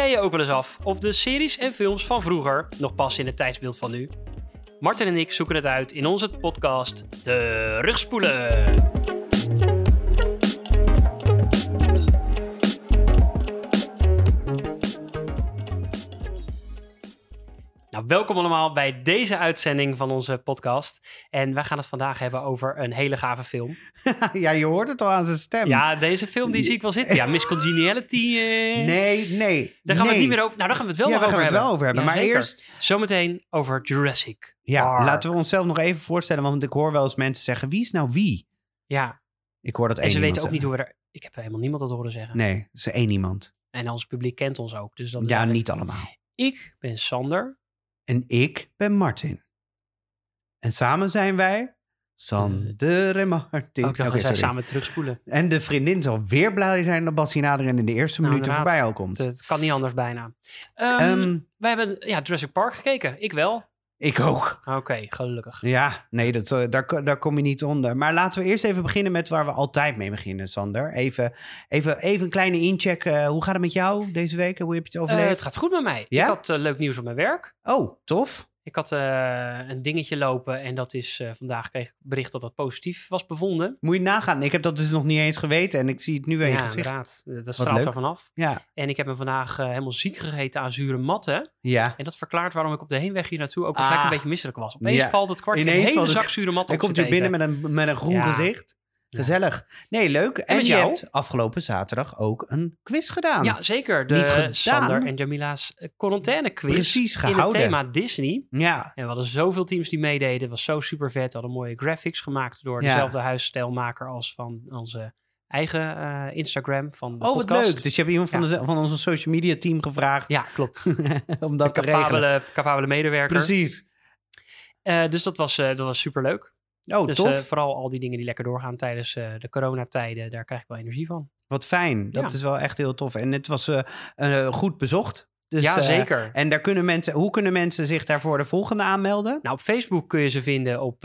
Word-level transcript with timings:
Jij 0.00 0.10
je 0.10 0.18
ook 0.18 0.30
wel 0.30 0.40
eens 0.40 0.48
af 0.48 0.78
of 0.82 0.98
de 0.98 1.12
series 1.12 1.58
en 1.58 1.72
films 1.72 2.06
van 2.06 2.22
vroeger 2.22 2.68
nog 2.78 2.94
passen 2.94 3.20
in 3.20 3.26
het 3.26 3.36
tijdsbeeld 3.36 3.78
van 3.78 3.90
nu? 3.90 4.08
Martin 4.78 5.06
en 5.06 5.16
ik 5.16 5.32
zoeken 5.32 5.54
het 5.54 5.66
uit 5.66 5.92
in 5.92 6.06
onze 6.06 6.28
podcast 6.28 7.04
De 7.24 7.76
Rugspoelen. 7.80 8.89
Welkom 18.10 18.36
allemaal 18.36 18.72
bij 18.72 19.02
deze 19.02 19.38
uitzending 19.38 19.96
van 19.96 20.10
onze 20.10 20.38
podcast. 20.38 21.08
En 21.30 21.54
wij 21.54 21.64
gaan 21.64 21.78
het 21.78 21.86
vandaag 21.86 22.18
hebben 22.18 22.42
over 22.42 22.78
een 22.78 22.92
hele 22.92 23.16
gave 23.16 23.44
film. 23.44 23.76
ja, 24.32 24.50
je 24.50 24.64
hoort 24.64 24.88
het 24.88 25.00
al 25.02 25.08
aan 25.10 25.24
zijn 25.24 25.36
stem. 25.38 25.68
Ja, 25.68 25.94
deze 25.96 26.26
film 26.26 26.50
die 26.50 26.62
zie 26.62 26.72
ik 26.72 26.82
wel 26.82 26.92
zitten. 26.92 27.14
Ja, 27.14 27.26
Miss 27.34 27.46
Congeniality. 27.46 28.16
eh, 28.36 28.84
Nee, 28.86 29.28
nee. 29.28 29.78
Daar 29.82 29.96
gaan 29.96 30.04
we 30.06 30.10
het 30.12 30.20
niet 30.20 30.28
meer 30.28 30.42
over. 30.42 30.56
Nou, 30.56 30.68
daar 30.68 30.76
gaan 30.76 30.86
we 30.86 30.92
het 30.92 31.00
wel 31.00 31.08
Ja, 31.08 31.14
nog 31.14 31.22
daar 31.24 31.34
over 31.34 31.40
gaan 31.40 31.50
we 31.50 31.56
het 31.56 31.62
hebben. 31.62 31.62
wel 31.62 31.72
over 31.72 31.86
hebben. 31.86 32.04
Ja, 32.04 32.10
maar 32.10 32.18
zeker. 32.18 32.36
eerst, 32.36 32.64
Zometeen 32.78 33.44
over 33.50 33.80
Jurassic. 33.82 34.56
ja, 34.62 34.84
Park. 34.84 35.04
laten 35.04 35.30
we 35.30 35.36
onszelf 35.36 35.66
nog 35.66 35.78
even 35.78 36.00
voorstellen. 36.00 36.42
Want 36.42 36.62
ik 36.62 36.72
hoor 36.72 36.92
wel 36.92 37.02
eens 37.02 37.14
mensen 37.14 37.44
zeggen, 37.44 37.68
wie 37.68 37.80
is 37.80 37.90
nou 37.90 38.08
wie? 38.12 38.48
Ja, 38.86 39.22
Ik 39.60 39.76
hoor 39.76 39.88
dat 39.88 39.96
en 39.96 40.02
één 40.02 40.12
ze 40.12 40.18
weten 40.20 40.42
ook 40.42 40.50
niet 40.50 40.62
hoe 40.62 40.72
we 40.72 40.78
er... 40.78 40.96
Ik 41.10 41.22
heb 41.22 41.34
helemaal 41.34 41.60
niemand 41.60 41.82
dat 41.82 41.90
horen 41.90 42.12
zeggen. 42.12 42.36
Nee, 42.36 42.68
is 42.72 42.86
één 42.86 43.10
iemand. 43.10 43.54
En 43.70 43.88
ons 43.90 44.04
publiek 44.04 44.34
kent 44.34 44.58
ons 44.58 44.74
ook. 44.74 44.96
Dus 44.96 45.10
dat 45.10 45.28
Ja, 45.28 45.44
niet 45.44 45.70
allemaal. 45.70 46.18
Ik 46.34 46.74
ben 46.78 46.98
Sander. 46.98 47.58
En 48.04 48.24
ik 48.26 48.70
ben 48.76 48.92
Martin. 48.92 49.42
En 50.58 50.72
samen 50.72 51.10
zijn 51.10 51.36
wij 51.36 51.74
Sander 52.14 53.16
en 53.16 53.28
Martin. 53.28 53.84
Ook 53.84 53.96
we 53.96 54.02
zijn 54.02 54.20
sorry. 54.20 54.34
samen 54.34 54.64
terugspoelen. 54.64 55.20
En 55.24 55.48
de 55.48 55.60
vriendin 55.60 56.02
zal 56.02 56.24
weer 56.26 56.52
blij 56.52 56.82
zijn 56.82 57.04
dat 57.04 57.14
Bassie 57.14 57.42
naderen 57.42 57.78
in 57.78 57.86
de 57.86 57.92
eerste 57.92 58.20
Nou, 58.20 58.32
minuten 58.32 58.54
voorbij 58.54 58.82
al 58.82 58.92
komt. 58.92 59.18
Het, 59.18 59.26
het 59.26 59.46
kan 59.46 59.60
niet 59.60 59.70
anders 59.70 59.94
bijna. 59.94 60.32
Ehm 60.74 60.98
Ehm, 60.98 61.38
wij 61.56 61.70
hebben 61.70 61.96
ja, 62.08 62.20
Jurassic 62.22 62.52
Park 62.52 62.74
gekeken. 62.74 63.22
Ik 63.22 63.32
wel. 63.32 63.69
Ik 64.00 64.20
ook. 64.20 64.60
Oké, 64.64 65.06
gelukkig. 65.08 65.60
Ja, 65.60 66.06
nee, 66.10 66.32
dat, 66.32 66.50
eh, 66.50 66.62
daar, 66.70 67.04
daar 67.04 67.18
kom 67.18 67.36
je 67.36 67.42
niet 67.42 67.64
onder. 67.64 67.96
Maar 67.96 68.12
laten 68.14 68.42
we 68.42 68.48
eerst 68.48 68.64
even 68.64 68.82
beginnen 68.82 69.12
met 69.12 69.28
waar 69.28 69.44
we 69.44 69.50
altijd 69.52 69.96
mee 69.96 70.10
beginnen, 70.10 70.48
Sander. 70.48 70.92
Even, 70.92 71.32
even, 71.68 71.98
even 71.98 72.24
een 72.24 72.30
kleine 72.30 72.58
incheck. 72.60 73.04
eh, 73.04 73.28
hoe 73.28 73.42
gaat 73.44 73.52
het 73.52 73.62
met 73.62 73.72
jou 73.72 74.12
deze 74.12 74.36
week? 74.36 74.58
Hoe 74.58 74.74
heb 74.74 74.86
je 74.86 74.98
het 74.98 75.08
Eh, 75.08 75.14
overleefd? 75.14 75.30
het 75.30 75.42
gaat 75.42 75.56
goed 75.56 75.70
met 75.70 75.82
mij. 75.82 76.06
Ja? 76.08 76.22
Ik 76.22 76.28
had 76.28 76.48
eh, 76.48 76.58
leuk 76.58 76.78
nieuws 76.78 76.98
op 76.98 77.04
mijn 77.04 77.16
werk. 77.16 77.54
Oh, 77.62 77.98
tof. 78.04 78.48
Ik 78.62 78.74
had 78.74 78.92
eh, 78.92 79.58
een 79.68 79.82
dingetje 79.82 80.16
lopen 80.16 80.60
en 80.62 80.74
dat 80.74 80.94
is 80.94 81.20
eh, 81.20 81.30
vandaag 81.36 81.70
kreeg 81.70 81.86
ik 81.88 81.94
bericht 81.98 82.32
dat 82.32 82.40
dat 82.40 82.54
positief 82.54 83.08
was 83.08 83.26
bevonden. 83.26 83.76
Moet 83.80 83.94
je 83.96 84.00
nagaan. 84.00 84.42
Ik 84.42 84.52
heb 84.52 84.62
dat 84.62 84.76
dus 84.76 84.90
nog 84.90 85.04
niet 85.04 85.18
eens 85.18 85.36
geweten 85.36 85.80
en 85.80 85.88
ik 85.88 86.00
zie 86.00 86.14
het 86.16 86.26
nu 86.26 86.38
weer 86.38 86.46
je 86.46 86.52
ja, 86.52 86.58
gezicht. 86.58 86.76
inderdaad. 86.76 87.22
Dat 87.44 87.54
straalt 87.54 87.86
er 87.86 87.92
vanaf. 87.92 88.30
Ja, 88.34 88.62
En 88.74 88.88
ik 88.88 88.96
heb 88.96 89.06
me 89.06 89.16
vandaag 89.16 89.58
eh, 89.58 89.66
helemaal 89.68 89.92
ziek 89.92 90.16
gegeten 90.16 90.60
aan 90.60 90.72
zure 90.72 90.96
matten. 90.98 91.50
ja. 91.60 91.94
En 91.96 92.04
dat 92.04 92.16
verklaart 92.16 92.52
waarom 92.52 92.72
ik 92.72 92.80
op 92.82 92.88
de 92.88 92.98
heenweg 92.98 93.28
hier 93.28 93.38
naartoe 93.38 93.64
ook 93.64 93.76
waarschijnlijk 93.76 94.00
Ah. 94.00 94.04
een 94.04 94.14
beetje 94.14 94.28
misselijk 94.28 94.58
was. 94.58 94.74
Opeens 94.76 95.02
Ja. 95.02 95.08
valt 95.10 95.28
het 95.28 95.40
kwart 95.40 95.58
in 95.58 95.66
Ineens 95.66 95.90
een 95.90 95.98
hele 96.00 96.08
zak 96.12 96.28
zure 96.28 96.50
matten 96.50 96.66
Hij 96.66 96.74
op 96.76 96.80
komt 96.80 96.96
z'n 96.96 97.02
hier 97.02 97.20
binnen 97.20 97.30
met 97.30 97.40
een, 97.64 97.74
met 97.74 97.88
een 97.88 97.96
groen 97.96 98.22
gezicht. 98.22 98.78
Gezellig. 99.10 99.66
Nee, 99.88 100.08
leuk. 100.08 100.38
En, 100.38 100.56
je 100.56 100.64
jou? 100.64 100.86
hebt 100.86 101.12
afgelopen 101.12 101.62
zaterdag 101.62 102.18
ook 102.18 102.44
een 102.48 102.78
quiz 102.82 103.10
gedaan. 103.12 103.44
Ja, 103.44 103.62
zeker. 103.62 104.06
De 104.06 104.14
Niet 104.14 104.28
gedaan. 104.28 104.54
Sander 104.54 105.06
en 105.06 105.14
Jamila's 105.16 105.72
eh, 105.76 105.88
quarantaine 105.96 106.50
quiz. 106.50 106.72
Precies 106.72 107.14
In 107.16 107.20
het 107.22 107.30
gehouden. 107.32 107.60
thema 107.60 107.84
Disney. 107.84 108.44
Ja, 108.50 108.92
En 108.94 109.02
we 109.02 109.06
hadden 109.08 109.24
zoveel 109.26 109.64
teams 109.64 109.88
die 109.88 109.98
meededen. 109.98 110.40
Het 110.40 110.50
was 110.50 110.64
zo 110.64 110.80
super 110.80 111.10
vet. 111.12 111.32
We 111.32 111.38
hadden 111.38 111.56
mooie 111.56 111.74
graphics 111.76 112.20
gemaakt 112.20 112.62
door 112.64 112.82
Ja. 112.82 112.92
dezelfde 112.92 113.18
huisstijlmaker 113.18 114.08
als 114.08 114.34
van 114.34 114.60
onze 114.68 115.14
eigen 115.48 115.96
eh, 115.96 116.36
Instagram 116.36 116.92
van 116.92 117.18
de 117.18 117.28
Oh, 117.28 117.36
wat 117.36 117.50
leuk. 117.50 117.82
Dus 117.82 117.94
je 117.94 118.00
hebt 118.00 118.12
iemand 118.12 118.30
van, 118.30 118.42
Ja. 118.42 118.48
de, 118.48 118.64
van 118.64 118.78
onze 118.78 118.98
social 118.98 119.34
media 119.34 119.56
team 119.58 119.82
gevraagd 119.82 120.28
Ja, 120.28 120.44
klopt. 120.54 120.86
om 121.40 121.56
dat 121.56 121.74
te 121.74 121.80
regelen. 121.80 122.42
capabele, 122.54 122.86
medewerker. 122.86 123.36
Precies. 123.36 123.84
Eh, 124.82 125.08
dus 125.08 125.22
dat 125.22 125.36
was, 125.36 125.56
dat 125.56 125.78
was 125.78 125.98
super 126.00 126.22
leuk. 126.22 126.52
Oh, 126.96 127.06
dus 127.06 127.16
tof. 127.16 127.26
eh, 127.28 127.38
vooral 127.38 127.76
al 127.76 127.88
die 127.88 128.00
dingen 128.00 128.16
die 128.16 128.24
lekker 128.26 128.44
doorgaan 128.44 128.76
tijdens 128.76 129.16
eh, 129.16 129.32
de 129.38 129.48
coronatijden, 129.48 130.30
daar 130.30 130.44
krijg 130.44 130.60
ik 130.62 130.68
wel 130.68 130.78
energie 130.78 131.06
van. 131.06 131.30
Wat 131.46 131.66
fijn. 131.66 132.10
Dat 132.10 132.22
Ja. 132.30 132.36
is 132.36 132.42
wel 132.42 132.58
echt 132.58 132.76
heel 132.78 132.94
tof. 132.94 133.14
En 133.14 133.32
het 133.32 133.46
was 133.46 133.68
eh, 134.14 134.46
goed 134.48 134.76
bezocht. 134.78 135.28
Dus, 135.48 135.62
ja, 135.62 135.80
zeker. 135.82 136.30
en 136.32 136.48
daar 136.48 136.60
kunnen 136.60 136.84
mensen, 136.84 137.12
hoe 137.12 137.30
kunnen 137.30 137.52
mensen 137.52 137.86
zich 137.86 138.04
daarvoor 138.04 138.38
de 138.38 138.44
volgende 138.44 138.82
aanmelden? 138.82 139.38
Nou, 139.42 139.54
op 139.54 139.60
Facebook 139.60 140.08
kun 140.08 140.20
je 140.20 140.28
ze 140.28 140.42
vinden 140.42 140.82
op 140.82 141.00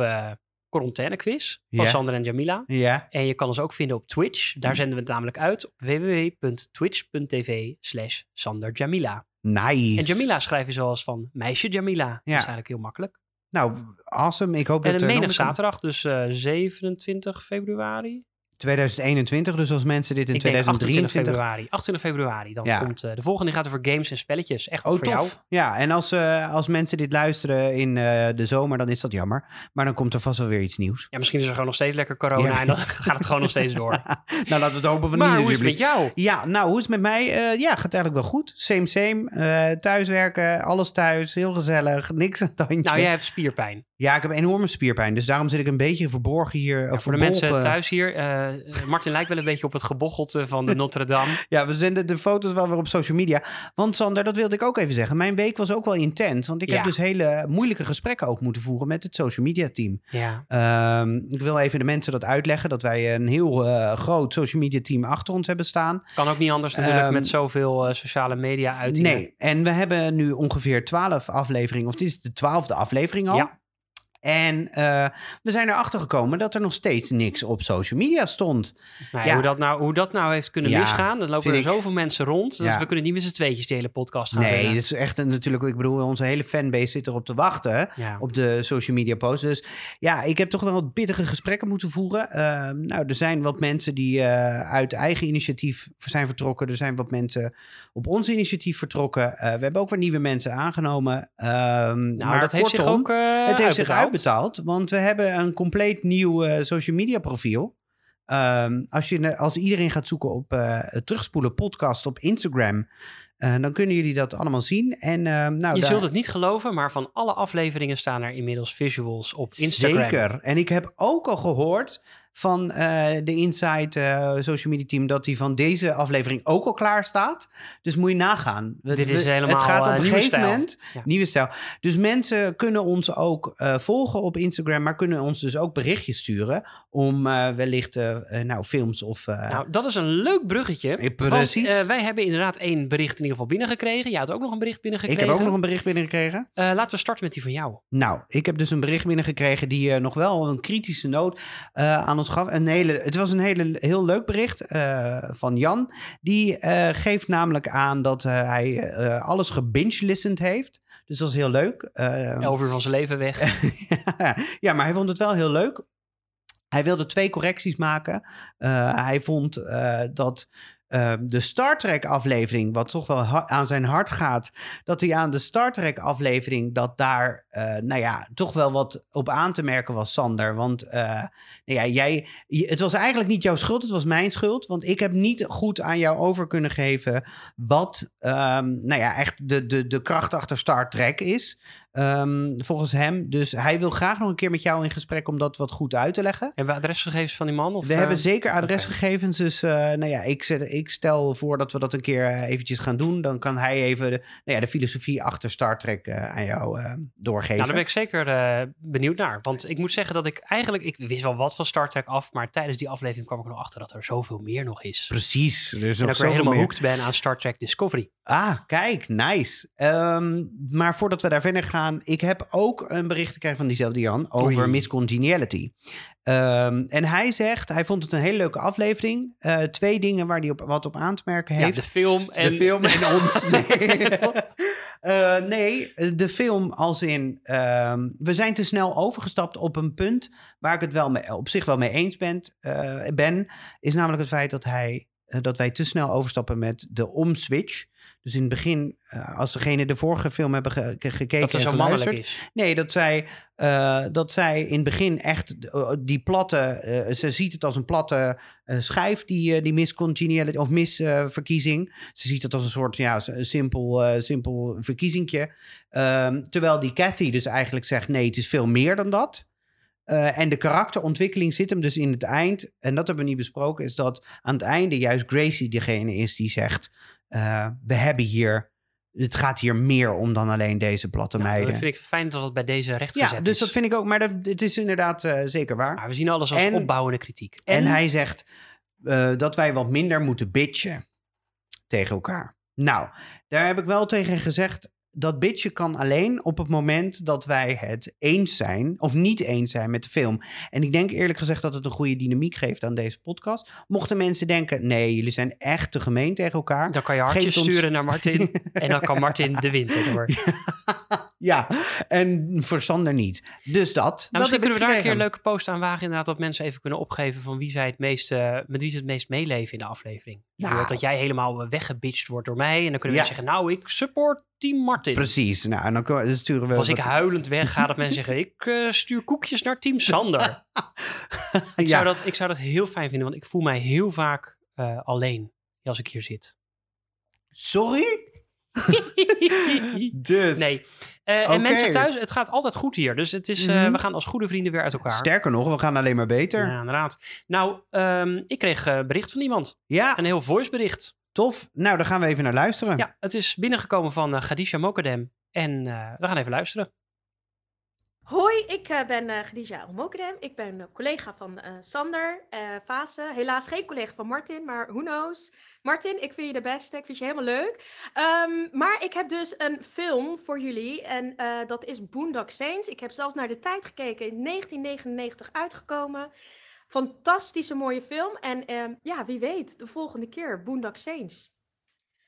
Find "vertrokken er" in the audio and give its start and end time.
96.28-96.75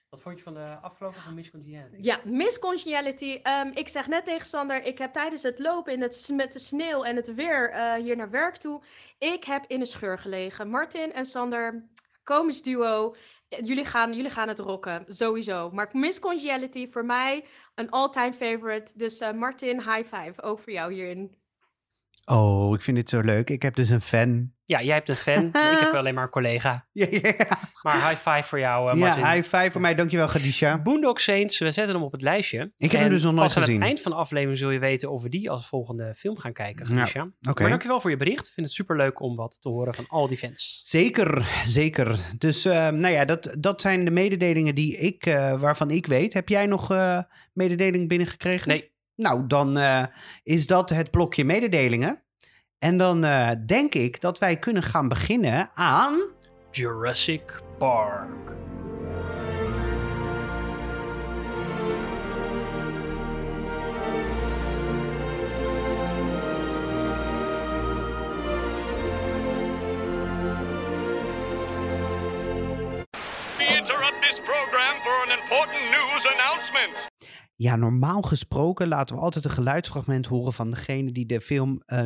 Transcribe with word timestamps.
Wat 0.09 0.21
vond 0.21 0.37
je 0.37 0.43
van 0.43 0.53
de 0.53 0.77
afgelopen 0.81 1.21
van 1.21 1.33
Miss 1.33 1.51
Congeniality? 1.51 1.95
Ja, 2.01 2.19
miscongeniality. 2.23 3.39
Ehm, 3.43 3.67
ik 3.73 3.87
zeg 3.87 4.07
net 4.07 4.25
tegen 4.25 4.47
Sander, 4.47 4.83
ik 4.83 4.97
heb 4.97 5.13
tijdens 5.13 5.43
het 5.43 5.59
lopen 5.59 5.93
in 5.93 6.01
het, 6.01 6.29
met 6.33 6.53
de 6.53 6.59
sneeuw 6.59 7.03
en 7.03 7.15
het 7.15 7.33
weer 7.35 7.69
eh, 7.69 7.93
hier 7.93 8.15
naar 8.15 8.29
werk 8.29 8.55
toe, 8.55 8.81
ik 9.17 9.43
heb 9.43 9.65
in 9.67 9.79
een 9.79 9.85
scheur 9.85 10.19
gelegen. 10.19 10.69
Martin 10.69 11.13
en 11.13 11.25
Sander, 11.25 11.85
komisch 12.23 12.61
duo. 12.61 13.15
Eh, 13.49 13.59
Jullie 13.65 13.85
gaan, 13.85 14.13
jullie 14.13 14.31
gaan 14.31 14.47
het 14.47 14.59
rocken, 14.59 15.05
sowieso. 15.07 15.71
Maar 15.71 15.89
miscongeniality 15.91 16.91
voor 16.91 17.05
mij 17.05 17.45
een 17.75 17.89
all-time 17.89 18.33
favorite. 18.33 18.97
Dus 18.97 19.19
eh, 19.19 19.31
Martin, 19.31 19.81
high 19.81 20.15
five, 20.15 20.41
ook 20.41 20.59
voor 20.59 20.73
jou 20.73 20.93
hierin. 20.93 21.35
Oh, 22.31 22.73
ik 22.75 22.81
vind 22.81 22.97
dit 22.97 23.09
zo 23.09 23.21
leuk. 23.21 23.49
Ik 23.49 23.61
heb 23.61 23.75
dus 23.75 23.89
een 23.89 24.01
fan. 24.01 24.51
Ja, 24.65 24.81
jij 24.81 24.93
hebt 24.93 25.09
een 25.09 25.15
fan. 25.15 25.45
ik 25.73 25.79
heb 25.79 25.93
alleen 25.93 26.13
maar 26.13 26.23
een 26.23 26.29
collega. 26.29 26.87
Ja, 26.91 27.07
ja, 27.09 27.19
ja. 27.21 27.59
Maar 27.81 28.09
high 28.09 28.29
five 28.29 28.43
voor 28.43 28.59
jou, 28.59 28.91
eh, 28.91 28.97
Martin. 28.97 29.23
ja 29.23 29.33
high 29.33 29.55
five 29.55 29.71
voor 29.71 29.81
mij. 29.81 29.95
Dankjewel, 29.95 30.27
Gadisha. 30.27 30.81
Boondock 30.81 31.19
Saints, 31.19 31.57
we 31.57 31.71
zetten 31.71 31.95
hem 31.95 32.03
op 32.03 32.11
het 32.11 32.21
lijstje. 32.21 32.71
Ik 32.77 32.91
heb 32.91 33.01
hem 33.01 33.09
dus 33.09 33.23
nog 33.23 33.33
nooit 33.33 33.47
pas 33.47 33.57
aan 33.57 33.63
gezien. 33.63 33.79
het 33.79 33.87
eind 33.87 34.01
van 34.01 34.11
de 34.11 34.17
aflevering 34.17 34.57
zul 34.57 34.69
je 34.69 34.79
weten 34.79 35.11
of 35.11 35.21
we 35.21 35.29
die 35.29 35.49
als 35.49 35.67
volgende 35.67 36.15
film 36.15 36.37
gaan 36.37 36.53
kijken. 36.53 36.85
Oké. 37.49 37.61
Maar 37.61 37.69
dankjewel 37.69 38.01
voor 38.01 38.09
je 38.09 38.17
bericht. 38.17 38.47
Ik 38.47 38.53
vind 38.53 38.67
het 38.67 38.75
superleuk 38.75 39.21
om 39.21 39.35
wat 39.35 39.57
te 39.61 39.69
horen 39.69 39.93
van 39.93 40.05
al 40.07 40.27
die 40.27 40.37
fans. 40.37 40.79
Zeker, 40.83 41.47
zeker. 41.65 42.19
Dus 42.37 42.65
eh, 42.65 42.89
nou 42.89 43.13
ja, 43.13 43.25
dat, 43.25 43.55
dat 43.59 43.81
zijn 43.81 44.05
de 44.05 44.11
mededelingen 44.11 44.75
die 44.75 44.97
ik, 44.97 45.25
eh, 45.25 45.59
waarvan 45.59 45.91
ik 45.91 46.05
weet. 46.05 46.33
Heb 46.33 46.49
jij 46.49 46.65
nog 46.65 46.89
mededelingen 47.53 48.07
binnengekregen? 48.07 48.69
Nee, 48.69 48.91
nou, 49.17 49.47
dan 49.47 49.77
eh, 49.77 50.03
is 50.43 50.67
dat 50.67 50.89
het 50.89 51.11
blokje 51.11 51.45
mededelingen. 51.45 52.23
En 52.79 52.97
dan 52.97 53.23
eh, 53.23 53.51
denk 53.65 53.93
ik 53.93 54.21
dat 54.21 54.39
wij 54.39 54.57
kunnen 54.59 54.83
gaan 54.83 55.07
beginnen 55.07 55.69
aan. 55.73 56.19
Jurassic 56.71 57.61
Park. 57.77 58.55
We 73.57 73.65
interrupt 73.65 74.21
this 74.21 74.39
program 74.39 74.95
for 75.03 75.23
an 75.25 75.39
important 75.39 75.89
news 75.91 76.27
announcement. 76.27 77.09
Ja, 77.59 77.75
normaal 77.75 78.21
gesproken 78.21 78.87
laten 78.87 79.15
we 79.15 79.21
altijd 79.21 79.45
een 79.45 79.51
geluidsfragment 79.51 80.25
horen 80.25 80.53
van 80.53 80.69
degene 80.71 81.11
die 81.11 81.25
de 81.25 81.41
film 81.41 81.81
eh, 81.85 81.99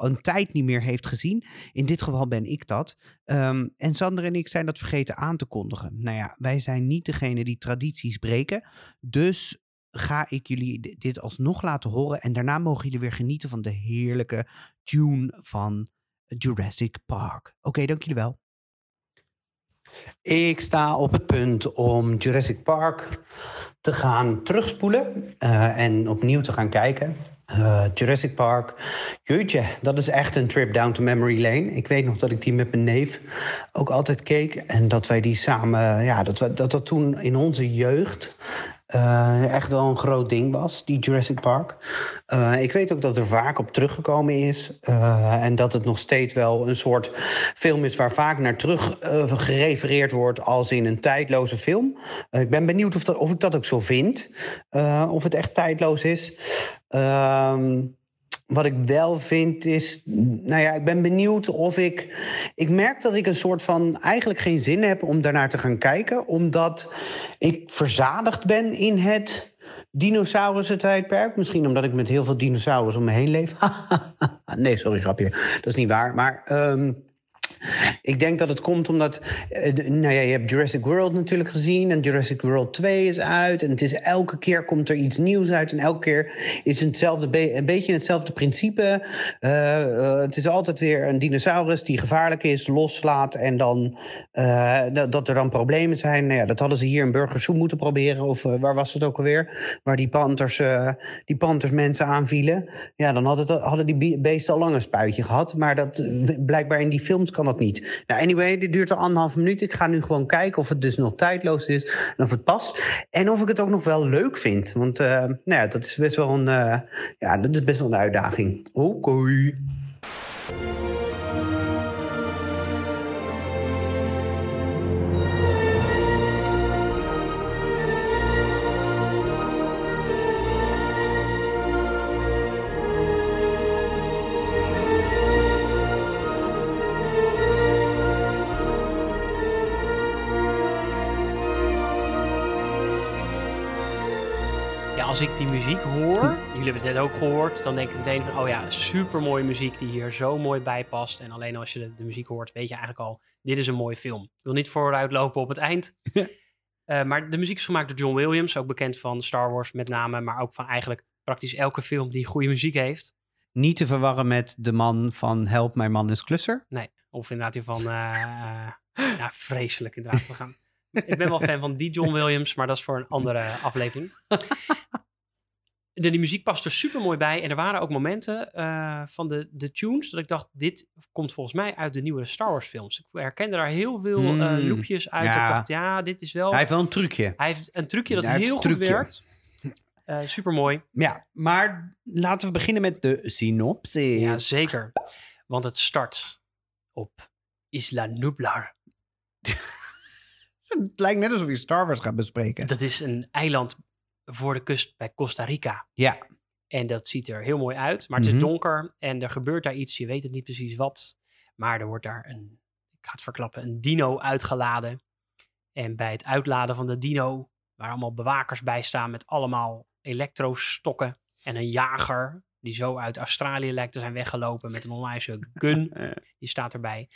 een 0.00 0.18
tijd 0.20 0.52
niet 0.52 0.64
meer 0.64 0.82
heeft 0.82 1.06
gezien. 1.06 1.44
In 1.72 1.86
dit 1.86 2.02
geval 2.02 2.28
ben 2.28 2.44
ik 2.44 2.66
dat. 2.66 2.96
Ehm, 3.24 3.68
en 3.76 3.94
Sander 3.94 4.24
en 4.24 4.34
ik 4.34 4.48
zijn 4.48 4.66
dat 4.66 4.78
vergeten 4.78 5.16
aan 5.16 5.36
te 5.36 5.46
kondigen. 5.46 6.02
Nou 6.02 6.16
ja, 6.16 6.34
wij 6.38 6.58
zijn 6.58 6.86
niet 6.86 7.04
degene 7.04 7.44
die 7.44 7.58
tradities 7.58 8.16
breken. 8.18 8.68
Dus 9.00 9.64
ga 9.90 10.26
ik 10.28 10.46
jullie 10.46 10.80
di- 10.80 10.94
dit 10.98 11.20
alsnog 11.20 11.62
laten 11.62 11.90
horen. 11.90 12.20
En 12.20 12.32
daarna 12.32 12.58
mogen 12.58 12.84
jullie 12.84 13.00
weer 13.00 13.12
genieten 13.12 13.48
van 13.48 13.62
de 13.62 13.70
heerlijke 13.70 14.48
tune 14.82 15.38
van 15.40 15.86
Jurassic 16.26 16.98
Park. 17.06 17.54
Oké, 17.60 17.84
dank 17.84 18.00
jullie 18.02 18.22
wel. 18.22 18.38
Ik 20.22 20.60
sta 20.60 20.96
op 20.96 21.12
het 21.12 21.26
punt 21.26 21.72
om 21.72 22.14
Jurassic 22.14 22.62
Park 22.62 23.20
te 23.80 23.92
gaan 23.92 24.42
terugspoelen 24.42 25.34
eh, 25.38 25.78
en 25.78 26.08
opnieuw 26.08 26.40
te 26.40 26.52
gaan 26.52 26.68
kijken. 26.68 27.16
Eh, 27.46 27.84
Jurassic 27.94 28.34
Park, 28.34 28.74
jeetje, 29.22 29.62
dat 29.80 29.98
is 29.98 30.08
echt 30.08 30.36
een 30.36 30.46
trip 30.46 30.72
down 30.72 30.92
to 30.92 31.02
memory 31.02 31.42
lane. 31.42 31.74
Ik 31.74 31.88
weet 31.88 32.04
nog 32.04 32.16
dat 32.16 32.30
ik 32.30 32.40
die 32.40 32.52
met 32.52 32.70
mijn 32.70 32.84
neef 32.84 33.20
ook 33.72 33.90
altijd 33.90 34.22
keek. 34.22 34.54
En 34.54 34.88
dat 34.88 35.06
wij 35.06 35.20
die 35.20 35.34
samen, 35.34 36.04
ja, 36.04 36.22
dat 36.22 36.38
we, 36.38 36.52
dat, 36.52 36.70
dat 36.70 36.86
toen 36.86 37.20
in 37.20 37.36
onze 37.36 37.74
jeugd 37.74 38.36
eh, 38.86 39.54
echt 39.54 39.68
wel 39.70 39.88
een 39.88 39.96
groot 39.96 40.28
ding 40.28 40.52
was, 40.52 40.84
die 40.84 40.98
Jurassic 40.98 41.40
Park. 41.40 41.76
Eh, 42.26 42.62
ik 42.62 42.72
weet 42.72 42.92
ook 42.92 43.00
dat 43.00 43.16
er 43.16 43.26
vaak 43.26 43.58
op 43.58 43.72
teruggekomen 43.72 44.34
is. 44.34 44.78
eh, 44.80 45.44
en 45.44 45.54
dat 45.54 45.72
het 45.72 45.84
nog 45.84 45.98
steeds 45.98 46.34
wel 46.34 46.68
een 46.68 46.76
soort 46.76 47.10
film 47.54 47.84
is 47.84 47.96
waar 47.96 48.12
vaak 48.12 48.38
naar 48.38 48.56
terug 48.56 48.96
gerefereerd 49.36 50.12
wordt 50.12 50.40
als 50.40 50.72
in 50.72 50.86
een 50.86 51.00
tijdloze 51.00 51.56
film. 51.56 51.98
Ik 52.30 52.50
ben 52.50 52.66
benieuwd 52.66 52.94
of, 52.94 53.08
of 53.08 53.30
ik 53.30 53.40
dat 53.40 53.56
ook 53.56 53.64
zo 53.64 53.80
vind. 53.80 54.30
of 55.10 55.22
het 55.22 55.34
echt 55.34 55.54
tijdloos 55.54 56.02
is. 56.04 56.38
Ehm, 56.88 57.82
wat 58.46 58.64
ik 58.64 58.74
wel 58.84 59.18
vind 59.18 59.64
is, 59.64 60.02
nou 60.04 60.62
ja, 60.62 60.72
ik 60.72 60.84
ben 60.84 61.02
benieuwd 61.02 61.48
of 61.48 61.78
ik. 61.78 62.16
Ik 62.54 62.68
merk 62.68 63.02
dat 63.02 63.14
ik 63.14 63.26
een 63.26 63.36
soort 63.36 63.62
van 63.62 64.00
eigenlijk 64.00 64.38
geen 64.38 64.60
zin 64.60 64.82
heb 64.82 65.02
om 65.02 65.20
daarnaar 65.20 65.48
te 65.48 65.58
gaan 65.58 65.78
kijken, 65.78 66.26
omdat 66.26 66.92
ik 67.38 67.70
verzadigd 67.70 68.46
ben 68.46 68.72
in 68.74 68.98
het 68.98 69.54
dinosaurussen-tijdperk. 69.90 71.36
Misschien 71.36 71.66
omdat 71.66 71.84
ik 71.84 71.92
met 71.92 72.08
heel 72.08 72.24
veel 72.24 72.36
dinosaurus 72.36 72.96
om 72.96 73.04
me 73.04 73.12
heen 73.12 73.30
leef. 73.30 73.54
nee, 74.56 74.76
sorry, 74.76 75.00
grapje. 75.00 75.30
Dat 75.30 75.66
is 75.66 75.74
niet 75.74 75.88
waar. 75.88 76.14
Maar. 76.14 76.42
ehm, 76.44 76.92
ik 78.02 78.18
denk 78.20 78.38
dat 78.38 78.48
het 78.48 78.60
komt 78.60 78.88
omdat, 78.88 79.20
eh, 79.48 79.74
nou 79.74 80.14
ja, 80.14 80.20
je 80.20 80.30
hebt 80.32 80.50
Jurassic 80.50 80.84
World 80.84 81.12
natuurlijk 81.12 81.50
gezien 81.50 81.90
en 81.90 82.00
Jurassic 82.00 82.42
World 82.42 82.72
2 82.72 83.06
is 83.06 83.20
uit 83.20 83.62
en 83.62 83.70
het 83.70 83.82
is 83.82 83.94
elke 83.94 84.38
keer 84.38 84.64
komt 84.64 84.88
er 84.88 84.96
iets 84.96 85.18
nieuws 85.18 85.50
uit 85.50 85.72
en 85.72 85.78
elke 85.78 85.98
keer 85.98 86.30
is 86.64 86.78
het 86.80 86.88
hetzelfde 86.88 87.54
een 87.56 87.64
beetje 87.64 87.92
hetzelfde 87.92 88.32
principe. 88.32 89.02
Eh, 89.40 89.82
eh, 89.82 90.18
het 90.20 90.36
is 90.36 90.48
altijd 90.48 90.78
weer 90.78 91.08
een 91.08 91.18
dinosaurus 91.18 91.82
die 91.82 91.98
gevaarlijk 91.98 92.42
is, 92.42 92.66
loslaat 92.66 93.34
en 93.34 93.56
dan 93.56 93.98
dat- 95.10 95.28
er 95.28 95.34
dan 95.34 95.50
problemen 95.50 95.98
zijn. 95.98 96.26
Nou 96.26 96.40
ja, 96.40 96.46
dat 96.46 96.58
hadden 96.58 96.78
ze 96.78 96.84
hier 96.84 97.04
in 97.04 97.12
Burgersoe 97.12 97.56
moeten 97.56 97.76
proberen 97.76 98.24
of 98.24 98.42
waar 98.42 98.74
was 98.74 98.92
het 98.92 99.02
ook 99.04 99.16
alweer, 99.16 99.78
waar 99.82 99.96
die 99.96 100.08
panthers, 100.08 100.58
eh, 100.58 100.88
die 101.24 101.36
panthers 101.36 101.72
mensen 101.72 102.06
aanvielen. 102.06 102.68
Ja, 102.96 103.12
dan 103.12 103.24
had 103.26 103.38
het, 103.38 103.48
hadden 103.50 103.86
die 103.86 103.94
be- 103.94 104.18
beesten 104.18 104.54
al 104.54 104.60
lang 104.60 104.74
een 104.74 104.80
spuitje 104.80 105.22
gehad. 105.22 105.54
Maar 105.56 105.74
dat, 105.74 106.02
blijkbaar 106.46 106.80
in 106.80 106.88
die 106.88 107.00
films 107.00 107.30
kan 107.30 107.44
dat 107.44 107.55
niet. 107.58 108.02
Nou, 108.06 108.22
anyway, 108.22 108.58
dit 108.58 108.72
duurt 108.72 108.90
al 108.90 108.96
anderhalf 108.96 109.36
minuut. 109.36 109.60
Ik 109.60 109.72
ga 109.72 109.86
nu 109.86 110.02
gewoon 110.02 110.26
kijken 110.26 110.58
of 110.58 110.68
het 110.68 110.80
dus 110.80 110.96
nog 110.96 111.14
tijdloos 111.14 111.66
is. 111.66 111.84
En 112.16 112.24
of 112.24 112.30
het 112.30 112.44
past. 112.44 112.82
En 113.10 113.30
of 113.30 113.40
ik 113.40 113.48
het 113.48 113.60
ook 113.60 113.68
nog 113.68 113.84
wel 113.84 114.06
leuk 114.06 114.36
vind. 114.36 114.72
Want 114.72 114.98
eh, 114.98 115.22
nou 115.24 115.40
ja, 115.44 115.66
dat 115.66 115.84
is 115.84 115.96
best 115.96 116.16
wel 116.16 116.28
een, 116.28 116.48
eh, 116.48 116.80
ja, 117.18 117.36
dat 117.36 117.54
is 117.54 117.64
best 117.64 117.78
wel 117.78 117.88
een 117.88 117.98
uitdaging. 117.98 118.68
Oké. 118.72 119.54
Als 145.16 145.28
ik 145.28 145.38
die 145.38 145.46
muziek 145.46 145.78
hoor, 145.78 146.36
jullie 146.52 146.72
hebben 146.72 146.82
het 146.82 146.82
net 146.82 146.96
ook 146.96 147.12
gehoord, 147.12 147.62
dan 147.62 147.74
denk 147.74 147.90
ik 147.90 147.96
meteen 147.96 148.22
van, 148.22 148.38
oh 148.38 148.48
ja, 148.48 148.70
super 148.70 149.22
mooie 149.22 149.44
muziek 149.44 149.78
die 149.78 149.88
hier 149.88 150.12
zo 150.12 150.38
mooi 150.38 150.60
bij 150.60 150.84
past. 150.84 151.20
En 151.20 151.30
alleen 151.30 151.56
als 151.56 151.72
je 151.72 151.78
de, 151.78 151.94
de 151.94 152.04
muziek 152.04 152.26
hoort, 152.26 152.52
weet 152.52 152.68
je 152.68 152.74
eigenlijk 152.74 153.08
al, 153.08 153.20
dit 153.42 153.58
is 153.58 153.66
een 153.66 153.74
mooie 153.74 153.96
film. 153.96 154.22
Ik 154.22 154.42
wil 154.42 154.52
niet 154.52 154.68
vooruitlopen 154.68 155.40
op 155.40 155.48
het 155.48 155.58
eind. 155.58 155.94
Eh, 156.84 157.04
maar 157.04 157.30
de 157.30 157.36
muziek 157.36 157.56
is 157.56 157.64
gemaakt 157.64 157.88
door 157.88 157.98
John 157.98 158.14
Williams, 158.14 158.56
ook 158.56 158.66
bekend 158.66 158.98
van 158.98 159.22
Star 159.22 159.52
Wars 159.52 159.72
met 159.72 159.88
name, 159.88 160.20
maar 160.20 160.40
ook 160.40 160.54
van 160.54 160.66
eigenlijk 160.66 161.04
praktisch 161.24 161.54
elke 161.54 161.82
film 161.82 162.10
die 162.10 162.24
goede 162.24 162.48
muziek 162.48 162.74
heeft. 162.74 163.14
Niet 163.52 163.76
te 163.76 163.86
verwarren 163.86 164.26
met 164.26 164.54
de 164.58 164.72
man 164.72 165.12
van 165.12 165.46
Help, 165.46 165.74
mijn 165.74 165.92
man 165.92 166.10
is 166.10 166.22
klusser. 166.22 166.64
Nee, 166.68 166.90
of 167.10 167.30
inderdaad 167.30 167.52
die 167.52 167.62
van, 167.62 167.88
eh, 167.88 168.66
eh, 168.92 169.18
ja, 169.18 169.30
vreselijk 169.32 169.96
inderdaad. 169.96 170.26
We 170.26 170.34
gaan. 170.34 170.54
Ik 170.90 171.16
ben 171.18 171.28
wel 171.28 171.40
fan 171.40 171.60
van 171.60 171.76
die 171.76 171.90
John 171.90 172.12
Williams, 172.12 172.54
maar 172.54 172.66
dat 172.66 172.76
is 172.76 172.84
voor 172.84 172.96
een 172.96 173.08
andere 173.08 173.58
aflevering. 173.62 174.12
De, 176.00 176.10
die 176.10 176.20
muziek 176.20 176.44
past 176.44 176.64
er 176.64 176.70
super 176.70 177.00
mooi 177.00 177.18
bij. 177.18 177.42
En 177.42 177.50
er 177.50 177.56
waren 177.56 177.80
ook 177.80 177.90
momenten 177.90 178.52
eh, 178.52 179.02
van 179.06 179.28
de, 179.28 179.48
de 179.50 179.70
tunes 179.70 180.10
dat 180.10 180.20
ik 180.20 180.28
dacht, 180.28 180.48
dit 180.52 180.88
komt 181.12 181.32
volgens 181.32 181.54
mij 181.56 181.76
uit 181.76 181.94
de 181.94 182.00
nieuwe 182.02 182.24
Star 182.24 182.50
Wars 182.50 182.66
films. 182.66 182.98
Ik 182.98 183.06
herkende 183.20 183.56
daar 183.56 183.66
heel 183.66 184.00
veel 184.00 184.20
Hmm. 184.20 184.68
loopjes 184.68 185.10
uit. 185.10 185.24
Ja. 185.24 185.46
Ik 185.48 185.52
dacht, 185.52 185.68
ja, 185.68 186.02
dit 186.02 186.22
is 186.22 186.32
wel... 186.32 186.48
Hij 186.50 186.58
heeft 186.58 186.70
wel 186.70 186.80
een 186.80 186.88
trucje. 186.88 187.34
Hij 187.36 187.46
heeft 187.46 187.76
een 187.76 187.86
trucje 187.86 188.14
dat 188.14 188.24
Hij 188.24 188.38
heel 188.38 188.54
goed 188.56 188.62
trucje. 188.62 188.92
werkt. 188.92 189.22
Eh 190.04 190.20
super 190.20 190.52
mooi. 190.52 190.82
Ja, 190.92 191.26
maar 191.32 191.96
laten 192.02 192.46
we 192.46 192.52
beginnen 192.52 192.82
met 192.82 193.02
de 193.02 193.20
synopsis. 193.22 194.20
Ja, 194.20 194.36
zeker. 194.36 194.92
Want 195.46 195.64
het 195.64 195.76
start 195.78 196.40
op 196.92 197.30
Isla 197.68 198.06
Nublar. 198.06 198.74
Het 200.66 200.92
lijkt 200.96 201.20
net 201.20 201.30
alsof 201.32 201.48
je 201.48 201.56
Star 201.56 201.86
Wars 201.86 202.00
gaat 202.00 202.16
bespreken. 202.16 202.66
Dat 202.66 202.80
is 202.80 203.00
een 203.00 203.28
eiland 203.30 203.76
voor 204.26 204.54
de 204.54 204.62
kust 204.62 204.96
bij 204.96 205.14
Costa 205.14 205.44
Rica. 205.44 205.86
Ja, 205.92 206.18
En 206.66 206.86
dat 206.86 207.08
ziet 207.08 207.28
er 207.28 207.42
heel 207.42 207.58
mooi 207.58 207.76
uit. 207.76 208.08
Maar 208.08 208.18
het 208.18 208.28
Mhm. 208.28 208.36
is 208.36 208.42
donker 208.44 208.94
en 208.98 209.22
er 209.22 209.30
gebeurt 209.30 209.62
daar 209.64 209.74
iets. 209.74 209.96
Je 209.96 210.06
weet 210.06 210.22
het 210.22 210.32
niet 210.32 210.44
precies 210.44 210.76
wat. 210.76 211.18
Maar 211.54 211.80
er 211.80 211.86
wordt 211.86 212.04
daar 212.04 212.26
een, 212.28 212.60
ik 212.98 213.06
ga 213.06 213.12
het 213.12 213.22
verklappen, 213.22 213.62
een 213.62 213.80
dino 213.80 214.18
uitgeladen. 214.18 215.02
En 215.72 215.96
bij 215.96 216.10
het 216.12 216.24
uitladen 216.24 216.76
van 216.76 216.86
de 216.86 216.98
dino, 216.98 217.50
waar 217.74 217.90
allemaal 217.90 218.14
bewakers 218.14 218.62
bij 218.62 218.82
staan 218.82 219.10
met 219.10 219.26
allemaal 219.26 219.86
elektrostokken. 220.00 221.18
En 221.42 221.56
een 221.56 221.68
jager, 221.70 222.44
die 222.60 222.74
zo 222.74 222.98
uit 222.98 223.16
Australië 223.16 223.72
lijkt 223.72 223.92
te 223.92 223.98
zijn 224.00 224.12
weggelopen 224.12 224.72
met 224.72 224.84
een 224.84 224.90
onwijze 224.90 225.38
gun. 225.54 225.92
Die 226.38 226.48
staat 226.48 226.74
erbij. 226.74 227.08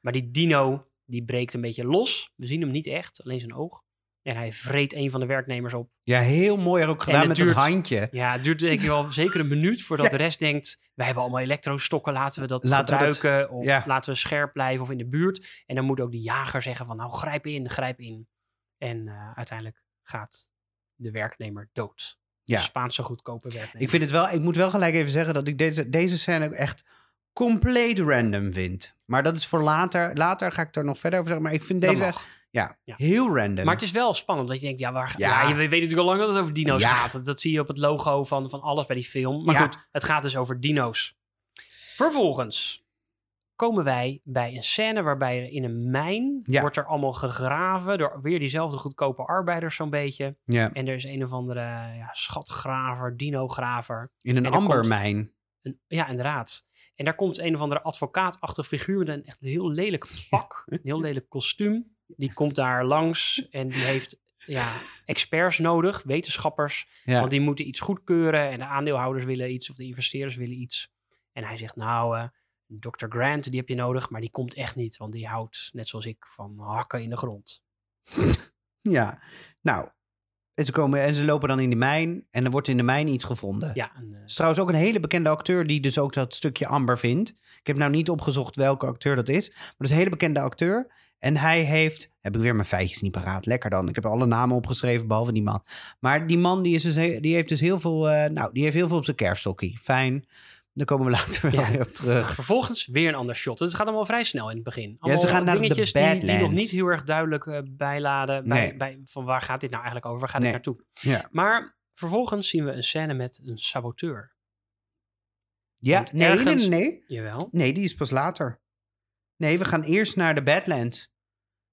Maar 0.00 0.12
die 0.12 0.30
dino, 0.30 0.88
die 1.04 1.24
breekt 1.24 1.54
een 1.54 1.60
beetje 1.60 1.84
los. 1.84 2.32
We 2.36 2.46
zien 2.46 2.60
hem 2.60 2.70
niet 2.70 2.86
echt, 2.86 3.22
alleen 3.24 3.40
zijn 3.40 3.54
oog. 3.54 3.82
En 4.28 4.36
hij 4.36 4.52
vreet 4.52 4.94
een 4.94 5.10
van 5.10 5.20
de 5.20 5.26
werknemers 5.26 5.74
op. 5.74 5.90
ja 6.02 6.20
heel 6.20 6.56
mooi 6.56 6.84
ook 6.84 7.02
gedaan 7.02 7.18
het 7.18 7.28
met 7.28 7.36
duurt- 7.36 7.48
dat 7.54 7.64
handje. 7.66 8.08
Ja, 8.10 8.32
het 8.32 8.44
duurt 8.44 8.58
denk 8.58 8.80
ik 8.80 8.86
wel 8.86 9.02
zeker 9.22 9.40
een 9.40 9.48
minuut 9.48 9.82
voordat 9.82 10.06
Ja. 10.06 10.12
de 10.12 10.16
rest 10.18 10.38
denkt... 10.38 10.80
wij 10.94 11.04
hebben 11.06 11.22
allemaal 11.24 11.42
elektrostokken, 11.42 12.12
laten 12.12 12.42
we 12.42 12.48
dat 12.48 12.64
Laten 12.64 12.98
we 12.98 13.04
dat- 13.04 13.14
gebruiken. 13.16 13.50
of 13.56 13.64
ja. 13.64 13.82
laten 13.86 14.12
we 14.12 14.18
scherp 14.18 14.52
blijven 14.52 14.82
of 14.82 14.90
in 14.90 14.98
de 14.98 15.06
buurt. 15.08 15.62
En 15.66 15.74
dan 15.74 15.84
moet 15.84 16.00
ook 16.00 16.10
die 16.10 16.22
jager 16.22 16.62
zeggen 16.62 16.86
van 16.86 16.96
nou 16.96 17.10
grijp 17.12 17.46
in, 17.46 17.70
grijp 17.70 18.00
in. 18.00 18.28
En 18.78 19.08
eh, 19.08 19.32
uiteindelijk 19.34 19.82
gaat 20.02 20.50
de 20.94 21.10
werknemer 21.10 21.70
dood. 21.72 22.18
Ja. 22.42 22.56
De 22.56 22.62
Spaanse 22.64 23.02
goedkope 23.02 23.48
werknemer. 23.48 23.82
Ik 23.82 23.88
vind 23.88 24.02
het 24.02 24.10
wel, 24.12 24.28
ik 24.28 24.40
moet 24.40 24.56
wel 24.56 24.70
gelijk 24.70 24.94
even 24.94 25.10
zeggen 25.10 25.34
dat 25.34 25.48
ik 25.48 25.58
deze, 25.58 25.88
deze 25.88 26.18
scène 26.18 26.46
ook 26.46 26.52
echt 26.52 26.84
compleet 27.38 27.98
random 27.98 28.52
vind. 28.52 28.94
Maar 29.06 29.22
dat 29.22 29.36
is 29.36 29.46
voor 29.46 29.62
later. 29.62 30.16
Later 30.16 30.52
ga 30.52 30.62
ik 30.62 30.76
er 30.76 30.84
nog 30.84 30.98
verder 30.98 31.18
over 31.18 31.30
zeggen. 31.30 31.46
Maar 31.46 31.56
ik 31.58 31.64
vind 31.64 31.80
deze 31.80 32.12
ja, 32.50 32.76
Ja. 32.82 32.94
heel 32.96 33.36
random. 33.36 33.64
Maar 33.64 33.74
het 33.74 33.82
is 33.82 33.90
wel 33.90 34.14
spannend 34.14 34.48
dat 34.48 34.60
je 34.60 34.66
denkt, 34.66 34.80
ja, 34.80 34.92
waar, 34.92 35.14
Ja. 35.16 35.42
ja. 35.42 35.48
je 35.48 35.54
weet 35.54 35.70
natuurlijk 35.70 35.98
al 36.00 36.04
lang 36.04 36.18
dat 36.18 36.28
het 36.28 36.38
over 36.38 36.52
dino's 36.52 36.80
Ja. 36.80 36.94
gaat. 36.94 37.24
Dat, 37.24 37.40
zie 37.40 37.52
je 37.52 37.60
op 37.60 37.68
het 37.68 37.78
logo 37.78 38.24
van, 38.24 38.50
van 38.50 38.60
alles 38.60 38.86
bij 38.86 38.96
die 38.96 39.04
film. 39.04 39.44
Maar 39.44 39.54
goed, 39.54 39.88
het 39.90 40.04
gaat 40.04 40.22
dus 40.22 40.36
over 40.36 40.60
dino's. 40.60 41.16
Vervolgens 41.70 42.86
komen 43.56 43.84
wij 43.84 44.20
bij 44.24 44.56
een 44.56 44.62
scène 44.62 45.02
waarbij 45.02 45.38
er 45.38 45.50
in 45.50 45.64
een 45.64 45.90
mijn 45.90 46.40
wordt 46.44 46.76
er 46.76 46.86
allemaal 46.86 47.12
gegraven 47.12 47.98
door 47.98 48.18
weer 48.22 48.38
diezelfde 48.38 48.78
goedkope 48.78 49.22
arbeiders 49.22 49.76
zo'n 49.76 49.90
beetje. 49.90 50.36
En 50.44 50.86
er 50.88 50.94
is 50.94 51.04
een 51.04 51.24
of 51.24 51.32
andere 51.32 51.60
ja, 51.96 52.08
schatgraver, 52.12 53.16
dinograver. 53.16 54.10
in 54.22 54.36
een 54.36 54.44
er 54.44 54.52
ambermijn. 54.52 55.32
Een, 55.62 55.80
ja, 55.86 56.08
inderdaad. 56.08 56.66
En 56.98 57.04
daar 57.04 57.14
komt 57.14 57.38
een 57.38 57.54
of 57.54 57.60
andere 57.60 57.82
advocaatachtig 57.82 58.66
figuur 58.66 58.98
met 58.98 59.08
een 59.08 59.24
echt 59.24 59.40
heel 59.40 59.70
lelijk 59.70 60.06
pak, 60.28 60.62
een 60.66 60.80
heel 60.82 61.00
lelijk 61.00 61.28
kostuum. 61.28 61.96
Die 62.06 62.32
komt 62.32 62.54
daar 62.54 62.84
langs 62.84 63.48
en 63.50 63.68
die 63.68 63.82
heeft 63.82 64.20
ja, 64.36 64.80
experts 65.04 65.58
nodig, 65.58 66.02
wetenschappers. 66.02 66.88
Ja. 67.04 67.18
Want 67.18 67.30
die 67.30 67.40
moeten 67.40 67.68
iets 67.68 67.80
goedkeuren 67.80 68.50
en 68.50 68.58
de 68.58 68.64
aandeelhouders 68.64 69.24
willen 69.24 69.52
iets 69.52 69.70
of 69.70 69.76
de 69.76 69.84
investeerders 69.84 70.36
willen 70.36 70.60
iets. 70.60 70.92
En 71.32 71.44
hij 71.44 71.56
zegt, 71.56 71.76
nou, 71.76 72.18
eh 72.18 72.28
Dr. 72.68 73.06
Grant, 73.08 73.44
die 73.44 73.58
heb 73.58 73.68
je 73.68 73.74
nodig, 73.74 74.10
maar 74.10 74.20
die 74.20 74.30
komt 74.30 74.54
echt 74.54 74.76
niet. 74.76 74.96
Want 74.96 75.12
die 75.12 75.26
houdt, 75.26 75.70
net 75.72 75.88
zoals 75.88 76.06
ik, 76.06 76.26
van 76.26 76.58
hakken 76.58 77.02
in 77.02 77.10
de 77.10 77.16
grond. 77.16 77.62
ja. 78.80 79.22
Nou, 79.60 79.88
en 80.58 80.66
ze, 80.66 80.72
komen, 80.72 81.02
en 81.02 81.14
ze 81.14 81.24
lopen 81.24 81.48
dan 81.48 81.60
in 81.60 81.70
de 81.70 81.76
mijn 81.76 82.24
en 82.30 82.44
er 82.44 82.50
wordt 82.50 82.68
in 82.68 82.76
de 82.76 82.82
mijn 82.82 83.08
iets 83.08 83.24
gevonden. 83.24 83.70
Ja, 83.74 83.90
en, 83.96 84.14
eh, 84.14 84.24
is 84.26 84.34
trouwens 84.34 84.60
ook 84.60 84.68
een 84.68 84.74
hele 84.74 85.00
bekende 85.00 85.28
acteur 85.28 85.66
die 85.66 85.80
dus 85.80 85.98
ook 85.98 86.12
dat 86.12 86.34
stukje 86.34 86.66
Amber 86.66 86.98
vindt. 86.98 87.30
Ik 87.60 87.66
heb 87.66 87.76
nou 87.76 87.90
niet 87.90 88.10
opgezocht 88.10 88.56
welke 88.56 88.86
acteur 88.86 89.16
dat 89.16 89.28
is. 89.28 89.50
Maar 89.50 89.74
dat 89.76 89.86
is 89.86 89.90
een 89.90 89.98
hele 89.98 90.10
bekende 90.10 90.40
acteur. 90.40 90.92
En 91.18 91.36
hij 91.36 91.60
heeft... 91.60 92.10
Heb 92.20 92.36
ik 92.36 92.42
weer 92.42 92.54
mijn 92.54 92.66
feitjes 92.66 93.00
niet 93.00 93.12
paraat. 93.12 93.46
Lekker 93.46 93.70
dan. 93.70 93.88
Ik 93.88 93.94
heb 93.94 94.06
alle 94.06 94.26
namen 94.26 94.56
opgeschreven, 94.56 95.06
behalve 95.06 95.32
die 95.32 95.42
man. 95.42 95.62
Maar 96.00 96.26
die 96.26 96.38
man 96.38 96.62
die, 96.62 96.74
is 96.74 96.82
dus, 96.82 96.94
die 96.94 97.34
heeft 97.34 97.48
dus 97.48 97.60
heel 97.60 97.80
veel... 97.80 98.10
eh, 98.10 98.30
nou, 98.30 98.52
die 98.52 98.62
heeft 98.62 98.74
heel 98.74 98.88
veel 98.88 98.96
op 98.96 99.04
zijn 99.04 99.16
kerststokkie. 99.16 99.78
Fijn. 99.78 100.24
Daar 100.78 100.86
komen 100.86 101.06
we 101.06 101.12
later 101.18 101.52
Ja. 101.54 101.70
weer 101.70 101.80
op 101.80 101.88
terug. 101.92 102.34
vervolgens 102.34 102.86
weer 102.86 103.08
een 103.08 103.14
ander 103.14 103.34
shot. 103.36 103.58
Het 103.58 103.74
gaat 103.74 103.86
allemaal 103.86 104.06
vrij 104.06 104.24
snel 104.24 104.48
in 104.50 104.54
het 104.54 104.64
begin. 104.64 104.88
Ja, 104.90 104.96
ze 104.96 105.00
Allemaal 105.00 105.34
gaan 105.34 105.44
naar 105.44 105.54
de 105.54 105.60
dingetjes 105.60 105.92
die, 105.92 106.02
die 106.02 106.12
nog 106.14 106.24
Badlands. 106.30 106.54
niet 106.54 106.70
heel 106.70 106.86
erg 106.86 107.04
duidelijk 107.04 107.46
eh, 107.46 107.60
bijladen. 107.70 108.48
Bij, 108.48 108.60
Nee. 108.60 108.76
bij, 108.76 109.00
van 109.04 109.24
waar 109.24 109.42
gaat 109.42 109.60
dit 109.60 109.70
nou 109.70 109.82
eigenlijk 109.82 110.06
over? 110.12 110.20
Waar 110.20 110.28
gaat 110.30 110.40
Nee. 110.42 110.52
dit 110.52 110.64
naartoe? 110.66 110.84
Ja, 111.00 111.28
Maar 111.30 111.76
vervolgens 111.94 112.48
zien 112.48 112.64
we 112.64 112.70
een 112.72 112.84
scène 112.84 113.14
met 113.14 113.40
een 113.44 113.58
saboteur. 113.58 114.36
ja 115.78 116.06
nee, 116.12 116.34
nee, 116.44 116.68
nee. 116.68 117.04
Jawel. 117.06 117.48
Nee, 117.50 117.72
die 117.72 117.84
is 117.84 117.94
pas 117.94 118.10
later. 118.10 118.60
Nee, 119.36 119.58
we 119.58 119.64
gaan 119.64 119.82
eerst 119.82 120.16
naar 120.16 120.34
de 120.34 120.42
Badlands. 120.42 121.10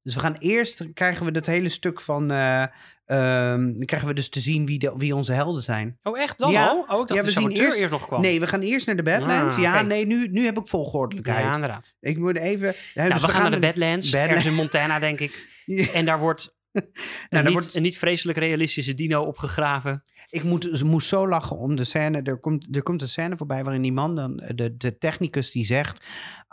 Dus 0.06 0.14
we 0.14 0.20
gaan 0.20 0.36
eerst, 0.40 0.94
krijgen 0.94 1.26
we 1.26 1.32
dat 1.32 1.46
hele 1.46 1.70
stuk 1.70 2.02
van... 2.02 2.28
dan 2.28 3.86
krijgen 3.86 4.08
we 4.08 4.14
dus 4.14 4.30
te 4.30 4.40
zien 4.40 4.66
wie, 4.66 4.80
de, 4.80 4.94
wie 4.98 5.16
onze 5.16 5.32
helden 5.34 5.64
zijn. 5.64 5.98
Oh, 6.04 6.20
echt 6.20 6.38
dan 6.38 6.52
Ja. 6.52 6.68
al? 6.68 6.86
Oh, 6.88 7.02
ik 7.02 7.08
dacht 7.08 7.14
Ja, 7.20 7.22
we 7.26 7.32
zien 7.32 7.50
eerst- 7.52 7.78
eerst 7.78 7.92
nog 7.92 8.08
kwam. 8.08 8.22
Nee, 8.22 8.40
we 8.40 8.48
gaan 8.48 8.62
eerst 8.62 8.86
naar 8.88 8.96
de 8.96 9.04
Badlands. 9.04 9.56
Ah, 9.56 9.62
ja, 9.62 9.76
oké. 9.76 9.84
nee, 9.86 10.06
nu, 10.06 10.28
nu 10.28 10.46
heb 10.46 10.58
ik 10.58 10.64
ja, 10.64 10.70
volgordelijkheid. 10.70 11.56
inderdaad. 11.56 11.94
ik 12.00 12.18
moet 12.18 12.38
even... 12.38 12.68
Ja, 12.68 12.74
Nou, 13.02 13.14
dus 13.14 13.22
we, 13.26 13.32
gaan 13.32 13.42
naar 13.42 13.52
de 13.52 13.60
Badlands, 13.60 14.10
Badlands. 14.10 14.32
ergens 14.32 14.46
in 14.46 14.54
Montana, 14.54 15.00
denk 15.00 15.20
ik. 15.20 15.48
Ja, 15.66 15.92
En 15.94 16.06
daar 16.06 16.20
wordt, 16.20 16.55
nou, 16.76 16.88
dan 17.30 17.44
niet, 17.44 17.54
wordt, 17.54 17.76
een 17.76 17.82
niet 17.82 17.98
vreselijk 17.98 18.38
realistische 18.38 18.94
dino 18.94 19.24
opgegraven. 19.24 20.04
ik 20.30 20.44
moet, 20.44 20.70
ze 20.74 20.86
moest 20.86 21.08
zo 21.08 21.28
lachen 21.28 21.58
om 21.58 21.76
de 21.76 21.84
scène. 21.84 22.22
Er 22.22 22.40
komt, 22.40 22.76
er 22.76 22.84
komt 22.84 23.02
een 23.02 23.08
scène 23.08 23.38
voorbij 23.38 23.64
waarin 23.64 23.82
die 23.82 23.94
man 23.94 24.16
dan, 24.16 24.44
de, 24.56 24.78
de 24.78 24.98
technicus 24.98 25.52
die 25.52 25.66
zegt... 25.66 26.06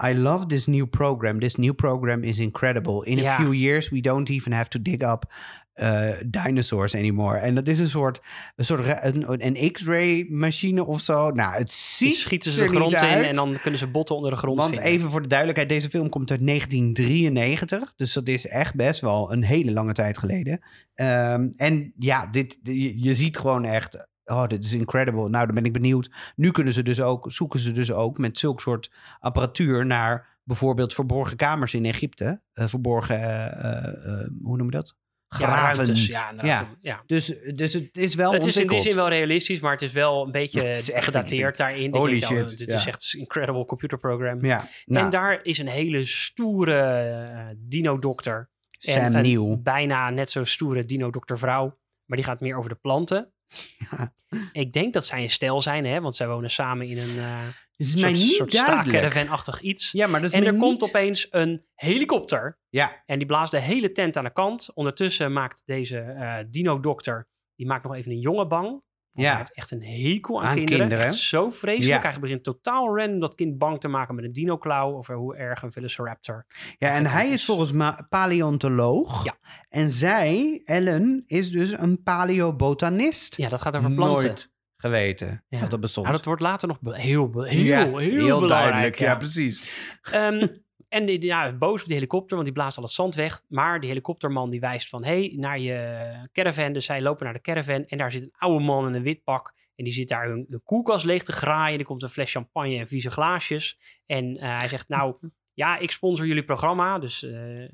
I 0.06 0.18
love 0.18 0.46
this 0.46 0.66
new 0.66 0.88
program. 0.88 1.40
This 1.40 1.54
new 1.54 1.74
program 1.74 2.22
is 2.22 2.38
incredible. 2.38 3.06
In 3.06 3.26
a 3.26 3.36
few 3.36 3.52
years 3.52 3.88
we 3.88 4.00
don't 4.00 4.28
even 4.28 4.52
have 4.52 4.68
to 4.68 4.82
dig 4.82 5.02
up 5.02 5.32
uh, 5.74 6.08
dinosaurs 6.26 6.94
anymore. 6.94 7.38
En 7.38 7.54
dat 7.54 7.68
is 7.68 7.78
een 7.78 7.88
soort, 7.88 8.20
een, 8.56 8.64
soort 8.64 8.86
een, 8.86 9.46
een 9.46 9.72
x-ray 9.72 10.26
machine 10.28 10.86
of 10.86 11.00
zo. 11.00 11.30
Nou, 11.30 11.52
het 11.52 11.66
Die 11.66 12.08
ziet 12.08 12.14
schieten 12.14 12.52
ze 12.52 12.62
er 12.62 12.68
de 12.68 12.74
grond 12.74 12.92
in 12.92 12.98
uit. 12.98 13.26
en 13.26 13.34
dan 13.34 13.56
kunnen 13.62 13.80
ze 13.80 13.86
botten 13.86 14.16
onder 14.16 14.30
de 14.30 14.36
grond 14.36 14.58
Want 14.58 14.74
vinden. 14.74 14.92
even 14.92 15.10
voor 15.10 15.22
de 15.22 15.28
duidelijkheid, 15.28 15.70
deze 15.70 15.88
film 15.90 16.08
komt 16.08 16.30
uit 16.30 16.46
1993. 16.46 17.92
Dus 17.96 18.12
dat 18.12 18.28
is 18.28 18.46
echt 18.46 18.74
best 18.74 19.00
wel 19.00 19.32
een 19.32 19.42
hele 19.44 19.72
lange 19.72 19.92
tijd 19.92 20.18
geleden. 20.18 20.60
Ehm, 20.94 21.48
en 21.56 21.92
ja, 21.98 22.26
dit, 22.26 22.58
je, 22.62 23.02
je 23.02 23.14
ziet 23.14 23.38
gewoon 23.38 23.64
echt... 23.64 24.10
Oh, 24.24 24.46
dit 24.46 24.64
is 24.64 24.72
incredible. 24.72 25.28
Nou, 25.28 25.46
dan 25.46 25.54
ben 25.54 25.64
ik 25.64 25.72
benieuwd. 25.72 26.10
Nu 26.36 26.50
kunnen 26.50 26.72
ze 26.72 26.82
dus 26.82 27.00
ook, 27.00 27.32
zoeken 27.32 27.60
ze 27.60 27.72
dus 27.72 27.92
ook 27.92 28.18
met 28.18 28.38
zulk 28.38 28.60
soort 28.60 28.90
apparatuur 29.18 29.86
naar 29.86 30.38
bijvoorbeeld 30.44 30.94
verborgen 30.94 31.36
kamers 31.36 31.74
in 31.74 31.84
Egypte. 31.84 32.42
Eh, 32.52 32.66
verborgen, 32.66 33.20
eh, 33.22 33.46
eh, 33.46 34.20
eh, 34.20 34.28
hoe 34.42 34.56
noem 34.56 34.66
je 34.66 34.72
dat? 34.72 34.96
Ja, 35.38 35.46
Graven. 35.46 35.74
ruimtes, 35.74 36.06
ja, 36.06 36.30
inderdaad. 36.30 36.66
Ja. 36.80 36.92
ja. 36.92 37.02
Dus, 37.06 37.26
dus 37.54 37.72
het 37.72 37.96
is 37.96 38.14
wel 38.14 38.32
Het 38.32 38.46
is 38.46 38.56
in 38.56 38.66
die 38.66 38.80
zin 38.82 38.94
wel 38.94 39.08
realistisch, 39.08 39.60
maar 39.60 39.72
het 39.72 39.82
is 39.82 39.92
wel 39.92 40.24
een 40.24 40.32
beetje 40.32 40.62
Het 40.66 40.76
is 40.76 40.90
echt- 40.90 41.04
gedateerd 41.04 41.56
daarin. 41.56 41.94
Holy 41.94 42.22
oh, 42.22 42.28
shit, 42.28 42.58
dit 42.58 42.70
ja. 42.70 42.76
is 42.76 42.86
echt 42.86 43.12
een 43.12 43.20
incredible 43.20 43.64
computerprogram. 43.66 44.44
Ja, 44.44 44.68
nou, 44.84 45.04
En 45.04 45.10
daar 45.10 45.40
is 45.42 45.58
een 45.58 45.68
hele 45.68 46.04
stoere 46.04 46.80
eh, 46.80 47.46
dino-dokter. 47.58 48.50
Sam 48.70 49.02
en 49.02 49.12
Neill. 49.12 49.58
bijna 49.62 50.10
net 50.10 50.30
zo 50.30 50.44
stoere 50.44 50.84
dino-dokter 50.84 51.38
vrouw. 51.38 51.78
Maar 52.04 52.16
die 52.16 52.26
gaat 52.26 52.40
meer 52.40 52.56
over 52.56 52.70
de 52.70 52.78
planten. 52.80 53.32
Ja. 53.90 54.12
Ik 54.52 54.72
denk 54.72 54.92
dat 54.92 55.04
zij 55.06 55.22
een 55.22 55.30
stel 55.30 55.62
zijn, 55.62 55.84
hè? 55.84 56.00
want 56.00 56.16
zij 56.16 56.28
wonen 56.28 56.50
samen 56.50 56.86
in 56.86 56.98
een 56.98 57.18
eh 57.18 57.38
Het 57.84 57.94
is 57.94 58.00
soort, 58.00 58.12
mij 58.12 58.20
niet 58.22 58.34
soort 58.34 58.52
duidelijk. 58.52 58.86
straatcaravan-achtig 58.88 59.60
iets. 59.60 59.90
Ja, 59.92 60.06
maar 60.06 60.20
dat 60.20 60.30
is 60.30 60.36
en 60.36 60.44
er 60.46 60.56
komt 60.56 60.80
niet- 60.80 60.82
opeens 60.88 61.26
een 61.30 61.64
helikopter. 61.74 62.58
Ja, 62.68 63.02
En 63.06 63.18
die 63.18 63.26
blaast 63.26 63.50
de 63.50 63.60
hele 63.60 63.92
tent 63.92 64.16
aan 64.16 64.24
de 64.24 64.32
kant. 64.32 64.70
Ondertussen 64.74 65.32
maakt 65.32 65.62
deze 65.66 65.98
eh, 65.98 66.34
dino-dokter, 66.50 67.28
die 67.56 67.66
maakt 67.66 67.84
nog 67.84 67.94
even 67.94 68.10
een 68.12 68.18
jongen 68.18 68.48
bang. 68.48 68.82
Want 69.12 69.26
Ja. 69.26 69.32
Hij 69.32 69.38
heeft 69.42 69.54
echt 69.56 69.70
een 69.70 69.82
hekel 69.84 70.40
aan, 70.42 70.46
Aan 70.48 70.54
kinderen. 70.54 70.80
kinderen. 70.80 71.06
Echt 71.06 71.14
zo 71.16 71.50
vreselijk. 71.50 72.02
Ja. 72.02 72.10
Hij 72.10 72.20
begint 72.20 72.44
totaal 72.44 72.96
random 72.98 73.20
dat 73.20 73.34
kind 73.34 73.58
bang 73.58 73.80
te 73.80 73.88
maken 73.88 74.14
met 74.14 74.24
een 74.24 74.32
dino-klauw. 74.32 74.92
Of 74.96 75.06
hoe 75.06 75.36
erg 75.36 75.62
een 75.62 75.72
Velociraptor. 75.72 76.46
Ja, 76.78 76.94
en 76.94 77.06
hij 77.06 77.26
is- 77.26 77.32
is 77.34 77.44
volgens 77.44 77.72
mij 77.72 78.04
paleontoloog. 78.08 79.24
Ja. 79.24 79.36
En 79.68 79.90
zij, 79.90 80.60
Ellen, 80.64 81.22
is 81.26 81.50
dus 81.50 81.72
een 81.78 82.02
paleobotanist. 82.02 83.36
Ja, 83.36 83.48
dat 83.48 83.60
gaat 83.60 83.76
over 83.76 83.94
planten. 83.94 84.26
Nooit 84.26 84.50
geweten 84.82 85.44
Ja. 85.48 85.60
dat 85.60 85.70
dat 85.70 85.80
bestond. 85.80 86.06
Nou, 86.06 86.16
dat 86.16 86.26
wordt 86.26 86.42
later 86.42 86.68
nog 86.68 86.78
heel, 86.82 87.42
heel, 87.42 87.64
Ja, 87.64 87.96
heel, 87.96 88.46
duidelijk. 88.46 88.98
Ja, 88.98 89.06
ja. 89.06 89.16
precies. 89.16 89.64
Ehm, 90.02 90.46
en 90.88 91.06
die, 91.06 91.22
ja, 91.22 91.52
boos 91.52 91.80
op 91.80 91.86
die 91.86 91.94
helikopter, 91.94 92.34
want 92.34 92.44
die 92.44 92.52
blaast 92.54 92.76
al 92.76 92.82
het 92.82 92.92
zand 92.92 93.14
weg. 93.14 93.40
Maar 93.48 93.80
die 93.80 93.88
helikopterman 93.88 94.50
die 94.50 94.60
wijst 94.60 94.88
van, 94.88 95.04
hey, 95.04 95.34
naar 95.36 95.58
je 95.58 96.28
caravan. 96.32 96.72
Dus 96.72 96.84
zij 96.84 97.02
lopen 97.02 97.24
naar 97.24 97.34
de 97.34 97.40
caravan 97.40 97.84
en 97.86 97.98
daar 97.98 98.12
zit 98.12 98.22
een 98.22 98.32
oude 98.38 98.64
man 98.64 98.86
in 98.86 98.94
een 98.94 99.02
wit 99.02 99.24
pak. 99.24 99.52
En 99.74 99.84
die 99.84 99.92
zit 99.92 100.08
daar 100.08 100.28
hun, 100.28 100.46
hun 100.48 100.62
koelkast 100.62 101.04
leeg 101.04 101.22
te 101.22 101.32
graaien. 101.32 101.78
Er 101.78 101.84
komt 101.84 102.02
een 102.02 102.08
fles 102.08 102.30
champagne 102.30 102.78
en 102.78 102.88
vieze 102.88 103.10
glaasjes. 103.10 103.78
En 104.06 104.36
eh, 104.36 104.58
hij 104.58 104.68
zegt, 104.68 104.88
nou, 104.88 105.16
ja, 105.62 105.78
ik 105.78 105.90
sponsor 105.90 106.26
jullie 106.26 106.44
programma. 106.44 106.98
Dus 106.98 107.22
eh, 107.22 107.64
eh, 107.64 107.70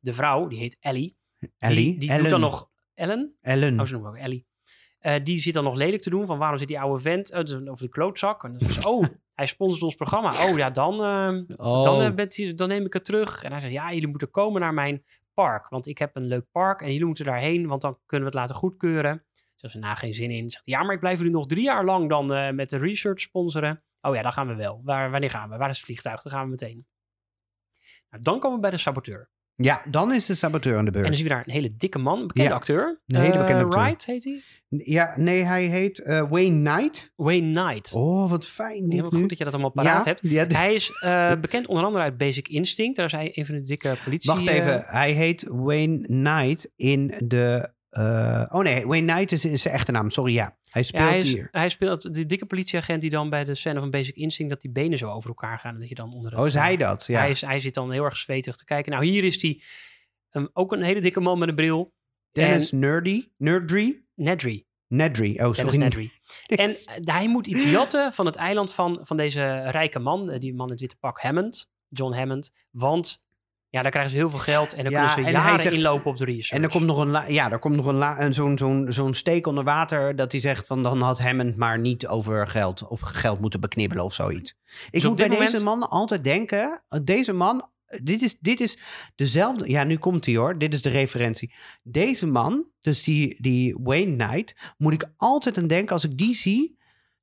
de 0.00 0.12
vrouw, 0.12 0.46
die 0.46 0.58
heet 0.58 0.76
Ellie. 0.80 1.16
Ellie? 1.58 1.98
Die, 1.98 2.08
die 2.08 2.18
doet 2.18 2.30
dan 2.30 2.40
nog... 2.40 2.70
Ellen? 2.94 3.36
Ellen. 3.40 3.80
Oh, 3.80 3.86
ze 3.86 3.92
noemen 3.92 4.10
ook 4.10 4.16
Ellie. 4.16 4.46
Eh, 5.02 5.24
die 5.24 5.38
zit 5.38 5.54
dan 5.54 5.64
nog 5.64 5.74
lelijk 5.74 6.02
te 6.02 6.10
doen 6.10 6.26
van 6.26 6.38
waarom 6.38 6.58
zit 6.58 6.68
die 6.68 6.80
oude 6.80 7.02
vent, 7.02 7.30
eh, 7.30 7.44
de- 7.44 7.70
of 7.70 7.78
die 7.78 7.88
klootzak. 7.88 8.44
En 8.44 8.50
dan 8.52 8.68
zegt 8.68 8.82
ze, 8.82 8.88
oh, 8.88 9.04
hij 9.34 9.46
sponsort 9.46 9.82
ons 9.82 9.94
programma. 9.94 10.28
Oh 10.50 10.56
ja, 10.56 10.70
dan, 10.70 11.02
ehm, 11.04 11.44
oh. 11.56 11.82
dan, 11.82 12.02
eh, 12.02 12.14
bent 12.14 12.38
u, 12.38 12.54
dan 12.54 12.68
neem 12.68 12.84
ik 12.86 12.92
het 12.92 13.04
terug. 13.04 13.42
En 13.42 13.50
hij 13.50 13.60
zegt, 13.60 13.72
ja, 13.72 13.92
jullie 13.92 14.08
moeten 14.08 14.30
komen 14.30 14.60
naar 14.60 14.74
mijn 14.74 15.04
park. 15.34 15.68
Want 15.68 15.86
ik 15.86 15.98
heb 15.98 16.16
een 16.16 16.26
leuk 16.26 16.44
park 16.52 16.80
en 16.80 16.90
jullie 16.92 17.06
moeten 17.06 17.24
daarheen, 17.24 17.66
want 17.66 17.82
dan 17.82 17.98
kunnen 18.06 18.28
we 18.30 18.34
het 18.38 18.40
laten 18.48 18.60
goedkeuren. 18.62 19.24
Zegt 19.54 19.72
ze, 19.74 19.78
nou, 19.80 19.96
geen 19.96 20.14
zin 20.14 20.30
in. 20.30 20.50
Zegt, 20.50 20.66
ja, 20.66 20.82
maar 20.82 20.94
ik 20.94 21.00
blijf 21.00 21.18
jullie 21.18 21.32
nog 21.32 21.46
drie 21.46 21.64
jaar 21.64 21.84
lang 21.84 22.08
dan 22.08 22.32
eh, 22.34 22.50
met 22.50 22.70
de 22.70 22.78
research 22.78 23.20
sponsoren. 23.20 23.82
Oh 24.00 24.14
ja, 24.14 24.22
dan 24.22 24.32
gaan 24.32 24.46
we 24.48 24.54
wel. 24.54 24.80
Waar, 24.84 25.10
wanneer 25.10 25.30
gaan 25.30 25.50
we? 25.50 25.56
Waar 25.56 25.68
is 25.70 25.76
het 25.76 25.84
vliegtuig? 25.86 26.22
Dan 26.22 26.32
gaan 26.32 26.44
we 26.44 26.50
meteen. 26.50 26.86
Nou, 28.10 28.22
dan 28.22 28.38
komen 28.38 28.54
we 28.56 28.62
bij 28.62 28.70
de 28.70 28.76
saboteur. 28.76 29.30
Ja, 29.64 29.82
dan 29.90 30.12
is 30.12 30.26
de 30.26 30.34
saboteur 30.34 30.76
aan 30.78 30.84
de 30.84 30.86
En 30.86 30.92
dan 30.92 31.02
beurt. 31.02 31.14
zien 31.14 31.24
we 31.24 31.30
daar 31.32 31.42
een 31.46 31.52
hele 31.52 31.74
dikke 31.76 31.98
man, 31.98 32.26
bekende 32.26 32.48
Ja, 32.50 32.54
acteur. 32.56 33.00
een 33.06 33.20
hele 33.20 33.32
Eh, 33.32 33.38
bekende 33.40 33.64
acteur. 33.64 33.82
Wright 33.82 34.04
heet 34.06 34.24
hij? 34.24 34.42
Ja, 34.68 35.12
nee, 35.16 35.42
hij 35.42 35.64
heet 35.64 35.98
eh, 36.02 36.30
Wayne 36.30 36.70
Knight. 36.70 37.12
Wayne 37.16 37.52
Knight. 37.60 37.92
Oh, 37.94 38.30
wat 38.30 38.46
fijn 38.46 38.82
Ja, 38.82 38.88
dit 38.88 39.00
wat 39.00 39.12
nu. 39.12 39.20
goed 39.20 39.28
dat 39.28 39.38
je 39.38 39.44
dat 39.44 39.52
allemaal 39.52 39.70
paraat 39.72 40.04
ja, 40.04 40.16
hebt. 40.20 40.52
Hij 40.56 40.74
is 40.74 40.90
eh, 41.02 41.32
bekend 41.40 41.66
onder 41.66 41.84
andere 41.84 42.04
uit 42.04 42.16
Basic 42.16 42.48
Instinct. 42.48 42.96
Daar 42.96 43.06
is 43.06 43.12
hij 43.12 43.30
een 43.34 43.46
van 43.46 43.54
de 43.54 43.62
dikke 43.62 43.96
politie... 44.04 44.30
Wacht 44.32 44.48
eh, 44.48 44.54
even, 44.54 44.82
hij 44.86 45.12
heet 45.12 45.46
Wayne 45.48 46.00
Knight 46.06 46.72
in 46.76 47.14
de... 47.26 47.72
eh, 47.92 48.44
oh 48.48 48.62
nee, 48.62 48.86
Wayne 48.86 49.12
Knight 49.12 49.32
is, 49.32 49.44
is 49.44 49.62
zijn 49.62 49.74
echte 49.74 49.92
naam. 49.92 50.10
Sorry, 50.10 50.32
ja. 50.32 50.56
Hij 50.70 50.82
ja, 50.82 50.88
speelt 50.88 51.08
hij, 51.08 51.16
is, 51.16 51.32
hier. 51.32 51.48
hij 51.50 51.68
speelt 51.68 52.14
de 52.14 52.26
dikke 52.26 52.46
politieagent 52.46 53.00
die 53.00 53.10
dan 53.10 53.30
bij 53.30 53.44
de 53.44 53.54
scène 53.54 53.80
van 53.80 53.90
Basic 53.90 54.16
Instinct... 54.16 54.52
dat 54.52 54.60
die 54.60 54.70
benen 54.70 54.98
zo 54.98 55.10
over 55.10 55.28
elkaar 55.28 55.58
gaan 55.58 55.74
en 55.74 55.80
dat 55.80 55.88
je 55.88 55.94
dan 55.94 56.12
onder. 56.12 56.38
Oh, 56.38 56.46
is 56.46 56.54
hij 56.54 56.76
dat? 56.76 57.06
Ja. 57.06 57.18
Hij, 57.20 57.30
is, 57.30 57.40
hij 57.40 57.60
zit 57.60 57.74
dan 57.74 57.90
heel 57.92 58.04
erg 58.04 58.16
zweterig 58.16 58.56
te 58.56 58.64
kijken. 58.64 58.92
Nou, 58.92 59.04
hier 59.04 59.24
is 59.24 59.42
hij 59.42 59.62
um, 60.32 60.48
ook 60.52 60.72
een 60.72 60.82
hele 60.82 61.00
dikke 61.00 61.20
man 61.20 61.38
met 61.38 61.48
een 61.48 61.54
bril. 61.54 61.94
Dennis 62.32 62.72
Nerdy? 62.72 63.28
Nerdry? 63.36 64.02
Nedry. 64.14 64.66
Nedry. 64.86 65.38
Oh, 65.40 65.52
sorry. 65.52 65.76
Nedry. 65.76 66.10
En 66.46 66.68
eh, 66.68 67.14
hij 67.14 67.28
moet 67.28 67.46
iets 67.46 67.70
jatten 67.70 68.12
van 68.12 68.26
het 68.26 68.36
eiland 68.36 68.72
van, 68.72 68.98
van 69.02 69.16
deze 69.16 69.62
rijke 69.70 69.98
man. 69.98 70.30
eh, 70.30 70.40
Die 70.40 70.54
man 70.54 70.66
in 70.66 70.72
het 70.72 70.80
witte 70.80 70.96
pak, 70.96 71.20
Hammond. 71.20 71.70
John 71.88 72.14
Hammond. 72.14 72.52
Want 72.70 73.24
ja, 73.72 73.82
daar 73.82 73.90
krijgen 73.90 74.10
ze 74.12 74.16
heel 74.16 74.30
veel 74.30 74.38
geld 74.38 74.74
en 74.74 74.82
dan 74.84 74.92
Ja, 74.92 75.14
kunnen 75.14 75.24
ze 75.32 75.38
jaren 75.38 75.60
zegt- 75.60 75.74
inlopen 75.74 76.10
op 76.10 76.16
de 76.16 76.24
research. 76.24 76.50
En 76.50 76.62
er 76.62 76.68
komt 76.68 76.86
nog 76.86 76.98
een, 76.98 77.32
ja, 77.32 77.50
er 77.50 77.58
komt 77.58 77.76
nog 77.76 77.86
een, 77.86 78.34
zo'n 78.34 78.58
zo'n 78.58 78.86
zo'n 78.92 79.14
steek 79.14 79.46
onder 79.46 79.64
water 79.64 80.16
dat 80.16 80.32
hij 80.32 80.40
zegt 80.40 80.66
van 80.66 80.82
dan 80.82 81.00
had 81.00 81.18
Hammond 81.20 81.56
maar 81.56 81.78
niet 81.78 82.06
over 82.06 82.48
geld 82.48 82.88
of 82.88 83.00
geld 83.00 83.40
moeten 83.40 83.60
beknibbelen 83.60 84.04
of 84.04 84.14
zoiets. 84.14 84.50
Ik 84.50 84.92
Dus 84.92 85.04
moet 85.04 85.16
bij 85.16 85.28
deze 85.28 85.62
man 85.62 85.88
altijd 85.88 86.24
denken, 86.24 86.82
deze 87.04 87.32
man, 87.32 87.68
dit 88.02 88.22
is, 88.22 88.38
dit 88.40 88.60
is 88.60 88.78
dezelfde, 89.14 89.70
ja 89.70 89.84
nu 89.84 89.96
komt 89.96 90.26
hij 90.26 90.34
hoor, 90.36 90.58
dit 90.58 90.72
is 90.74 90.82
de 90.82 90.88
referentie. 90.90 91.54
Deze 91.82 92.26
man, 92.26 92.64
dus 92.80 93.02
die, 93.02 93.36
die 93.40 93.76
Wayne 93.82 94.16
Knight, 94.26 94.54
moet 94.78 94.92
ik 94.92 95.04
altijd 95.16 95.58
aan 95.58 95.66
denken 95.66 95.92
als 95.94 96.04
ik 96.04 96.18
die 96.18 96.34
zie, 96.34 96.78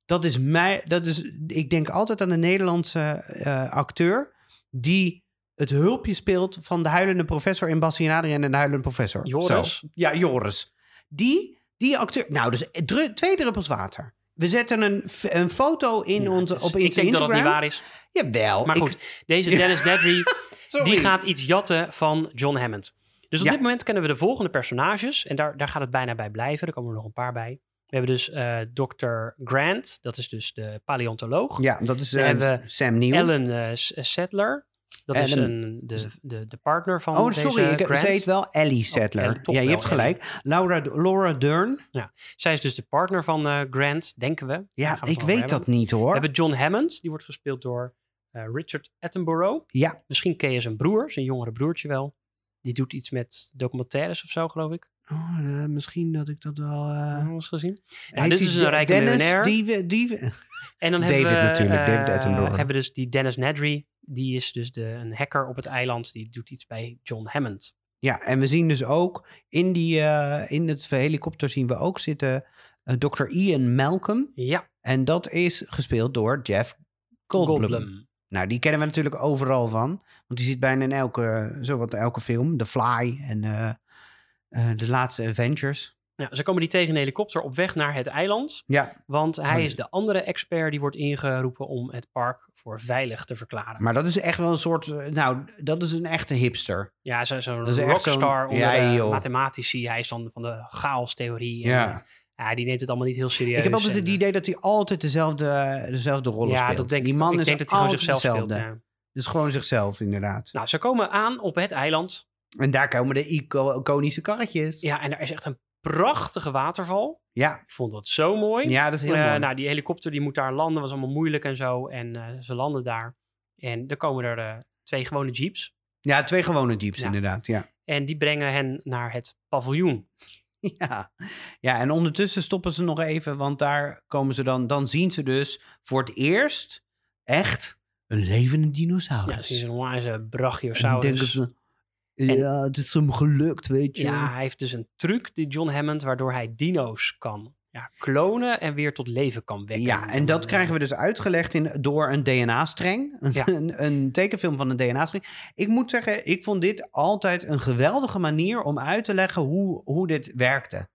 dat 0.06 0.24
is 0.24 0.38
mij, 0.38 0.82
dat 0.86 1.06
is, 1.06 1.22
ik 1.46 1.70
denk 1.70 1.88
altijd 1.88 2.20
aan 2.22 2.30
een 2.30 2.40
Nederlandse 2.40 3.00
eh, 3.00 3.70
acteur 3.72 4.32
die 4.70 5.24
het 5.60 5.70
hulpje 5.70 6.14
speelt 6.14 6.58
van 6.60 6.82
de 6.82 6.88
huilende 6.88 7.24
professor 7.24 7.68
in 7.68 7.78
Bassie 7.78 8.08
en 8.08 8.16
Adriaan 8.16 8.42
en 8.42 8.50
de 8.50 8.56
huilende 8.56 8.82
professor. 8.82 9.26
Joris? 9.26 9.78
Zo. 9.78 9.86
Ja, 9.94 10.14
Joris. 10.14 10.74
Die, 11.08 11.58
die 11.76 11.98
acteur... 11.98 12.24
Nou, 12.28 12.50
dus 12.50 12.64
dru- 12.84 13.12
twee 13.14 13.36
druppels 13.36 13.68
water. 13.68 14.14
We 14.32 14.48
zetten 14.48 14.80
een, 14.82 15.04
een 15.22 15.50
foto 15.50 16.00
in 16.00 16.22
Ja, 16.22 16.30
onze, 16.30 16.54
op 16.60 16.74
ik 16.76 16.82
Insta- 16.82 17.02
denk 17.02 17.12
dat 17.16 17.20
het 17.28 17.30
Instagram. 17.30 17.34
niet 17.34 17.44
waar 17.44 17.64
is. 17.64 17.82
Jawel. 18.12 18.64
Maar 18.64 18.76
ik- 18.76 18.82
goed, 18.82 18.98
deze 19.26 19.50
Dennis 19.56 19.84
Nedry, 19.84 20.22
die 20.84 20.98
gaat 20.98 21.24
iets 21.24 21.46
jatten 21.46 21.92
van 21.92 22.30
John 22.34 22.56
Hammond. 22.56 22.92
Dus 23.28 23.40
op 23.40 23.46
Ja. 23.46 23.52
dit 23.52 23.60
moment 23.60 23.82
kennen 23.82 24.02
we 24.02 24.08
de 24.08 24.16
volgende 24.16 24.50
personages. 24.50 25.26
En 25.26 25.36
daar, 25.36 25.56
daar 25.56 25.68
gaat 25.68 25.80
het 25.82 25.90
bijna 25.90 26.14
bij 26.14 26.30
blijven. 26.30 26.66
Er 26.66 26.72
komen 26.72 26.90
er 26.90 26.96
nog 26.96 27.04
een 27.04 27.12
paar 27.12 27.32
bij. 27.32 27.60
We 27.86 27.96
hebben 27.96 28.14
dus 28.14 28.30
eh 28.30 28.58
Dr. 28.74 29.42
Grant. 29.44 29.98
Dat 30.02 30.16
is 30.18 30.28
dus 30.28 30.52
de 30.52 30.80
paleontoloog. 30.84 31.62
Ja, 31.62 31.78
dat 31.82 32.00
is 32.00 32.12
We 32.12 32.20
hebben 32.20 32.62
Sam 32.66 32.98
Neill. 32.98 33.14
Ellen 33.14 33.68
eh, 33.68 33.70
Settler. 34.02 34.66
Dat 35.14 35.24
is 35.24 35.34
een, 35.34 35.80
de, 35.82 36.06
de, 36.22 36.46
de 36.46 36.56
partner 36.56 37.02
van 37.02 37.16
Oh, 37.16 37.26
deze 37.26 37.40
sorry. 37.40 37.62
Ik, 37.64 37.84
Grant. 37.84 38.00
ze 38.00 38.06
heet 38.06 38.24
wel 38.24 38.50
Ellie 38.50 38.84
Settler. 38.84 39.24
Ellie, 39.24 39.40
toch 39.40 39.54
ja, 39.54 39.60
je 39.60 39.68
hebt 39.70 39.84
gelijk. 39.84 40.40
Laura, 40.42 40.80
Laura 40.92 41.32
Dern. 41.32 41.80
Zij 42.36 42.52
is 42.52 42.60
dus 42.60 42.74
de 42.74 42.82
partner 42.82 43.24
van 43.24 43.46
eh, 43.48 43.60
Grant, 43.70 44.20
denken 44.20 44.46
we. 44.46 44.64
Ja, 44.74 44.98
we 45.00 45.10
ik 45.10 45.20
weet 45.20 45.38
hebben. 45.38 45.58
dat 45.58 45.66
niet 45.66 45.90
We 45.90 45.96
hoor. 45.96 46.12
hebben 46.12 46.30
John 46.30 46.52
Hammond. 46.52 47.00
Die 47.00 47.10
wordt 47.10 47.24
gespeeld 47.24 47.62
door 47.62 47.94
eh, 48.30 48.44
Richard 48.52 48.90
Attenborough. 48.98 49.64
Ja. 49.66 50.02
Misschien 50.06 50.36
ken 50.36 50.50
je 50.52 50.60
zijn 50.60 50.76
broer, 50.76 51.12
zijn 51.12 51.24
jongere 51.24 51.52
broertje 51.52 51.88
wel. 51.88 52.16
Die 52.60 52.74
doet 52.74 52.92
iets 52.92 53.10
met 53.10 53.50
documentaires 53.54 54.24
of 54.24 54.30
zo, 54.30 54.48
geloof 54.48 54.72
ik. 54.72 54.89
Oh, 55.12 55.38
eh, 55.38 55.66
misschien 55.66 56.12
dat 56.12 56.28
ik 56.28 56.40
dat 56.40 56.58
wel... 56.58 56.94
eens 57.28 57.48
gezien? 57.48 57.80
heet 58.10 58.28
dit 58.30 58.40
is 58.40 58.54
een 58.54 58.70
rijke 58.70 58.92
Dennis 58.92 59.10
miljonair. 59.10 59.42
Dieven, 59.42 59.88
Dieven. 59.88 60.32
En 60.78 60.90
dan 60.90 61.00
David 61.06 61.14
hebben 61.14 61.34
we, 61.34 61.46
natuurlijk, 61.46 61.86
David 61.86 62.08
eh, 62.08 62.14
Attenborough. 62.14 62.56
hebben 62.56 62.74
we 62.74 62.80
dus 62.80 62.92
die 62.92 63.08
Dennis 63.08 63.36
Nedry. 63.36 63.86
Die 64.00 64.36
is 64.36 64.52
dus 64.52 64.72
de, 64.72 64.84
een 64.84 65.14
hacker 65.14 65.48
op 65.48 65.56
het 65.56 65.66
eiland. 65.66 66.12
Die 66.12 66.30
doet 66.30 66.50
iets 66.50 66.66
bij 66.66 66.98
John 67.02 67.26
Hammond. 67.26 67.74
Ja, 67.98 68.20
en 68.20 68.38
we 68.38 68.46
zien 68.46 68.68
dus 68.68 68.84
ook 68.84 69.28
in, 69.48 69.72
die, 69.72 69.96
in 70.48 70.68
het 70.68 70.88
helikopter 70.88 71.48
zien 71.48 71.66
we 71.66 71.76
ook 71.76 71.98
zitten 71.98 72.44
Dr. 72.98 73.26
Ian 73.26 73.74
Malcolm. 73.74 74.30
Ja, 74.34 74.68
En 74.80 75.04
dat 75.04 75.30
is 75.30 75.64
gespeeld 75.66 76.14
door 76.14 76.40
Jeff 76.42 76.76
Goldblum. 77.26 77.60
Goldblum. 77.60 78.08
Nou, 78.28 78.46
die 78.46 78.58
kennen 78.58 78.80
we 78.80 78.86
natuurlijk 78.86 79.22
overal 79.22 79.68
van. 79.68 79.88
Want 80.26 80.40
die 80.40 80.48
zit 80.48 80.60
bijna 80.60 80.84
in 80.84 80.92
elke, 80.92 81.56
zowat 81.60 81.94
elke 81.94 82.20
film. 82.20 82.56
The 82.56 82.66
Fly 82.66 83.20
en 83.28 83.44
de 84.76 84.88
laatste 84.88 85.26
Avengers. 85.28 85.98
Ja, 86.14 86.28
ze 86.32 86.42
komen 86.42 86.60
die 86.60 86.70
tegen 86.70 86.90
een 86.90 86.96
helikopter 86.96 87.40
op 87.40 87.56
weg 87.56 87.74
naar 87.74 87.94
het 87.94 88.06
eiland. 88.06 88.62
Ja, 88.66 88.92
Want 89.06 89.36
hij 89.36 89.56
Oh, 89.58 89.62
is 89.64 89.76
de 89.76 89.90
andere 89.90 90.20
expert 90.20 90.70
die 90.70 90.80
wordt 90.80 90.96
ingeroepen 90.96 91.66
om 91.68 91.90
het 91.90 92.08
park 92.12 92.48
voor 92.54 92.80
veilig 92.80 93.24
te 93.24 93.36
verklaren. 93.36 93.82
maar 93.82 93.94
dat 93.94 94.06
is 94.06 94.18
echt 94.20 94.38
wel 94.38 94.50
een 94.50 94.58
soort... 94.58 94.86
eh, 94.86 95.06
Nou, 95.06 95.38
dat 95.56 95.82
is 95.82 95.92
een 95.92 96.06
echte 96.06 96.34
hipster. 96.34 96.92
ja, 97.02 97.24
zo- 97.24 97.40
zo'n 97.40 97.72
zo'n- 97.72 97.84
rockstar 97.84 98.46
onder 98.46 98.58
Ja, 98.82 99.04
mathematici. 99.08 99.88
Hij 99.88 99.98
is 99.98 100.08
dan 100.08 100.30
van 100.32 100.42
de 100.42 100.64
chaostheorie. 100.68 101.64
En, 101.64 101.70
Ja. 101.70 101.94
eh, 101.94 102.00
ja, 102.46 102.54
die 102.54 102.64
neemt 102.66 102.80
het 102.80 102.88
allemaal 102.88 103.06
niet 103.08 103.16
heel 103.16 103.28
serieus. 103.28 103.58
Ik 103.58 103.64
heb 103.64 103.72
altijd 103.72 103.92
en, 103.92 103.98
het 103.98 104.06
eh, 104.08 104.14
idee 104.14 104.32
dat 104.32 104.46
hij 104.46 104.56
altijd 104.56 105.00
dezelfde, 105.00 105.86
dezelfde 105.90 106.30
rollen 106.30 106.52
ja, 106.54 106.62
speelt. 106.62 106.76
dat 106.76 106.88
denk 106.88 107.04
die 107.04 107.14
man 107.14 107.32
ik 107.32 107.38
is 107.40 107.46
denk 107.46 107.58
dat 107.58 107.70
hij 107.70 107.78
gewoon 107.78 107.92
altijd 107.92 108.10
zichzelf 108.10 108.34
hetzelfde. 108.34 108.64
speelt. 108.64 108.74
ja. 108.82 108.88
Dus 109.12 109.26
gewoon 109.26 109.50
zichzelf, 109.50 110.00
inderdaad. 110.00 110.48
Nou, 110.52 110.66
ze 110.66 110.78
komen 110.78 111.10
aan 111.10 111.40
op 111.40 111.54
het 111.54 111.72
eiland. 111.72 112.28
En 112.58 112.70
daar 112.70 112.88
komen 112.88 113.14
de 113.14 113.26
ico- 113.28 113.78
iconische 113.80 114.20
karretjes. 114.20 114.80
Ja, 114.80 115.00
en 115.02 115.12
er 115.12 115.20
is 115.20 115.30
echt 115.30 115.44
een 115.44 115.58
prachtige 115.80 116.50
waterval. 116.50 117.22
Ja, 117.32 117.54
Ik 117.60 117.70
vond 117.70 117.92
dat 117.92 118.06
zo 118.06 118.36
mooi. 118.36 118.68
ja 118.68 118.84
dat 118.84 118.94
is 118.94 119.02
heel 119.04 119.14
Eh, 119.14 119.26
mooi. 119.26 119.38
Nou, 119.38 119.54
die 119.54 119.66
helikopter 119.66 120.10
die 120.10 120.20
moet 120.20 120.34
daar 120.34 120.52
landen. 120.52 120.82
was 120.82 120.90
allemaal 120.90 121.10
moeilijk 121.10 121.44
en 121.44 121.56
zo. 121.56 121.86
En 121.88 122.16
eh, 122.16 122.40
ze 122.40 122.54
landen 122.54 122.84
daar. 122.84 123.16
En 123.56 123.86
er 123.88 123.96
komen 123.96 124.24
er 124.24 124.38
eh, 124.38 124.58
twee 124.82 125.04
gewone 125.04 125.30
jeeps. 125.30 125.74
Ja, 126.00 126.24
twee 126.24 126.42
gewone 126.42 126.76
jeeps 126.76 126.98
Ja. 126.98 127.06
inderdaad, 127.06 127.46
ja. 127.46 127.66
En 127.84 128.04
die 128.04 128.16
brengen 128.16 128.52
hen 128.52 128.80
naar 128.84 129.12
het 129.12 129.36
paviljoen. 129.48 130.08
Ja. 130.78 131.12
ja, 131.60 131.78
en 131.80 131.90
ondertussen 131.90 132.42
stoppen 132.42 132.72
ze 132.72 132.82
nog 132.82 133.00
even, 133.00 133.36
want 133.36 133.58
daar 133.58 134.02
komen 134.06 134.34
ze 134.34 134.42
dan, 134.42 134.66
dan 134.66 134.88
zien 134.88 135.10
ze 135.10 135.22
dus 135.22 135.60
voor 135.82 136.00
het 136.00 136.16
eerst 136.16 136.84
echt 137.24 137.78
een 138.06 138.18
levende 138.18 138.66
Ja, 138.66 138.72
dinosaurus. 138.72 139.36
dat 139.36 139.44
is 139.50 139.62
een 139.62 140.02
dan 140.02 140.28
brachiosaurus. 140.28 141.02
denken 141.10 141.26
ze, 141.26 141.52
ja, 142.24 142.62
het 142.62 142.76
is 142.76 142.94
hem 142.94 143.12
gelukt, 143.12 143.66
weet 143.66 143.96
je. 143.96 144.02
Ja, 144.02 144.32
hij 144.32 144.42
heeft 144.42 144.58
dus 144.58 144.72
een 144.72 144.88
truc, 144.96 145.34
die 145.34 145.46
John 145.46 145.70
Hammond, 145.70 146.02
waardoor 146.02 146.32
hij 146.32 146.52
dino's 146.56 147.16
kan 147.18 147.54
ja, 147.70 147.90
klonen 147.98 148.60
en 148.60 148.74
weer 148.74 148.94
tot 148.94 149.06
leven 149.06 149.44
kan 149.44 149.66
wekken. 149.66 149.86
Ja, 149.86 150.12
en 150.12 150.24
dat 150.24 150.46
krijgen 150.46 150.72
we 150.72 150.78
dus 150.78 150.94
uitgelegd 150.94 151.54
in, 151.54 151.70
door 151.80 152.12
een 152.12 152.22
DNA-streng. 152.22 153.16
Ja. 153.32 153.48
een, 153.48 153.84
een 153.84 154.12
tekenfilm 154.12 154.56
van 154.56 154.70
een 154.70 154.76
DNA-streng. 154.76 155.24
Ik 155.54 155.68
moet 155.68 155.90
zeggen, 155.90 156.26
ik 156.26 156.44
vond 156.44 156.60
dit 156.60 156.88
altijd 156.90 157.42
een 157.42 157.60
geweldige 157.60 158.18
manier 158.18 158.62
om 158.62 158.78
uit 158.78 159.04
te 159.04 159.14
leggen 159.14 159.42
hoe, 159.42 159.82
hoe 159.84 160.06
dit 160.06 160.32
werkte. 160.36 160.88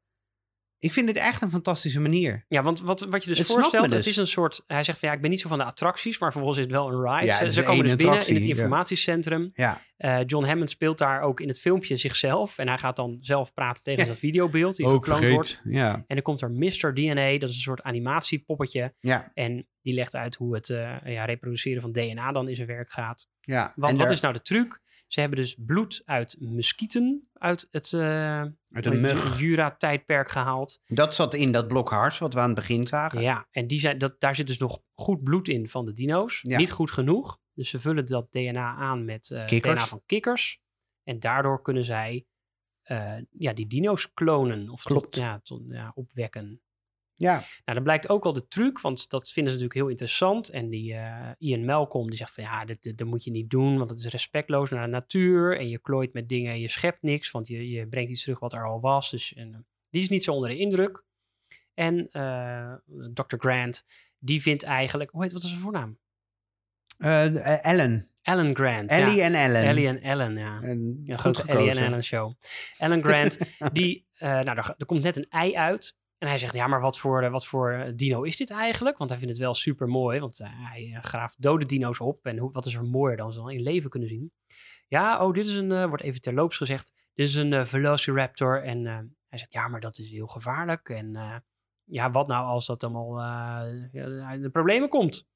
Ik 0.85 0.93
vind 0.93 1.07
dit 1.07 1.17
echt 1.17 1.41
een 1.41 1.49
fantastische 1.49 1.99
manier. 1.99 2.45
Ja, 2.47 2.63
want 2.63 2.81
wat, 2.81 2.99
wat 3.01 3.23
je 3.23 3.29
dus 3.29 3.37
Het 3.37 3.47
voorstelt, 3.47 3.85
het 3.85 3.93
dus. 3.93 4.07
is 4.07 4.17
een 4.17 4.27
soort... 4.27 4.63
Hij 4.67 4.83
zegt 4.83 4.99
van 4.99 5.09
ja, 5.09 5.15
ik 5.15 5.21
ben 5.21 5.29
niet 5.29 5.39
zo 5.39 5.49
van 5.49 5.57
de 5.57 5.63
attracties, 5.63 6.19
maar 6.19 6.31
vervolgens 6.31 6.59
is 6.61 6.65
het 6.71 6.75
wel 6.75 6.87
een 6.91 7.13
ride. 7.13 7.25
Ja, 7.25 7.49
Ze- 7.49 7.63
komen 7.63 7.85
dus 7.85 7.95
binnen 7.95 8.27
in 8.27 8.35
het 8.35 8.43
informatiecentrum. 8.43 9.51
Ja, 9.53 9.81
Eh, 9.97 10.19
John 10.25 10.45
Hammond 10.45 10.69
speelt 10.69 10.97
daar 10.97 11.21
ook 11.21 11.39
in 11.39 11.47
het 11.47 11.59
filmpje 11.59 11.97
zichzelf. 11.97 12.57
En 12.57 12.67
hij 12.67 12.77
gaat 12.77 12.95
dan 12.95 13.17
zelf 13.21 13.53
praten 13.53 13.83
tegen 13.83 13.99
Ja. 13.99 14.05
zijn 14.05 14.17
videobeeld 14.17 14.75
die 14.75 14.87
gekloond 14.89 15.23
wordt. 15.29 15.61
Ja, 15.63 15.93
En 15.93 16.03
dan 16.15 16.21
komt 16.21 16.41
er 16.41 16.51
Mr. 16.51 16.93
DNA, 16.93 17.37
dat 17.37 17.49
is 17.49 17.55
een 17.55 17.61
soort 17.61 17.81
animatiepoppetje. 17.83 18.93
ja, 18.99 19.31
En 19.33 19.67
die 19.81 19.93
legt 19.93 20.15
uit 20.15 20.35
hoe 20.35 20.55
het 20.55 20.69
eh, 20.69 20.95
ja, 21.05 21.25
reproduceren 21.25 21.81
van 21.81 21.91
DNA 21.91 22.31
dan 22.31 22.49
in 22.49 22.55
zijn 22.55 22.67
werk 22.67 22.91
gaat. 22.91 23.27
ja. 23.41 23.71
Want 23.75 23.91
En 23.93 23.97
wat 23.99 24.11
is 24.11 24.19
nou 24.19 24.33
de 24.33 24.41
truc? 24.41 24.81
Ze 25.15 25.21
hebben 25.21 25.39
dus 25.39 25.55
bloed 25.65 26.01
uit 26.05 26.35
muskieten 26.39 27.29
uit 27.33 27.67
het 27.71 27.91
uh, 27.91 28.39
Uit 28.71 29.01
mug. 29.01 29.39
Jura-tijdperk 29.39 30.29
gehaald. 30.29 30.81
Dat 30.87 31.15
zat 31.15 31.33
in 31.33 31.51
dat 31.51 31.67
blok 31.67 31.89
hars 31.89 32.19
wat 32.19 32.33
we 32.33 32.39
aan 32.39 32.45
het 32.45 32.55
begin 32.55 32.87
zagen. 32.87 33.21
Ja, 33.21 33.47
en 33.51 33.67
die 33.67 33.79
zijn, 33.79 33.97
dat, 33.97 34.19
daar 34.19 34.35
zit 34.35 34.47
dus 34.47 34.57
nog 34.57 34.81
goed 34.93 35.23
bloed 35.23 35.47
in 35.47 35.69
van 35.69 35.85
de 35.85 35.93
dino's. 35.93 36.39
Ja. 36.41 36.57
Niet 36.57 36.71
goed 36.71 36.91
genoeg. 36.91 37.39
Dus 37.53 37.69
ze 37.69 37.79
vullen 37.79 38.05
dat 38.05 38.31
DNA 38.31 38.75
aan 38.75 39.05
met 39.05 39.29
eh. 39.31 39.45
DNA 39.45 39.85
van 39.85 40.01
kikkers. 40.05 40.61
En 41.03 41.19
daardoor 41.19 41.61
kunnen 41.61 41.85
zij 41.85 42.25
eh, 42.81 43.17
ja, 43.31 43.53
die 43.53 43.67
dino's 43.67 44.13
klonen. 44.13 44.69
Of 44.69 44.83
tot- 44.83 44.91
Klopt. 44.91 45.15
ja, 45.15 45.39
tot, 45.43 45.61
ja, 45.67 45.91
opwekken. 45.95 46.61
Ja, 47.17 47.33
Nou, 47.33 47.77
dat 47.77 47.83
blijkt 47.83 48.09
ook 48.09 48.25
al 48.25 48.33
de 48.33 48.47
truc, 48.47 48.79
want 48.79 49.09
dat 49.09 49.31
vinden 49.31 49.53
ze 49.53 49.57
natuurlijk 49.57 49.73
heel 49.73 49.89
interessant. 49.89 50.49
En 50.49 50.69
die 50.69 50.93
eh, 50.93 51.31
Ian 51.37 51.65
Malcolm, 51.65 52.07
die 52.07 52.17
zegt 52.17 52.33
van 52.33 52.43
ja, 52.43 52.65
dit, 52.65 52.83
dit, 52.83 52.97
dat 52.97 53.07
moet 53.07 53.23
je 53.23 53.31
niet 53.31 53.49
doen, 53.49 53.77
want 53.77 53.89
het 53.89 53.99
is 53.99 54.07
respectloos 54.07 54.69
naar 54.69 54.85
de 54.85 54.91
natuur. 54.91 55.57
En 55.57 55.69
je 55.69 55.79
klooit 55.79 56.13
met 56.13 56.29
dingen 56.29 56.51
en 56.51 56.59
je 56.59 56.67
schept 56.67 57.01
niks, 57.01 57.31
want 57.31 57.47
je, 57.47 57.69
je 57.69 57.87
brengt 57.87 58.11
iets 58.11 58.21
terug 58.21 58.39
wat 58.39 58.53
er 58.53 58.65
al 58.65 58.79
was. 58.79 59.09
Dus 59.09 59.33
en, 59.33 59.53
eh, 59.53 59.59
die 59.89 60.01
is 60.01 60.09
niet 60.09 60.23
zo 60.23 60.31
onder 60.31 60.49
de 60.49 60.57
indruk. 60.57 61.03
En 61.73 62.09
eh, 62.11 62.73
Dr. 63.13 63.37
Grant, 63.37 63.85
die 64.19 64.41
vindt 64.41 64.63
eigenlijk, 64.63 65.09
hoe 65.11 65.23
heet, 65.23 65.31
wat 65.31 65.43
is 65.43 65.49
zijn 65.49 65.61
voornaam? 65.61 65.99
Eh, 66.97 67.65
Ellen. 67.65 68.09
Alan 68.21 68.55
Grant. 68.55 68.89
Ellie 68.89 69.15
ja. 69.15 69.23
en 69.23 69.33
Ellen. 69.33 69.63
Ellie 69.63 69.87
en 69.87 70.01
Ellen, 70.01 70.37
ja. 70.37 70.61
En 70.61 71.01
Ja, 71.03 71.17
goed 71.17 71.45
Ellie 71.45 71.69
en. 71.69 71.77
Ellen 71.77 72.03
show. 72.03 72.33
Alan 72.77 73.03
Grant, 73.03 73.37
die, 73.73 74.05
nou, 74.19 74.45
er, 74.45 74.75
er 74.77 74.85
komt 74.85 75.03
net 75.03 75.15
een 75.15 75.27
ei 75.29 75.55
uit. 75.55 75.95
En 76.17 76.27
hij 76.27 76.37
zegt, 76.37 76.53
ja, 76.53 76.67
maar 76.67 76.81
wat 76.81 76.97
voor, 76.97 77.23
eh, 77.23 77.31
wat 77.31 77.45
voor 77.45 77.71
eh, 77.71 77.91
dino 77.95 78.21
is 78.21 78.37
dit 78.37 78.51
eigenlijk? 78.51 78.97
Want 78.97 79.09
hij 79.09 79.19
vindt 79.19 79.33
het 79.33 79.43
wel 79.43 79.53
super 79.53 79.87
mooi, 79.87 80.19
want 80.19 80.39
eh, 80.39 80.47
hij 80.51 80.97
graaft 81.01 81.41
dode 81.41 81.65
dino's 81.65 81.99
op. 81.99 82.25
En 82.25 82.37
hoe, 82.37 82.51
wat 82.51 82.65
is 82.65 82.75
er 82.75 82.83
mooier 82.83 83.17
dan 83.17 83.33
ze 83.33 83.39
dan 83.39 83.51
in 83.51 83.61
leven 83.61 83.89
kunnen 83.89 84.09
zien? 84.09 84.31
Ja, 84.87 85.25
oh, 85.25 85.33
dit 85.33 85.45
is 85.45 85.53
een, 85.53 85.87
wordt 85.87 86.03
even 86.03 86.21
terloops 86.21 86.57
gezegd, 86.57 86.93
dit 87.13 87.27
is 87.27 87.35
een 87.35 87.65
Velociraptor. 87.65 88.63
En 88.63 88.85
hij 89.27 89.39
zegt, 89.39 89.53
ja, 89.53 89.67
maar 89.67 89.79
dat 89.79 89.97
is 89.97 90.09
heel 90.09 90.27
gevaarlijk. 90.27 90.89
En 90.89 91.43
ja, 91.83 92.11
wat 92.11 92.27
nou 92.27 92.45
als 92.45 92.65
dat 92.65 92.83
allemaal 92.83 93.21
ja, 93.91 94.31
in 94.31 94.41
de 94.41 94.49
problemen 94.49 94.89
komt? 94.89 95.27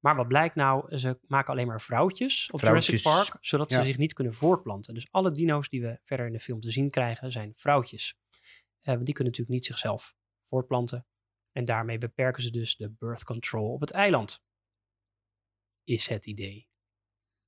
Maar 0.00 0.16
wat 0.16 0.28
blijkt 0.28 0.54
nou, 0.54 0.96
ze 0.96 1.18
maken 1.26 1.52
alleen 1.52 1.66
maar 1.66 1.80
vrouwtjes 1.80 2.50
op 2.50 2.60
Vrouwtjes, 2.60 3.02
Jurassic 3.02 3.26
Park, 3.26 3.44
zodat 3.44 3.72
ze 3.72 3.82
zich 3.82 3.96
niet 3.96 4.12
kunnen 4.12 4.34
voortplanten. 4.34 4.94
Dus 4.94 5.06
alle 5.10 5.30
dino's 5.30 5.68
die 5.68 5.82
we 5.82 5.98
verder 6.04 6.26
in 6.26 6.32
de 6.32 6.40
film 6.40 6.60
te 6.60 6.70
zien 6.70 6.90
krijgen, 6.90 7.32
zijn 7.32 7.52
vrouwtjes. 7.56 8.16
Want 8.80 9.04
die 9.04 9.14
kunnen 9.14 9.32
natuurlijk 9.32 9.48
niet 9.48 9.64
zichzelf 9.64 10.14
voortplanten. 10.48 11.06
En 11.52 11.64
daarmee 11.64 11.98
beperken 11.98 12.42
ze 12.42 12.50
dus 12.50 12.76
de 12.76 12.90
birth 12.98 13.24
control 13.24 13.72
op 13.72 13.80
het 13.80 13.90
eiland. 13.90 14.42
Is 15.84 16.08
het 16.08 16.26
idee. 16.26 16.68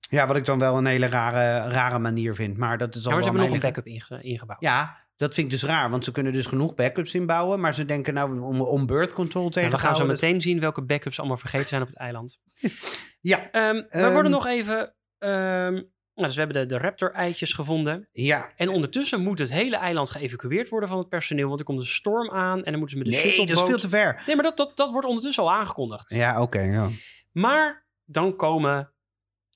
Ja, 0.08 0.26
wat 0.26 0.36
ik 0.36 0.44
dan 0.44 0.58
wel 0.58 0.76
een 0.78 0.86
hele 0.86 1.06
rare, 1.06 1.68
rare 1.70 1.98
manier 1.98 2.34
vind. 2.34 2.56
Maar 2.56 2.78
dat 2.78 2.94
is 2.94 3.00
Ja, 3.02 3.06
al 3.08 3.12
maar 3.14 3.22
ze 3.22 3.28
hebben 3.28 3.46
nog 3.46 3.54
een 3.56 3.62
backup 3.62 3.86
inge- 3.86 4.22
ingebouwd. 4.22 4.60
Ja, 4.60 5.08
dat 5.16 5.34
vind 5.34 5.46
ik 5.52 5.52
dus 5.60 5.68
raar. 5.68 5.90
Want 5.90 6.04
ze 6.04 6.12
kunnen 6.12 6.32
dus 6.32 6.46
genoeg 6.46 6.74
backups 6.74 7.14
inbouwen. 7.14 7.60
Maar 7.60 7.74
ze 7.74 7.84
denken 7.84 8.14
nou 8.14 8.40
om, 8.40 8.60
om 8.60 8.86
birth 8.86 9.12
control 9.12 9.44
En 9.44 9.50
tegen 9.50 9.70
we 9.70 9.76
te 9.76 9.82
gaan 9.82 9.96
zo 9.96 10.06
meteen 10.06 10.40
zien 10.40 10.60
welke 10.60 10.82
backups 10.82 11.18
allemaal 11.18 11.36
vergeten 11.36 11.66
zijn 11.68 11.82
op 11.82 11.88
het 11.88 11.96
eiland. 11.96 12.38
Ja, 13.20 13.50
Ehm, 13.50 13.74
we 13.74 13.86
Ehm. 13.88 14.12
worden 14.12 14.30
nog 14.30 14.46
even... 14.46 14.94
ehm, 15.18 15.82
nou, 16.16 16.26
dus 16.28 16.36
we 16.36 16.42
hebben 16.42 16.68
de, 16.68 16.74
de 16.74 16.80
raptor-eitjes 16.80 17.52
gevonden. 17.52 18.08
ja. 18.12 18.52
En 18.56 18.68
ondertussen 18.68 19.22
moet 19.22 19.38
het 19.38 19.50
hele 19.50 19.76
eiland 19.76 20.10
geëvacueerd 20.10 20.68
worden 20.68 20.88
van 20.88 20.98
het 20.98 21.08
personeel. 21.08 21.48
Want 21.48 21.60
er 21.60 21.66
komt 21.66 21.78
een 21.78 21.86
storm 21.86 22.30
aan 22.30 22.64
en 22.64 22.70
dan 22.70 22.78
moeten 22.78 22.96
ze 22.98 23.02
met 23.02 23.12
de 23.12 23.12
Nee, 23.12 23.46
dat 23.46 23.56
is 23.56 23.62
veel 23.62 23.78
te 23.78 23.88
ver. 23.88 24.22
Nee, 24.26 24.36
maar 24.36 24.44
dat, 24.44 24.56
dat, 24.56 24.76
dat 24.76 24.90
wordt 24.90 25.06
ondertussen 25.06 25.42
al 25.42 25.52
aangekondigd. 25.52 26.10
Ja, 26.10 26.42
oké. 26.42 26.60
ja. 26.60 26.90
Maar 27.32 27.86
dan 28.04 28.36
komen 28.36 28.92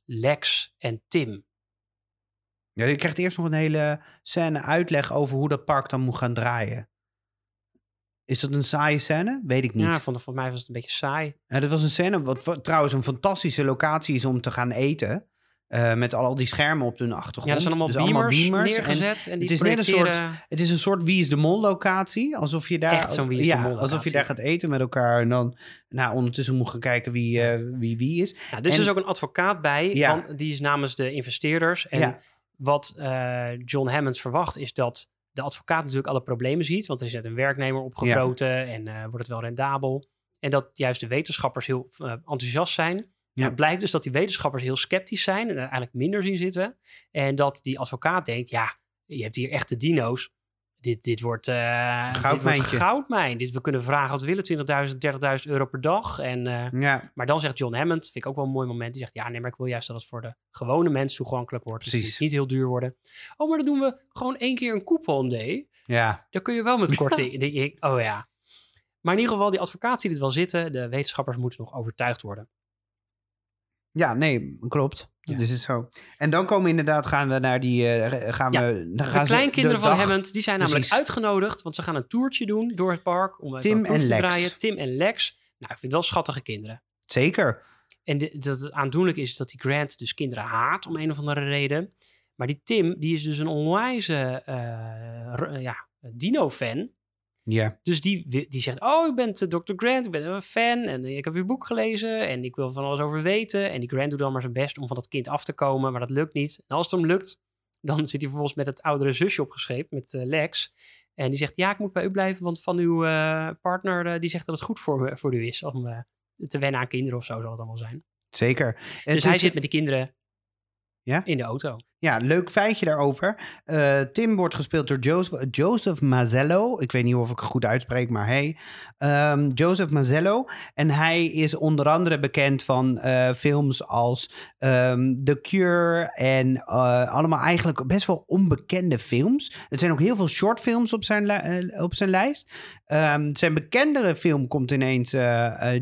Lex 0.05 0.75
en 0.79 1.03
Tim. 1.09 1.45
Ja, 2.73 2.85
je 2.85 2.97
krijgt 2.97 3.19
eerst 3.19 3.37
nog 3.37 3.47
een 3.47 3.53
hele 3.53 4.01
scène 4.23 4.61
uitleg 4.63 5.13
over 5.13 5.37
hoe 5.37 5.49
dat 5.49 5.65
park 5.65 5.89
dan 5.89 6.01
moet 6.01 6.17
gaan 6.17 6.35
draaien. 6.35 6.89
Is 8.25 8.41
dat 8.41 8.53
een 8.53 8.65
saaie 8.65 8.99
scène? 8.99 9.43
Weet 9.47 9.65
ik 9.65 9.75
niet. 9.75 9.85
Ja, 9.85 9.93
vond, 10.01 10.23
volgens 10.23 10.37
mij 10.37 10.51
was 10.51 10.59
het 10.59 10.69
een 10.69 10.75
beetje 10.75 10.91
saai. 10.91 11.37
Ja, 11.47 11.61
dat 11.61 11.71
was 11.71 11.83
een 11.83 11.91
scène, 11.91 12.23
wat, 12.23 12.45
wat 12.45 12.65
trouwens 12.65 12.93
een 12.93 13.03
fantastische 13.03 13.65
locatie 13.65 14.15
is 14.15 14.25
om 14.25 14.41
te 14.41 14.51
gaan 14.51 14.71
eten. 14.71 15.30
Eh, 15.71 15.95
met 15.95 16.15
al 16.15 16.35
die 16.35 16.47
schermen 16.47 16.87
op 16.87 16.99
hun 16.99 17.13
achtergrond. 17.13 17.47
Ja, 17.49 17.55
er 17.55 17.61
zijn 17.61 17.75
allemaal 17.75 18.27
Dus 18.29 18.41
beamers, 18.43 18.73
neergezet. 18.75 19.27
En, 19.27 19.39
die 19.39 19.49
het 19.49 19.51
is 19.51 19.63
net 19.63 19.79
een 19.79 19.85
soort- 19.85 20.23
het 20.49 20.61
is 20.61 20.71
een 20.71 20.79
soort 20.79 21.03
Wie 21.03 21.21
is 21.21 21.29
de 21.29 21.37
Mol 21.37 21.61
locatie. 21.61 22.37
Alsof 22.37 22.69
je 22.69 22.79
daar, 22.79 22.93
Echt 22.93 23.13
zo'n 23.13 23.29
Wie 23.29 23.39
is 23.41 23.47
de 23.47 23.57
alsof 23.57 24.05
je 24.05 24.11
daar 24.11 24.25
gaat 24.25 24.39
eten 24.39 24.69
met 24.71 24.81
elkaar. 24.81 25.21
En 25.21 25.29
dan 25.29 25.57
nou, 25.89 26.15
ondertussen 26.15 26.55
moet 26.57 26.71
gaan 26.71 26.81
kijken 26.81 27.13
wie 27.13 27.43
eh, 27.43 27.61
wie, 27.79 27.97
wie 27.97 28.23
is. 28.23 28.35
Ja, 28.51 28.59
er 28.59 28.67
is 28.67 28.77
dus 28.77 28.89
ook 28.89 28.97
een 28.97 29.05
advocaat 29.05 29.61
bij, 29.61 29.95
Ja. 29.95 30.27
die 30.37 30.51
is 30.51 30.61
namens 30.61 30.95
de 30.95 31.13
investeerders. 31.13 31.89
En 31.89 31.99
Ja. 31.99 32.19
wat 32.57 32.95
eh, 32.97 33.49
John 33.65 33.89
Hammonds 33.89 34.21
verwacht 34.21 34.57
is 34.57 34.73
dat 34.75 35.09
de 35.31 35.43
advocaat 35.43 35.81
natuurlijk 35.81 36.09
alle 36.09 36.23
problemen 36.23 36.65
ziet. 36.65 36.87
Want 36.87 37.01
er 37.01 37.07
is 37.07 37.13
net 37.13 37.25
een 37.25 37.35
werknemer 37.35 37.83
opgevroten 37.83 38.69
en 38.69 38.85
wordt 39.03 39.19
het 39.19 39.29
wel 39.29 39.41
rendabel. 39.41 40.09
En 40.39 40.51
dat 40.51 40.71
juist 40.73 41.01
de 41.01 41.07
wetenschappers 41.07 41.67
heel 41.67 41.89
enthousiast 41.99 42.75
zijn. 42.75 43.10
Ja. 43.33 43.45
Het 43.45 43.55
blijkt 43.55 43.81
dus 43.81 43.91
dat 43.91 44.03
die 44.03 44.13
wetenschappers 44.13 44.63
heel 44.63 44.77
sceptisch 44.77 45.23
zijn 45.23 45.49
en 45.49 45.55
er 45.55 45.61
eigenlijk 45.61 45.95
minder 45.95 46.23
zien 46.23 46.37
zitten. 46.37 46.77
En 47.11 47.35
dat 47.35 47.59
die 47.63 47.79
advocaat 47.79 48.27
denkt, 48.27 48.51
ja, 48.51 48.77
je 49.05 49.23
hebt 49.23 49.37
hier 49.37 49.51
echte 49.51 49.77
dino's. 49.77 50.33
Dit, 50.77 51.03
dit 51.03 51.21
wordt 51.21 51.45
dit 51.45 51.55
Goudmijntje. 52.13 52.77
goudmijn. 52.77 53.39
Dit, 53.39 53.51
we 53.51 53.61
kunnen 53.61 53.83
vragen 53.83 54.11
wat 54.11 54.21
we 54.21 54.27
willen, 54.27 54.89
20.000, 54.91 54.95
30.000 55.45 55.51
euro 55.51 55.65
per 55.67 55.81
dag. 55.81 56.19
En 56.19 56.47
eh, 56.47 56.81
Ja, 56.81 57.01
maar 57.15 57.27
dan 57.27 57.41
zegt 57.41 57.59
John 57.59 57.75
Hammond, 57.75 58.03
vind 58.05 58.17
ik 58.17 58.27
ook 58.27 58.37
wel 58.37 58.45
een 58.45 58.51
mooi 58.51 58.67
moment, 58.67 58.93
die 58.93 59.03
zegt, 59.03 59.15
ja 59.15 59.29
nee, 59.29 59.41
maar 59.41 59.51
ik 59.51 59.57
wil 59.57 59.67
juist 59.67 59.87
dat 59.87 59.97
het 59.97 60.07
voor 60.07 60.21
de 60.21 60.35
gewone 60.51 60.91
mens 60.91 61.15
toegankelijk 61.15 61.65
wordt. 61.65 61.91
Dus 61.91 61.93
het 62.11 62.19
niet 62.21 62.31
heel 62.31 62.47
duur 62.47 62.67
worden. 62.67 62.97
Oh, 63.37 63.49
maar 63.49 63.57
dan 63.59 63.67
doen 63.67 63.79
we 63.81 63.97
gewoon 64.09 64.37
één 64.37 64.55
keer 64.55 64.75
een 64.75 64.85
coupon 64.85 65.29
day. 65.29 65.69
ja. 65.85 66.27
Dan 66.31 66.43
kun 66.43 66.55
je 66.55 66.63
wel 66.63 66.79
met 66.79 66.95
korting. 67.03 67.77
oh 67.81 68.01
ja. 68.01 68.29
Maar 69.01 69.15
in 69.15 69.21
ieder 69.21 69.35
geval, 69.35 69.51
die 69.51 69.61
advocaat 69.61 70.01
ziet 70.01 70.11
het 70.11 70.21
wel 70.21 70.31
zitten. 70.31 70.73
De 70.73 70.89
wetenschappers 70.89 71.37
moeten 71.37 71.61
nog 71.65 71.75
overtuigd 71.75 72.23
worden. 72.23 72.49
Ja, 73.93 74.15
nee, 74.15 74.59
klopt. 74.69 75.09
Ja. 75.21 75.37
Dus 75.37 75.51
is 75.51 75.63
zo. 75.63 75.89
En 76.17 76.31
dan 76.31 76.47
komen 76.47 76.65
we 76.65 76.71
inderdaad, 76.71 77.07
gaan 77.07 77.29
we 77.29 77.39
naar 77.39 77.61
die, 77.61 77.89
eh, 77.93 78.35
gaan 78.35 78.53
Ja, 78.53 78.67
we, 78.67 78.75
dan 78.75 78.97
De 78.97 79.05
gaan 79.05 79.27
ze 79.27 79.33
kleinkinderen 79.33 79.81
de 79.81 79.87
van 79.87 79.97
Hammond, 79.99 80.33
die 80.33 80.43
zijn 80.43 80.59
namelijk 80.59 80.85
Precies. 80.87 80.99
uitgenodigd, 81.07 81.63
want 81.63 81.75
ze 81.75 81.83
gaan 81.83 81.95
een 81.97 82.07
toertje 82.09 82.47
doen 82.47 82.73
door 82.75 82.91
het 82.91 83.03
park. 83.03 83.43
Om 83.43 83.61
Tim 83.61 83.85
en 83.85 84.01
te 84.01 84.07
Lex. 84.07 84.21
draaien. 84.21 84.59
Tim 84.59 84.77
en 84.77 84.97
Lex. 84.97 85.39
Nou, 85.59 85.73
ik 85.73 85.79
vind 85.79 85.83
het 85.83 85.93
wel 85.93 86.03
schattige 86.03 86.43
kinderen. 86.43 86.83
Zeker. 87.05 87.63
En 88.05 88.19
de- 88.19 88.37
dat 88.39 88.61
het 88.61 88.73
aandoenlijk 88.73 89.17
is 89.17 89.37
dat 89.37 89.49
die 89.49 89.61
Grant 89.61 89.99
dus 89.99 90.15
kinderen 90.15 90.45
haat 90.45 90.87
om 90.87 90.97
een 90.97 91.11
of 91.11 91.19
andere 91.19 91.45
reden. 91.45 91.95
Maar 92.35 92.47
die 92.47 92.61
Tim, 92.65 92.95
die 92.99 93.15
is 93.15 93.23
dus 93.23 93.39
een 93.39 93.47
onwijze 93.47 94.43
eh, 94.45 95.33
r- 95.35 95.59
ja, 95.59 95.89
dino-fan. 96.01 96.91
Ja, 97.53 97.79
Dus 97.83 98.01
die, 98.01 98.47
die 98.49 98.61
zegt, 98.61 98.81
oh, 98.81 99.07
ik 99.07 99.15
ben 99.15 99.33
Dr. 99.33 99.73
Grant, 99.77 100.07
ik 100.07 100.13
ben 100.13 100.27
een 100.27 100.43
fan 100.43 100.83
en 100.83 101.05
ik 101.05 101.25
heb 101.25 101.35
uw 101.35 101.45
boek 101.45 101.67
gelezen 101.67 102.29
en 102.29 102.45
ik 102.45 102.57
wil 102.57 102.73
van 102.73 102.85
alles 102.85 103.01
over 103.01 103.23
weten. 103.23 103.71
En 103.71 103.81
die 103.81 103.89
Grant 103.89 104.11
doet 104.11 104.19
dan 104.19 104.33
maar 104.33 104.41
zijn 104.41 104.53
best 104.53 104.79
om 104.79 104.87
van 104.87 104.97
dat 104.97 105.09
kind 105.09 105.29
af 105.29 105.45
te 105.45 105.53
komen, 105.53 105.91
maar 105.91 106.01
dat 106.01 106.11
lukt 106.11 106.35
niet. 106.35 106.63
En 106.67 106.77
als 106.77 106.91
het 106.91 107.01
hem 107.01 107.07
lukt, 107.07 107.41
dan 107.81 107.99
zit 107.99 108.21
hij 108.21 108.31
vervolgens 108.31 108.55
met 108.55 108.67
het 108.67 108.83
oudere 108.83 109.13
zusje 109.13 109.43
opgescheept, 109.43 109.91
met 109.91 110.15
eh, 110.15 110.25
Lex. 110.25 110.73
En 111.15 111.31
die 111.31 111.39
zegt, 111.39 111.57
ja, 111.57 111.71
ik 111.71 111.79
moet 111.79 111.93
bij 111.93 112.05
u 112.05 112.11
blijven, 112.11 112.45
want 112.45 112.63
van 112.63 112.79
uw 112.79 113.05
eh, 113.05 113.51
partner, 113.61 114.07
eh, 114.07 114.21
die 114.21 114.31
zegt 114.31 114.47
dat 114.47 114.55
het 114.55 114.65
goed 114.65 114.81
voor, 114.81 115.19
voor 115.19 115.35
u 115.35 115.47
is 115.47 115.63
om 115.63 115.87
eh, 115.87 115.99
te 116.49 116.59
wennen 116.59 116.81
aan 116.81 116.89
kinderen 116.89 117.19
of 117.19 117.25
zo 117.25 117.41
zal 117.41 117.51
het 117.51 117.59
allemaal 117.59 117.79
zijn. 117.79 118.05
zeker. 118.31 118.77
Het 119.05 119.15
Dus 119.15 119.25
hij 119.25 119.39
zit 119.39 119.53
met 119.53 119.63
die 119.63 119.71
kinderen 119.71 120.15
Ja? 121.03 121.25
in 121.25 121.37
de 121.37 121.43
auto. 121.43 121.77
Ja, 122.01 122.19
leuk 122.23 122.51
feitje 122.51 122.87
daarover. 122.87 123.41
Eh, 123.65 124.01
Tim 124.01 124.37
wordt 124.37 124.55
gespeeld 124.55 124.89
door 124.89 124.99
Joseph, 124.99 125.45
Joseph 125.51 126.01
Mazzello. 126.01 126.81
Ik 126.81 126.93
weet 126.93 127.05
niet 127.05 127.15
of 127.15 127.31
ik 127.31 127.39
het 127.39 127.49
goed 127.49 127.65
uitspreek, 127.65 128.11
maar 128.11 128.27
hey. 128.27 128.57
Ehm, 128.99 129.51
Joseph 129.55 129.91
Mazzello. 129.91 130.45
En 130.75 130.91
hij 130.91 131.27
is 131.27 131.55
onder 131.55 131.89
andere 131.89 132.19
bekend 132.19 132.63
van 132.63 132.99
eh, 132.99 133.33
films 133.33 133.87
als 133.87 134.31
ehm, 134.59 135.15
The 135.25 135.41
Cure 135.41 136.13
en 136.15 136.57
eh, 136.57 137.15
allemaal 137.15 137.41
eigenlijk 137.41 137.87
best 137.87 138.07
wel 138.07 138.25
onbekende 138.27 138.99
films. 138.99 139.67
Er 139.69 139.79
zijn 139.79 139.93
ook 139.93 140.01
heel 140.01 140.17
veel 140.17 140.29
shortfilms 140.29 140.93
op 140.93 141.05
zijn, 141.05 141.31
op 141.83 141.95
zijn 141.95 142.11
lijst. 142.11 142.51
Ehm, 142.87 143.35
zijn 143.35 143.55
bekendere 143.55 144.17
film 144.17 144.49
komt 144.49 144.71
ineens 144.71 145.11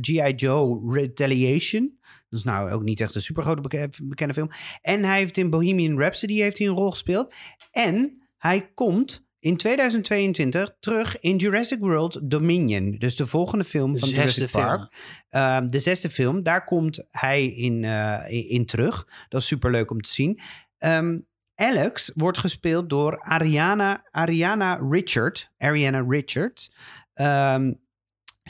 G.I. 0.01 0.33
Joe 0.37 0.93
Retaliation. 0.93 1.99
Dat 2.29 2.39
is 2.39 2.45
nou 2.45 2.71
ook 2.71 2.83
niet 2.83 3.01
echt 3.01 3.15
een 3.15 3.23
supergrote 3.23 3.61
beke- 3.61 3.89
bekende 4.03 4.35
film. 4.35 4.51
En 4.81 5.05
hij 5.05 5.19
heeft 5.19 5.37
in 5.37 5.51
Bohemian 5.51 5.99
Rhapsody 5.99 6.41
heeft 6.41 6.59
hij 6.59 6.67
een 6.67 6.75
rol 6.75 6.91
gespeeld. 6.91 7.35
En 7.71 8.23
hij 8.39 8.71
komt 8.75 9.27
in 9.41 9.57
2022 9.57 10.77
terug 10.81 11.21
in 11.21 11.37
Jurassic 11.37 11.79
World 11.81 12.31
Dominion. 12.31 12.97
Dus 12.99 13.17
de 13.17 13.27
volgende 13.27 13.65
film 13.65 13.93
De 13.93 13.99
van 13.99 14.09
Jurassic 14.09 14.51
Park. 14.51 14.93
Ehm, 15.29 15.67
de 15.67 15.79
zesde 15.81 16.11
film. 16.11 16.43
Daar 16.43 16.65
komt 16.65 17.07
hij 17.11 17.47
in, 17.47 17.85
eh, 17.85 18.51
in, 18.51 18.67
terug. 18.67 19.09
Dat 19.29 19.41
is 19.41 19.47
superleuk 19.47 19.91
om 19.91 20.01
te 20.01 20.11
zien. 20.11 20.41
Ehm, 20.79 21.19
Alex 21.55 22.13
wordt 22.15 22.39
gespeeld 22.39 22.91
door 22.91 23.21
Ariana, 23.21 24.05
Ariana 24.11 24.81
Richard. 24.91 25.53
Ariana 25.59 26.05
Richards. 26.09 26.73
Ehm, 27.15 27.73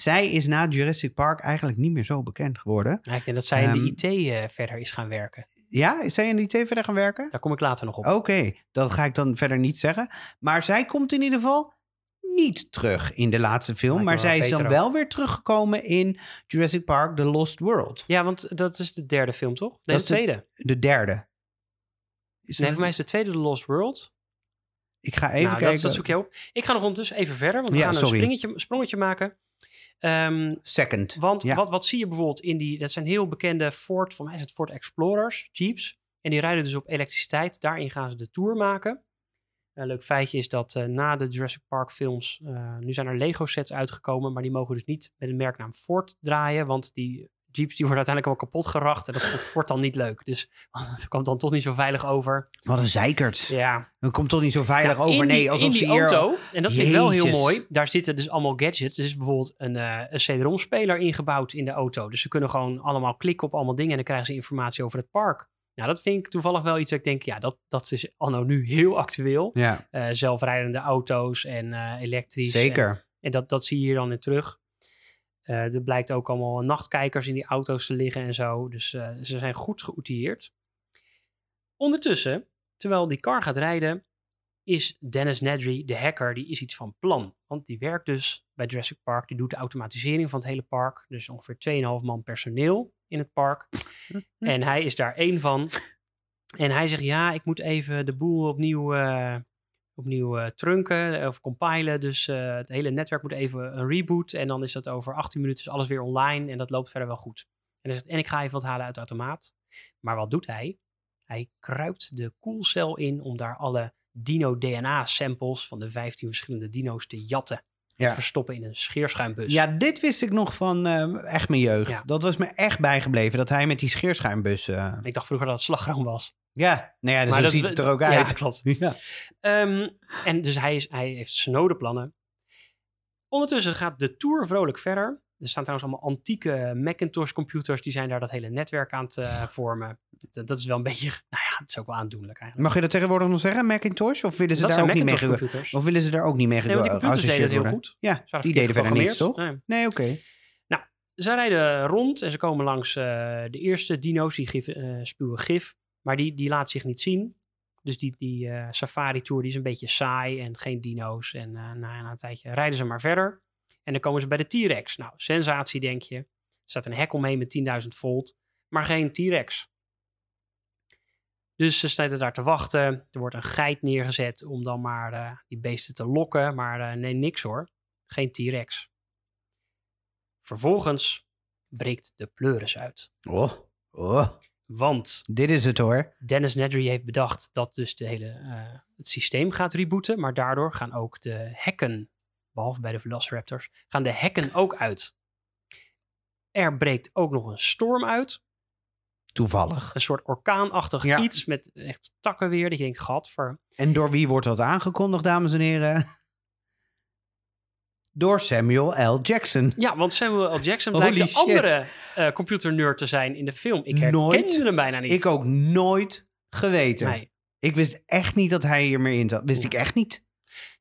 zij 0.00 0.30
is 0.30 0.46
na 0.46 0.66
Jurassic 0.66 1.14
Park 1.14 1.40
eigenlijk 1.40 1.78
niet 1.78 1.92
meer 1.92 2.04
zo 2.04 2.22
bekend 2.22 2.58
geworden. 2.58 2.98
Ja, 3.02 3.14
ik 3.14 3.24
denk 3.24 3.36
dat 3.36 3.46
zij 3.46 3.62
in 3.62 3.68
Ehm, 3.68 3.82
de 3.82 3.88
IT 3.90 4.02
eh, 4.32 4.48
verder 4.48 4.78
is 4.78 4.90
gaan 4.90 5.08
werken. 5.08 5.46
Ja, 5.68 6.02
is 6.02 6.14
zij 6.14 6.28
in 6.28 6.36
die 6.36 6.46
TV 6.46 6.66
verder 6.66 6.84
gaan 6.84 6.94
werken? 6.94 7.28
Daar 7.30 7.40
kom 7.40 7.52
ik 7.52 7.60
later 7.60 7.86
nog 7.86 7.96
op. 7.96 8.06
Oké, 8.06 8.52
dat 8.72 8.90
ga 8.90 9.04
ik 9.04 9.14
dan 9.14 9.36
verder 9.36 9.58
niet 9.58 9.78
zeggen. 9.78 10.10
Maar 10.38 10.62
zij 10.62 10.84
komt 10.84 11.12
in 11.12 11.22
ieder 11.22 11.38
geval 11.38 11.72
niet 12.20 12.72
terug 12.72 13.14
in 13.14 13.30
de 13.30 13.38
laatste 13.38 13.74
film. 13.74 14.02
Maar 14.04 14.18
zij 14.18 14.38
is 14.38 14.50
dan 14.50 14.62
ook. 14.62 14.68
wel 14.68 14.92
weer 14.92 15.08
teruggekomen 15.08 15.84
in 15.84 16.18
Jurassic 16.46 16.84
Park 16.84 17.16
The 17.16 17.24
Lost 17.24 17.58
World. 17.58 18.04
Ja, 18.06 18.24
want 18.24 18.56
dat 18.58 18.78
is 18.78 18.92
de 18.92 19.06
derde 19.06 19.32
film, 19.32 19.54
toch? 19.54 19.70
Nee, 19.84 19.96
Dat 19.96 20.06
de 20.06 20.12
de- 20.14 20.20
tweede. 20.22 20.46
De 20.54 20.78
derde. 20.78 21.26
Is 22.42 22.58
Nee, 22.58 22.70
voor 22.70 22.80
mij 22.80 22.88
is 22.88 22.96
de 22.96 23.04
tweede 23.04 23.30
The 23.30 23.38
Lost 23.38 23.64
World. 23.66 24.14
Ik 25.00 25.16
ga 25.16 25.26
even 25.32 25.40
nou, 25.42 25.50
dat, 25.50 25.58
kijken. 25.62 25.82
dat 25.82 25.94
zoek 25.94 26.06
je 26.06 26.18
op. 26.18 26.34
Ik 26.52 26.64
ga 26.64 26.72
nog 26.72 26.80
ondertussen 26.82 27.16
even 27.16 27.36
verder, 27.36 27.60
want 27.60 27.68
we 27.72 27.76
Ja, 27.76 27.84
gaan 27.84 27.94
een 28.02 28.38
sorry. 28.38 28.54
sprongetje 28.58 28.96
maken. 28.96 29.36
Ehm, 29.98 30.54
Second. 30.62 31.14
want 31.14 31.42
Ja. 31.42 31.54
wat, 31.54 31.70
wat 31.70 31.86
zie 31.86 31.98
je 31.98 32.06
bijvoorbeeld 32.06 32.40
in 32.40 32.56
die... 32.56 32.78
Dat 32.78 32.90
zijn 32.90 33.06
heel 33.06 33.28
bekende 33.28 33.72
Ford, 33.72 34.14
voor 34.14 34.24
mij 34.24 34.34
is 34.34 34.40
het 34.40 34.52
Ford 34.52 34.70
Explorers, 34.70 35.48
Jeeps. 35.52 35.98
En 36.20 36.30
die 36.30 36.40
rijden 36.40 36.64
dus 36.64 36.74
op 36.74 36.88
elektriciteit. 36.88 37.60
Daarin 37.60 37.90
gaan 37.90 38.10
ze 38.10 38.16
de 38.16 38.30
tour 38.30 38.56
maken. 38.56 39.02
Een 39.74 39.86
leuk 39.86 40.02
feitje 40.02 40.38
is 40.38 40.48
dat 40.48 40.74
eh, 40.74 40.84
na 40.84 41.16
de 41.16 41.26
Jurassic 41.26 41.62
Park 41.68 41.90
films... 41.92 42.40
eh, 42.44 42.76
nu 42.78 42.92
zijn 42.92 43.06
er 43.06 43.16
Lego 43.16 43.46
sets 43.46 43.72
uitgekomen, 43.72 44.32
maar 44.32 44.42
die 44.42 44.52
mogen 44.52 44.74
dus 44.74 44.84
niet 44.84 45.12
met 45.16 45.28
de 45.28 45.34
merknaam 45.34 45.72
Ford 45.72 46.16
draaien. 46.20 46.66
Want 46.66 46.94
die 46.94 47.30
Jeeps 47.52 47.76
die 47.76 47.86
worden 47.86 48.06
uiteindelijk 48.06 48.26
allemaal 48.26 48.44
kapot 48.44 48.66
geracht. 48.66 49.06
En 49.06 49.12
dat 49.12 49.22
vond 49.22 49.44
Ford 49.44 49.68
dan 49.68 49.80
niet 49.80 49.94
leuk. 49.94 50.24
Dus 50.24 50.50
het 50.94 51.08
kwam 51.08 51.22
dan 51.22 51.38
toch 51.38 51.50
niet 51.50 51.62
zo 51.62 51.74
veilig 51.74 52.06
over. 52.06 52.48
Wat 52.62 52.78
een 52.78 52.86
zeikert. 52.86 53.46
Ja, 53.46 53.92
Dat 53.98 54.12
komt 54.12 54.28
toch 54.28 54.40
niet 54.40 54.52
zo 54.52 54.62
veilig 54.62 54.96
ja, 54.96 55.02
over. 55.02 55.26
nee, 55.26 55.50
alsof 55.50 55.66
in 55.66 55.72
die 55.72 55.92
hier... 55.92 56.00
auto, 56.00 56.36
en 56.52 56.62
dat 56.62 56.72
vind 56.72 56.86
ik 56.86 56.92
wel 56.92 57.10
heel 57.10 57.28
mooi, 57.28 57.66
daar 57.68 57.88
zitten 57.88 58.16
dus 58.16 58.30
allemaal 58.30 58.56
gadgets. 58.56 58.98
Er 58.98 59.04
is 59.04 59.16
bijvoorbeeld 59.16 59.54
een, 59.56 59.76
een 59.76 60.18
CD-ROM-speler 60.18 60.98
ingebouwd 60.98 61.52
in 61.52 61.64
de 61.64 61.70
auto. 61.70 62.08
Dus 62.08 62.20
ze 62.20 62.28
kunnen 62.28 62.50
gewoon 62.50 62.80
allemaal 62.80 63.16
klikken 63.16 63.46
op 63.46 63.54
allemaal 63.54 63.74
dingen 63.74 63.90
en 63.90 63.96
dan 63.96 64.04
krijgen 64.06 64.26
ze 64.26 64.34
informatie 64.34 64.84
over 64.84 64.98
het 64.98 65.10
park. 65.10 65.48
Nou, 65.74 65.90
dat 65.90 66.00
vind 66.00 66.18
ik 66.18 66.28
toevallig 66.28 66.62
wel 66.62 66.78
iets 66.78 66.90
dat 66.90 66.98
ik 66.98 67.04
denk, 67.04 67.22
ja, 67.22 67.38
dat, 67.38 67.58
dat 67.68 67.92
is 67.92 68.10
anno 68.16 68.42
nu 68.42 68.66
heel 68.66 68.98
actueel. 68.98 69.50
Ja, 69.52 69.86
Eh, 69.90 70.08
zelfrijdende 70.12 70.78
auto's 70.78 71.44
en 71.44 71.72
eh, 71.72 72.00
elektrisch. 72.00 72.54
En, 72.54 72.60
zeker. 72.60 73.06
en 73.20 73.30
dat, 73.30 73.48
dat 73.48 73.64
zie 73.64 73.78
je 73.78 73.84
hier 73.84 73.94
dan 73.94 74.12
in 74.12 74.18
terug. 74.18 74.58
Eh, 75.48 75.74
er 75.74 75.82
blijkt 75.82 76.12
ook 76.12 76.28
allemaal 76.28 76.60
nachtkijkers 76.60 77.26
in 77.26 77.34
die 77.34 77.44
auto's 77.44 77.86
te 77.86 77.94
liggen 77.94 78.22
en 78.22 78.34
zo. 78.34 78.68
Dus 78.68 78.94
eh, 78.94 79.16
ze 79.22 79.38
zijn 79.38 79.54
goed 79.54 79.82
geoutilleerd. 79.82 80.54
Ondertussen, 81.76 82.48
terwijl 82.76 83.06
die 83.06 83.20
car 83.20 83.42
gaat 83.42 83.56
rijden, 83.56 84.04
is 84.62 84.96
Dennis 85.10 85.40
Nedry, 85.40 85.84
de 85.84 85.96
hacker, 85.96 86.34
die 86.34 86.48
is 86.48 86.60
iets 86.60 86.76
van 86.76 86.96
plan. 86.98 87.36
Want 87.46 87.66
die 87.66 87.78
werkt 87.78 88.06
dus 88.06 88.46
bij 88.54 88.66
Jurassic 88.66 88.98
Park. 89.02 89.28
Die 89.28 89.36
doet 89.36 89.50
de 89.50 89.56
automatisering 89.56 90.30
van 90.30 90.38
het 90.38 90.48
hele 90.48 90.62
park. 90.62 91.04
Dus 91.08 91.28
ongeveer 91.28 91.56
2,5 92.00 92.04
man 92.04 92.22
personeel 92.22 92.94
in 93.06 93.18
het 93.18 93.32
park. 93.32 93.68
en 94.38 94.62
hij 94.62 94.82
is 94.82 94.96
daar 94.96 95.14
één 95.14 95.40
van. 95.40 95.68
En 96.56 96.70
hij 96.70 96.88
zegt, 96.88 97.02
ja, 97.02 97.32
ik 97.32 97.44
moet 97.44 97.60
even 97.60 98.06
de 98.06 98.16
boel 98.16 98.48
opnieuw, 98.48 98.94
eh, 98.94 99.36
opnieuw 99.98 100.38
eh, 100.38 100.46
trunken 100.46 101.28
of 101.28 101.40
compilen. 101.40 102.00
Dus 102.00 102.28
eh, 102.28 102.56
het 102.56 102.68
hele 102.68 102.90
netwerk 102.90 103.22
moet 103.22 103.32
even 103.32 103.78
een 103.78 103.88
reboot. 103.88 104.32
En 104.32 104.46
dan 104.46 104.62
is 104.62 104.72
dat 104.72 104.88
over 104.88 105.14
18 105.14 105.40
minuten 105.40 105.64
is 105.64 105.70
alles 105.70 105.88
weer 105.88 106.00
online. 106.00 106.52
En 106.52 106.58
dat 106.58 106.70
loopt 106.70 106.90
verder 106.90 107.08
wel 107.08 107.16
goed. 107.16 107.46
En, 107.80 107.90
hij 107.90 107.92
zegt, 107.92 108.06
en 108.06 108.18
ik 108.18 108.26
ga 108.26 108.40
even 108.40 108.52
wat 108.52 108.68
halen 108.68 108.86
uit 108.86 108.94
de 108.94 109.00
automaat. 109.00 109.54
Maar 110.00 110.16
wat 110.16 110.30
doet 110.30 110.46
hij? 110.46 110.78
Hij 111.24 111.50
kruipt 111.58 112.16
de 112.16 112.32
koelcel 112.38 112.96
in 112.96 113.22
om 113.22 113.36
daar 113.36 113.56
alle 113.56 113.94
dino-DNA-samples 114.10 115.66
van 115.66 115.78
de 115.78 115.90
15 115.90 116.28
verschillende 116.28 116.68
dino's 116.68 117.06
te 117.06 117.24
jatten. 117.24 117.64
Ja. 118.06 118.14
verstoppen 118.14 118.54
in 118.54 118.64
een 118.64 118.74
scheerschuimbus. 118.74 119.52
Ja, 119.52 119.66
dit 119.66 120.00
wist 120.00 120.22
ik 120.22 120.30
nog 120.32 120.54
van 120.54 120.86
eh, 120.86 121.32
echt 121.34 121.48
mijn 121.48 121.60
jeugd. 121.60 121.90
Ja. 121.90 122.02
Dat 122.06 122.22
was 122.22 122.36
me 122.36 122.46
echt 122.46 122.78
bijgebleven. 122.78 123.38
Dat 123.38 123.48
hij 123.48 123.66
met 123.66 123.78
die 123.78 123.88
scheerschuimbus... 123.88 124.68
eh, 124.68 124.92
Ik 125.02 125.14
dacht 125.14 125.26
vroeger 125.26 125.46
dat 125.46 125.56
het 125.56 125.64
slagroom 125.64 126.04
was. 126.04 126.36
ja, 126.52 126.94
nou 127.00 127.16
ja, 127.16 127.24
dus 127.24 127.34
zo 127.34 127.42
dat- 127.42 127.50
ziet 127.50 127.68
het 127.68 127.78
er 127.78 127.88
ook 127.88 128.00
ja, 128.00 128.08
uit. 128.16 128.32
klopt. 128.32 128.60
Ja. 128.78 128.94
Ehm, 129.40 129.88
en 130.24 130.42
dus 130.42 130.54
hij, 130.60 130.74
is, 130.74 130.90
hij 130.90 131.08
heeft 131.08 131.32
snode 131.32 131.76
plannen. 131.76 132.14
Ondertussen 133.28 133.74
gaat 133.74 133.98
de 133.98 134.16
tour 134.16 134.46
vrolijk 134.46 134.78
verder. 134.78 135.22
Er 135.40 135.48
staan 135.48 135.64
trouwens 135.64 135.90
allemaal 135.90 136.10
antieke 136.10 136.72
Macintosh-computers. 136.76 137.82
Die 137.82 137.92
zijn 137.92 138.08
daar 138.08 138.20
dat 138.20 138.30
hele 138.30 138.48
netwerk 138.48 138.92
aan 138.92 139.04
het 139.04 139.16
eh, 139.16 139.42
vormen. 139.56 139.98
Dat, 140.30 140.46
dat 140.46 140.58
is 140.58 140.64
wel 140.64 140.76
een 140.76 140.82
beetje... 140.82 141.06
Nou 141.30 141.42
ja, 141.50 141.56
het 141.58 141.68
is 141.68 141.78
ook 141.78 141.86
wel 141.86 141.96
aandoenlijk 141.96 142.38
eigenlijk. 142.38 142.68
Mag 142.68 142.74
je 142.74 142.80
dat 142.80 142.90
tegenwoordig 142.90 143.28
nog 143.28 143.40
zeggen, 143.40 143.66
Macintosh? 143.66 144.22
Of 144.24 144.38
willen 144.38 144.56
ze 144.56 144.66
dat 144.66 144.76
daar 144.76 144.82
ook 144.82 144.94
niet 144.94 145.04
mee 145.04 145.12
Macintosh-computers. 145.12 145.74
Of 145.74 145.84
willen 145.84 146.02
ze 146.02 146.10
daar 146.10 146.24
ook 146.24 146.36
niet 146.36 146.48
mee 146.48 146.62
Nee, 146.62 146.76
want 146.76 146.82
die 146.82 146.90
computers 146.90 147.22
deden 147.22 147.42
het 147.42 147.50
heel 147.50 147.64
goed. 147.64 147.96
Ja, 147.98 148.24
die 148.40 148.54
deden 148.54 148.74
verder 148.74 148.92
niks, 148.92 149.16
toch? 149.16 149.56
Nee, 149.66 149.86
oké. 149.86 150.16
Ze 151.14 151.34
rijden 151.34 151.82
rond 151.82 152.22
en 152.22 152.30
ze 152.30 152.36
komen 152.36 152.64
langs 152.64 152.96
eh, 152.96 153.04
de 153.50 153.58
eerste 153.58 153.98
dino's 153.98 154.36
die 154.36 154.46
gif, 154.46 154.68
eh, 154.68 154.98
spuwen 155.02 155.38
gif. 155.38 155.76
Maar 156.00 156.16
die, 156.16 156.34
die 156.34 156.48
laat 156.48 156.70
zich 156.70 156.84
niet 156.84 157.00
zien. 157.00 157.36
Dus 157.82 157.98
die, 157.98 158.14
die 158.18 158.50
safari-tour 158.70 159.42
die 159.42 159.50
is 159.50 159.56
een 159.56 159.62
beetje 159.62 159.88
saai 159.88 160.40
en 160.40 160.58
geen 160.58 160.80
dino's. 160.80 161.34
En 161.34 161.52
na, 161.52 161.74
na 161.74 162.10
een 162.10 162.16
tijdje 162.16 162.54
rijden 162.54 162.78
ze 162.78 162.84
maar 162.84 163.00
verder. 163.00 163.42
En 163.88 163.94
dan 163.94 164.02
komen 164.02 164.20
ze 164.20 164.28
bij 164.28 164.38
de 164.38 164.46
T-Rex. 164.46 164.96
Nou, 164.96 165.12
sensatie 165.16 165.80
denk 165.80 166.02
je. 166.02 166.16
Er 166.16 166.26
staat 166.64 166.86
een 166.86 166.94
hek 166.94 167.12
omheen 167.12 167.38
met 167.38 167.82
10.000 167.82 167.88
volt, 167.88 168.36
maar 168.68 168.84
geen 168.84 169.12
T-Rex. 169.12 169.70
Dus 171.56 171.78
ze 171.78 171.88
staan 171.88 172.18
daar 172.18 172.32
te 172.32 172.42
wachten. 172.42 173.06
Er 173.10 173.20
wordt 173.20 173.34
een 173.34 173.42
geit 173.42 173.82
neergezet 173.82 174.44
om 174.44 174.62
dan 174.62 174.80
maar 174.80 175.12
eh, 175.12 175.38
die 175.46 175.58
beesten 175.58 175.94
te 175.94 176.06
lokken. 176.06 176.54
Maar 176.54 176.80
eh, 176.80 176.96
nee, 176.96 177.14
niks 177.14 177.42
hoor. 177.42 177.70
Geen 178.06 178.32
T-Rex. 178.32 178.90
Vervolgens 180.42 181.28
breekt 181.68 182.12
de 182.16 182.26
pleuris 182.26 182.78
uit. 182.78 183.12
Oh, 183.22 183.52
oh, 183.90 184.28
Want 184.64 185.22
dit 185.26 185.50
is 185.50 185.64
het 185.64 185.78
hoor. 185.78 186.14
Dennis 186.26 186.54
Nedry 186.54 186.86
heeft 186.86 187.04
bedacht 187.04 187.50
dat 187.52 187.74
dus 187.74 187.94
de 187.94 188.06
hele, 188.06 188.28
eh, 188.28 188.80
het 188.96 189.08
systeem 189.08 189.50
gaat 189.50 189.74
rebooten. 189.74 190.20
Maar 190.20 190.34
daardoor 190.34 190.74
gaan 190.74 190.92
ook 190.92 191.20
de 191.20 191.50
hekken, 191.52 192.10
behalve 192.58 192.80
bij 192.80 192.92
de 192.92 192.98
Velociraptors, 192.98 193.70
gaan 193.88 194.02
de 194.02 194.12
hekken 194.12 194.54
ook 194.54 194.76
uit. 194.76 195.14
Er 196.50 196.76
breekt 196.76 197.10
ook 197.12 197.30
nog 197.30 197.46
een 197.46 197.58
storm 197.58 198.04
uit. 198.04 198.40
Toevallig. 199.32 199.94
Een 199.94 200.00
soort 200.00 200.26
orkaanachtig 200.26 201.02
Ja. 201.02 201.18
iets 201.20 201.44
met 201.44 201.70
echt 201.74 202.12
takken 202.20 202.48
weer. 202.50 202.68
Dat 202.70 202.78
je 202.78 202.84
denkt, 202.84 203.00
gadver. 203.00 203.60
En 203.74 203.92
door 203.92 204.10
wie 204.10 204.28
wordt 204.28 204.46
dat 204.46 204.60
aangekondigd, 204.60 205.24
dames 205.24 205.52
en 205.52 205.60
heren? 205.60 206.06
Door 208.10 208.40
Samuel 208.40 209.14
L. 209.14 209.20
Jackson. 209.22 209.72
Ja, 209.76 209.96
want 209.96 210.12
Samuel 210.12 210.56
L. 210.56 210.60
Jackson 210.60 210.92
blijkt 210.92 211.16
de 211.16 211.26
shit. 211.26 211.36
andere 211.36 211.86
eh 212.14 212.32
computernerd 212.32 212.98
te 212.98 213.06
zijn 213.06 213.34
in 213.36 213.44
de 213.44 213.52
film. 213.52 213.80
Ik 213.84 213.98
herkende 213.98 214.18
Nooit. 214.18 214.56
hem 214.62 214.76
bijna 214.76 215.00
niet. 215.00 215.10
Ik 215.10 215.26
ook 215.26 215.44
nooit 215.44 216.28
geweten. 216.48 217.08
Nee. 217.08 217.32
Ik 217.58 217.74
wist 217.76 218.02
echt 218.06 218.34
niet 218.34 218.50
dat 218.50 218.62
hij 218.62 218.84
hier 218.84 219.00
meer 219.00 219.18
in 219.20 219.28
zat. 219.28 219.42
Wist 219.44 219.64
ik 219.64 219.74
echt 219.74 219.94
niet. 219.94 220.24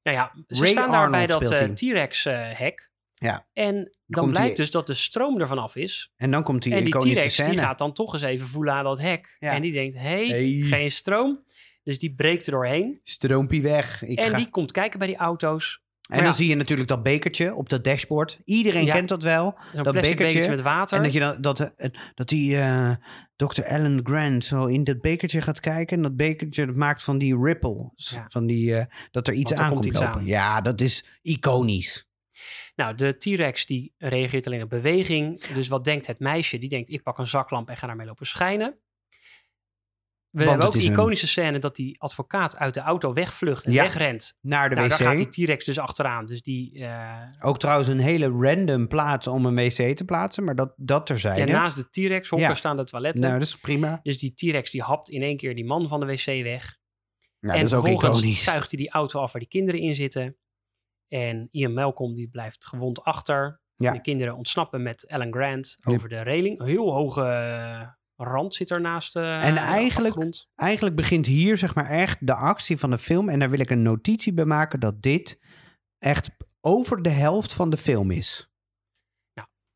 Nou 0.08 0.20
ja, 0.20 0.32
ze 0.48 0.62
Ray 0.63 0.72
staan 0.72 0.91
daar 0.91 1.10
bij 1.10 1.28
dat 1.28 1.52
eh. 1.52 1.63
T-Rex-hek. 1.70 2.89
Ja. 3.15 3.48
En 3.54 3.91
dan 4.06 4.30
blijkt 4.30 4.48
die- 4.48 4.56
dus 4.56 4.72
dat 4.72 4.88
de 4.88 4.93
stroom 4.93 5.39
ervan 5.39 5.58
af 5.58 5.76
is. 5.76 6.12
En 6.17 6.32
dan 6.32 6.43
komt 6.43 6.63
die 6.63 6.74
en 6.76 6.84
die 6.84 6.98
T-Rex 6.98 7.36
die 7.36 7.58
gaat 7.58 7.78
dan 7.78 7.93
toch 7.93 8.13
eens 8.13 8.24
even 8.24 8.48
voelen 8.48 8.74
aan 8.74 8.84
dat 8.84 9.00
hek. 9.02 9.36
Ja. 9.39 9.54
En 9.54 9.62
die 9.62 9.72
denkt, 9.72 9.96
hé, 9.96 10.02
hey, 10.02 10.28
Hey. 10.28 10.62
geen 10.67 10.91
stroom. 10.91 11.43
Dus 11.84 12.00
die 12.00 12.13
breekt 12.15 12.46
er 12.46 12.52
doorheen. 12.52 13.00
Stroompie 13.04 13.62
weg. 13.62 14.04
Ik 14.04 14.17
en 14.20 14.30
ga- 14.30 14.38
die 14.38 14.50
komt 14.50 14.72
kijken 14.72 15.00
bij 15.00 15.08
die 15.08 15.17
auto's. 15.17 15.82
En 16.08 16.24
dan 16.24 16.34
zie 16.34 16.48
je 16.48 16.56
natuurlijk 16.56 16.89
dat 16.89 17.04
bekertje 17.04 17.56
op 17.56 17.70
dat 17.70 17.84
dashboard. 17.84 18.39
Iedereen 18.46 18.86
Ja. 18.86 18.93
kent 18.93 19.10
dat 19.10 19.24
wel. 19.24 19.56
Zo'n 19.74 19.84
Dat 19.84 19.93
bekertje. 19.93 20.26
bekertje 20.26 20.50
met 20.50 20.62
water. 20.62 20.98
En 20.98 21.04
dat, 21.04 21.13
je 21.13 21.20
dan, 21.20 21.41
dat, 21.41 21.60
eh, 21.60 21.89
dat 22.15 22.28
die 22.30 22.58
eh, 22.58 22.91
Dr. 23.36 23.63
Alan 23.65 24.00
Grant 24.04 24.46
zo 24.46 24.65
in 24.65 24.84
dat 24.84 25.02
bekertje 25.02 25.41
gaat 25.41 25.60
kijken. 25.60 25.98
En 25.98 26.04
dat 26.04 26.15
bekertje 26.15 26.65
dat 26.65 26.76
maakt 26.76 27.04
van 27.04 27.17
die 27.17 27.38
ripple. 27.41 27.91
Ja. 27.96 28.26
Van 28.28 28.46
die, 28.46 28.76
eh, 28.76 28.86
dat 29.12 29.28
er 29.28 29.34
iets 29.34 29.54
aankomt 29.54 29.72
komt 29.74 29.86
iets 29.86 30.00
lopen. 30.00 30.20
aan. 30.20 30.26
Ja, 30.26 30.62
dat 30.62 30.82
is 30.82 31.06
iconisch. 31.22 32.06
Nou, 32.76 32.96
de 32.96 33.17
T-Rex 33.17 33.65
die 33.65 33.93
reageert 33.98 34.48
alleen 34.48 34.62
op 34.63 34.70
beweging. 34.70 35.43
Dus 35.43 35.67
wat 35.67 35.84
denkt 35.84 36.08
het 36.08 36.20
meisje? 36.20 36.58
Die 36.58 36.70
denkt, 36.70 36.89
ik 36.89 37.04
pak 37.04 37.17
een 37.17 37.28
zaklamp 37.28 37.70
en 37.70 37.78
ga 37.78 37.88
daarmee 37.88 38.06
lopen 38.08 38.28
schijnen. 38.28 38.78
We 40.29 40.37
Want 40.45 40.49
hebben 40.49 40.67
ook 40.67 40.73
die 40.73 40.85
een- 40.87 40.91
iconische 40.93 41.27
scène 41.27 41.59
dat 41.59 41.75
die 41.75 42.01
advocaat 42.01 42.57
uit 42.57 42.73
de 42.73 42.79
auto 42.79 43.13
wegvlucht 43.13 43.65
en 43.65 43.71
Ja. 43.71 43.83
wegrent. 43.83 44.37
Naar 44.41 44.69
de 44.69 44.75
Nou, 44.75 44.87
wc. 44.87 44.97
daar 44.97 45.07
gaat 45.07 45.17
die 45.33 45.45
T-Rex 45.45 45.65
dus 45.65 45.79
achteraan. 45.79 46.25
Dus 46.25 46.41
die, 46.41 46.85
eh, 46.85 47.21
Ook 47.39 47.59
trouwens 47.59 47.87
een 47.87 47.99
hele 47.99 48.27
random 48.27 48.87
plaats 48.87 49.27
om 49.27 49.45
een 49.45 49.55
wc 49.55 49.95
te 49.95 50.05
plaatsen. 50.05 50.43
Maar 50.43 50.55
dat, 50.55 50.73
dat 50.75 50.97
ja, 50.97 51.03
terzijde. 51.03 51.51
naast 51.51 51.75
de 51.75 51.89
T-Rex 51.89 52.29
hokken 52.29 52.49
Ja. 52.49 52.55
staan 52.55 52.77
de 52.77 52.83
toiletten. 52.83 53.21
nou, 53.21 53.33
dat 53.33 53.47
is 53.47 53.55
prima. 53.57 53.99
Dus 54.03 54.17
die 54.17 54.33
T-Rex 54.33 54.71
die 54.71 54.81
hapt 54.81 55.09
in 55.09 55.21
één 55.21 55.37
keer 55.37 55.55
die 55.55 55.65
man 55.65 55.87
van 55.87 55.99
de 55.99 56.05
wc 56.05 56.25
weg. 56.43 56.77
Nou, 57.39 57.53
en 57.55 57.61
dat 57.61 57.71
is 57.71 57.77
ook 57.77 57.87
vervolgens 57.87 58.43
zuigt 58.43 58.71
hij 58.71 58.79
die 58.79 58.89
auto 58.91 59.19
af 59.19 59.31
waar 59.31 59.41
die 59.41 59.49
kinderen 59.49 59.81
in 59.81 59.95
zitten. 59.95 60.37
En 61.07 61.47
Ian 61.51 61.73
Malcolm 61.73 62.13
die 62.13 62.29
blijft 62.29 62.65
gewond 62.67 63.01
achter. 63.03 63.61
Ja. 63.75 63.91
De 63.91 64.01
kinderen 64.01 64.35
ontsnappen 64.35 64.83
met 64.83 65.05
Alan 65.09 65.33
Grant 65.33 65.77
Ja. 65.79 65.93
over 65.93 66.09
de 66.09 66.21
reling. 66.21 66.63
Heel 66.63 66.93
hoge 66.93 67.21
rand 68.23 68.53
zit 68.53 68.69
er 68.69 68.82
naast 68.82 69.15
eh, 69.15 69.45
En 69.47 69.58
eigenlijk-. 69.58 70.47
Eigenlijk 70.56 70.95
begint 70.95 71.25
hier 71.25 71.58
zeg 71.58 71.75
maar 71.75 71.89
echt 71.89 72.27
de 72.27 72.34
actie 72.34 72.77
van 72.77 72.89
de 72.89 72.97
film. 72.97 73.30
En 73.30 73.39
daar 73.39 73.49
wil 73.49 73.60
ik 73.60 73.69
een 73.69 73.82
notitie 73.82 74.34
bij 74.34 74.45
maken 74.45 74.80
dat 74.80 75.01
dit 75.01 75.39
echt 75.99 76.30
over 76.62 77.01
de 77.01 77.10
helft 77.10 77.53
van 77.53 77.69
de 77.69 77.77
film 77.77 78.12
is. 78.12 78.49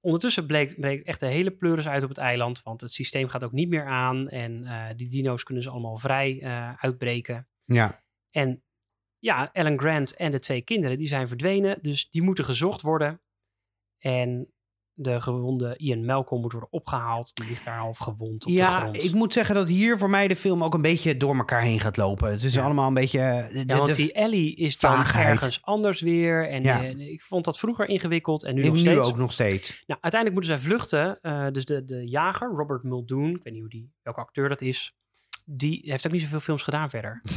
Ondertussen 0.03 0.45
bleek, 0.45 0.79
breekt 0.79 1.05
echt 1.05 1.19
de 1.19 1.25
hele 1.25 1.51
pleuris 1.51 1.87
uit 1.87 2.03
op 2.03 2.09
het 2.09 2.17
eiland. 2.17 2.63
Want 2.63 2.81
het 2.81 2.91
systeem 2.91 3.27
gaat 3.27 3.43
ook 3.43 3.51
niet 3.51 3.69
meer 3.69 3.85
aan. 3.85 4.29
En 4.29 4.65
eh, 4.65 4.95
die 4.95 5.09
dino's 5.09 5.43
kunnen 5.43 5.63
ze 5.63 5.69
allemaal 5.69 5.97
vrij 5.97 6.41
eh, 6.41 6.73
uitbreken. 6.77 7.47
Ja. 7.65 8.03
En 8.29 8.63
ja, 9.19 9.49
Alan 9.53 9.79
Grant 9.79 10.15
en 10.15 10.31
de 10.31 10.39
twee 10.39 10.61
kinderen 10.61 10.97
die 10.97 11.07
zijn 11.07 11.27
verdwenen. 11.27 11.79
Dus 11.81 12.09
die 12.09 12.21
moeten 12.21 12.45
gezocht 12.45 12.81
worden. 12.81 13.21
En 13.97 14.53
de 14.93 15.21
gewonde 15.21 15.77
Ian 15.77 16.05
Malcolm 16.05 16.41
moet 16.41 16.51
worden 16.51 16.71
opgehaald. 16.71 17.31
Die 17.35 17.45
ligt 17.47 17.65
daar 17.65 17.77
half 17.77 17.97
gewond 17.97 18.33
op 18.45 18.51
de 18.51 18.57
Ja, 18.57 18.79
grond. 18.79 19.03
ik 19.03 19.13
moet 19.13 19.33
zeggen 19.33 19.55
dat 19.55 19.67
hier 19.69 19.97
voor 19.97 20.09
mij 20.09 20.27
de 20.27 20.35
film 20.35 20.63
ook 20.63 20.73
een 20.73 20.81
beetje 20.81 21.13
door 21.13 21.35
elkaar 21.35 21.61
heen 21.61 21.79
gaat 21.79 21.97
lopen. 21.97 22.31
Het 22.31 22.43
is 22.43 22.53
Ja. 22.53 22.63
allemaal 22.63 22.87
een 22.87 22.93
beetje... 22.93 23.19
de- 23.51 23.57
Ja, 23.59 23.63
de- 23.65 23.75
want 23.75 23.87
de- 23.87 23.95
die 23.95 24.13
Ellie 24.13 24.55
is 24.55 24.79
dan 24.79 24.91
vaagheid. 24.95 25.27
ergens 25.27 25.61
anders 25.61 26.01
weer. 26.01 26.49
En 26.49 26.63
Ja. 26.63 26.83
eh, 26.83 26.99
ik 27.11 27.21
vond 27.21 27.45
dat 27.45 27.59
vroeger 27.59 27.87
ingewikkeld 27.89 28.43
en 28.43 28.55
nu 28.55 28.61
nu 28.61 28.67
nog 28.67 28.77
steeds. 28.77 29.05
ook 29.05 29.17
nog 29.17 29.31
steeds. 29.31 29.83
Nou, 29.87 29.99
uiteindelijk 30.01 30.33
moeten 30.41 30.59
zij 30.59 30.69
vluchten. 30.69 31.21
Eh, 31.21 31.47
dus 31.51 31.65
de, 31.65 31.85
de 31.85 32.07
jager, 32.09 32.47
Robert 32.49 32.83
Muldoon, 32.83 33.29
ik 33.29 33.43
weet 33.43 33.53
niet 33.53 33.61
hoe 33.61 33.69
die, 33.71 33.91
welke 34.01 34.19
acteur 34.19 34.49
dat 34.49 34.61
is. 34.61 34.95
Die 35.45 35.81
heeft 35.83 36.05
ook 36.05 36.11
niet 36.11 36.21
zoveel 36.21 36.39
films 36.39 36.63
gedaan 36.63 36.89
verder. 36.89 37.21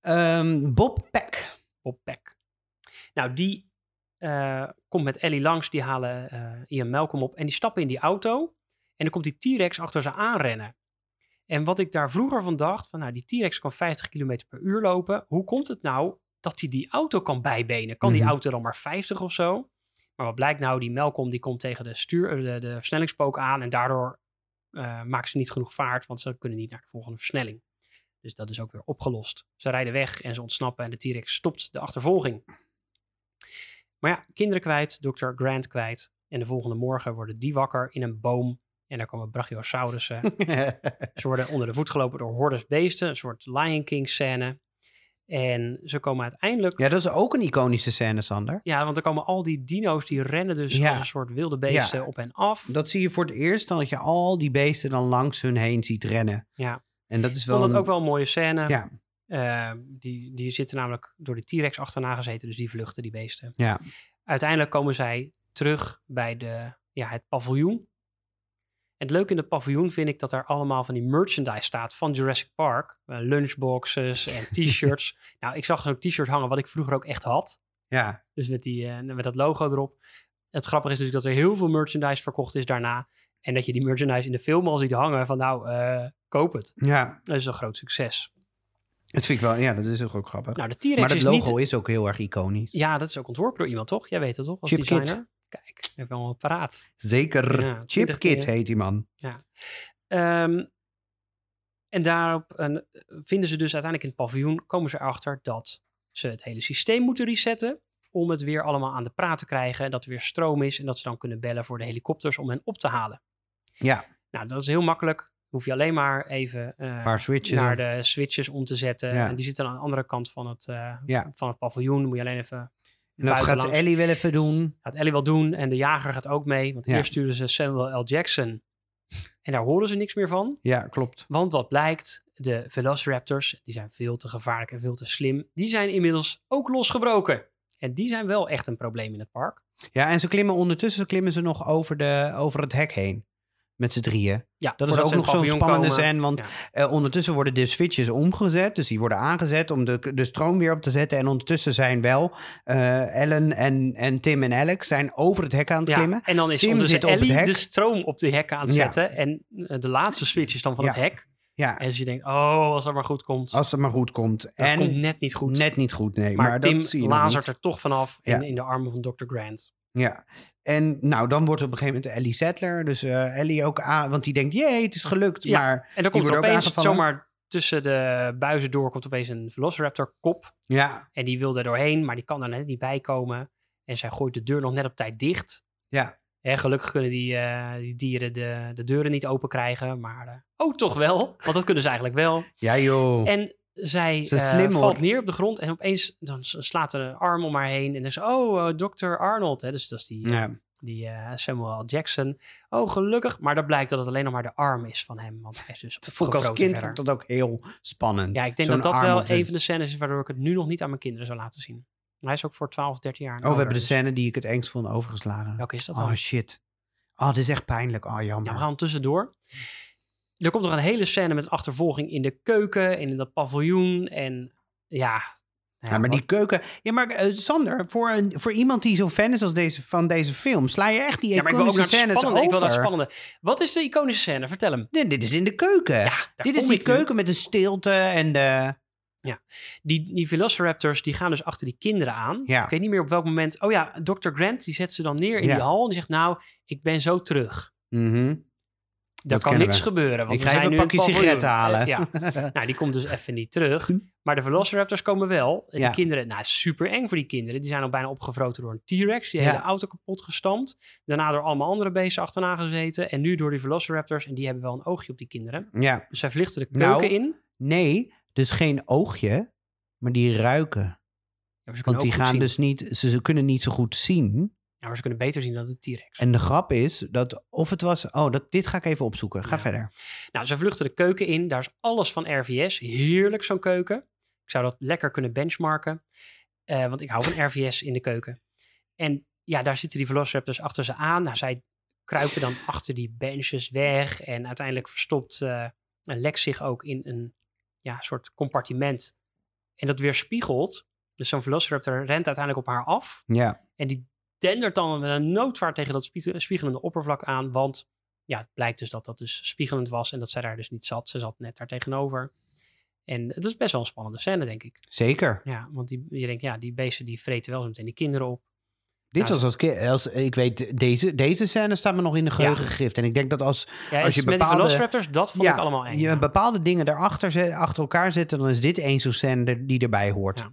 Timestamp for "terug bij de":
65.52-66.72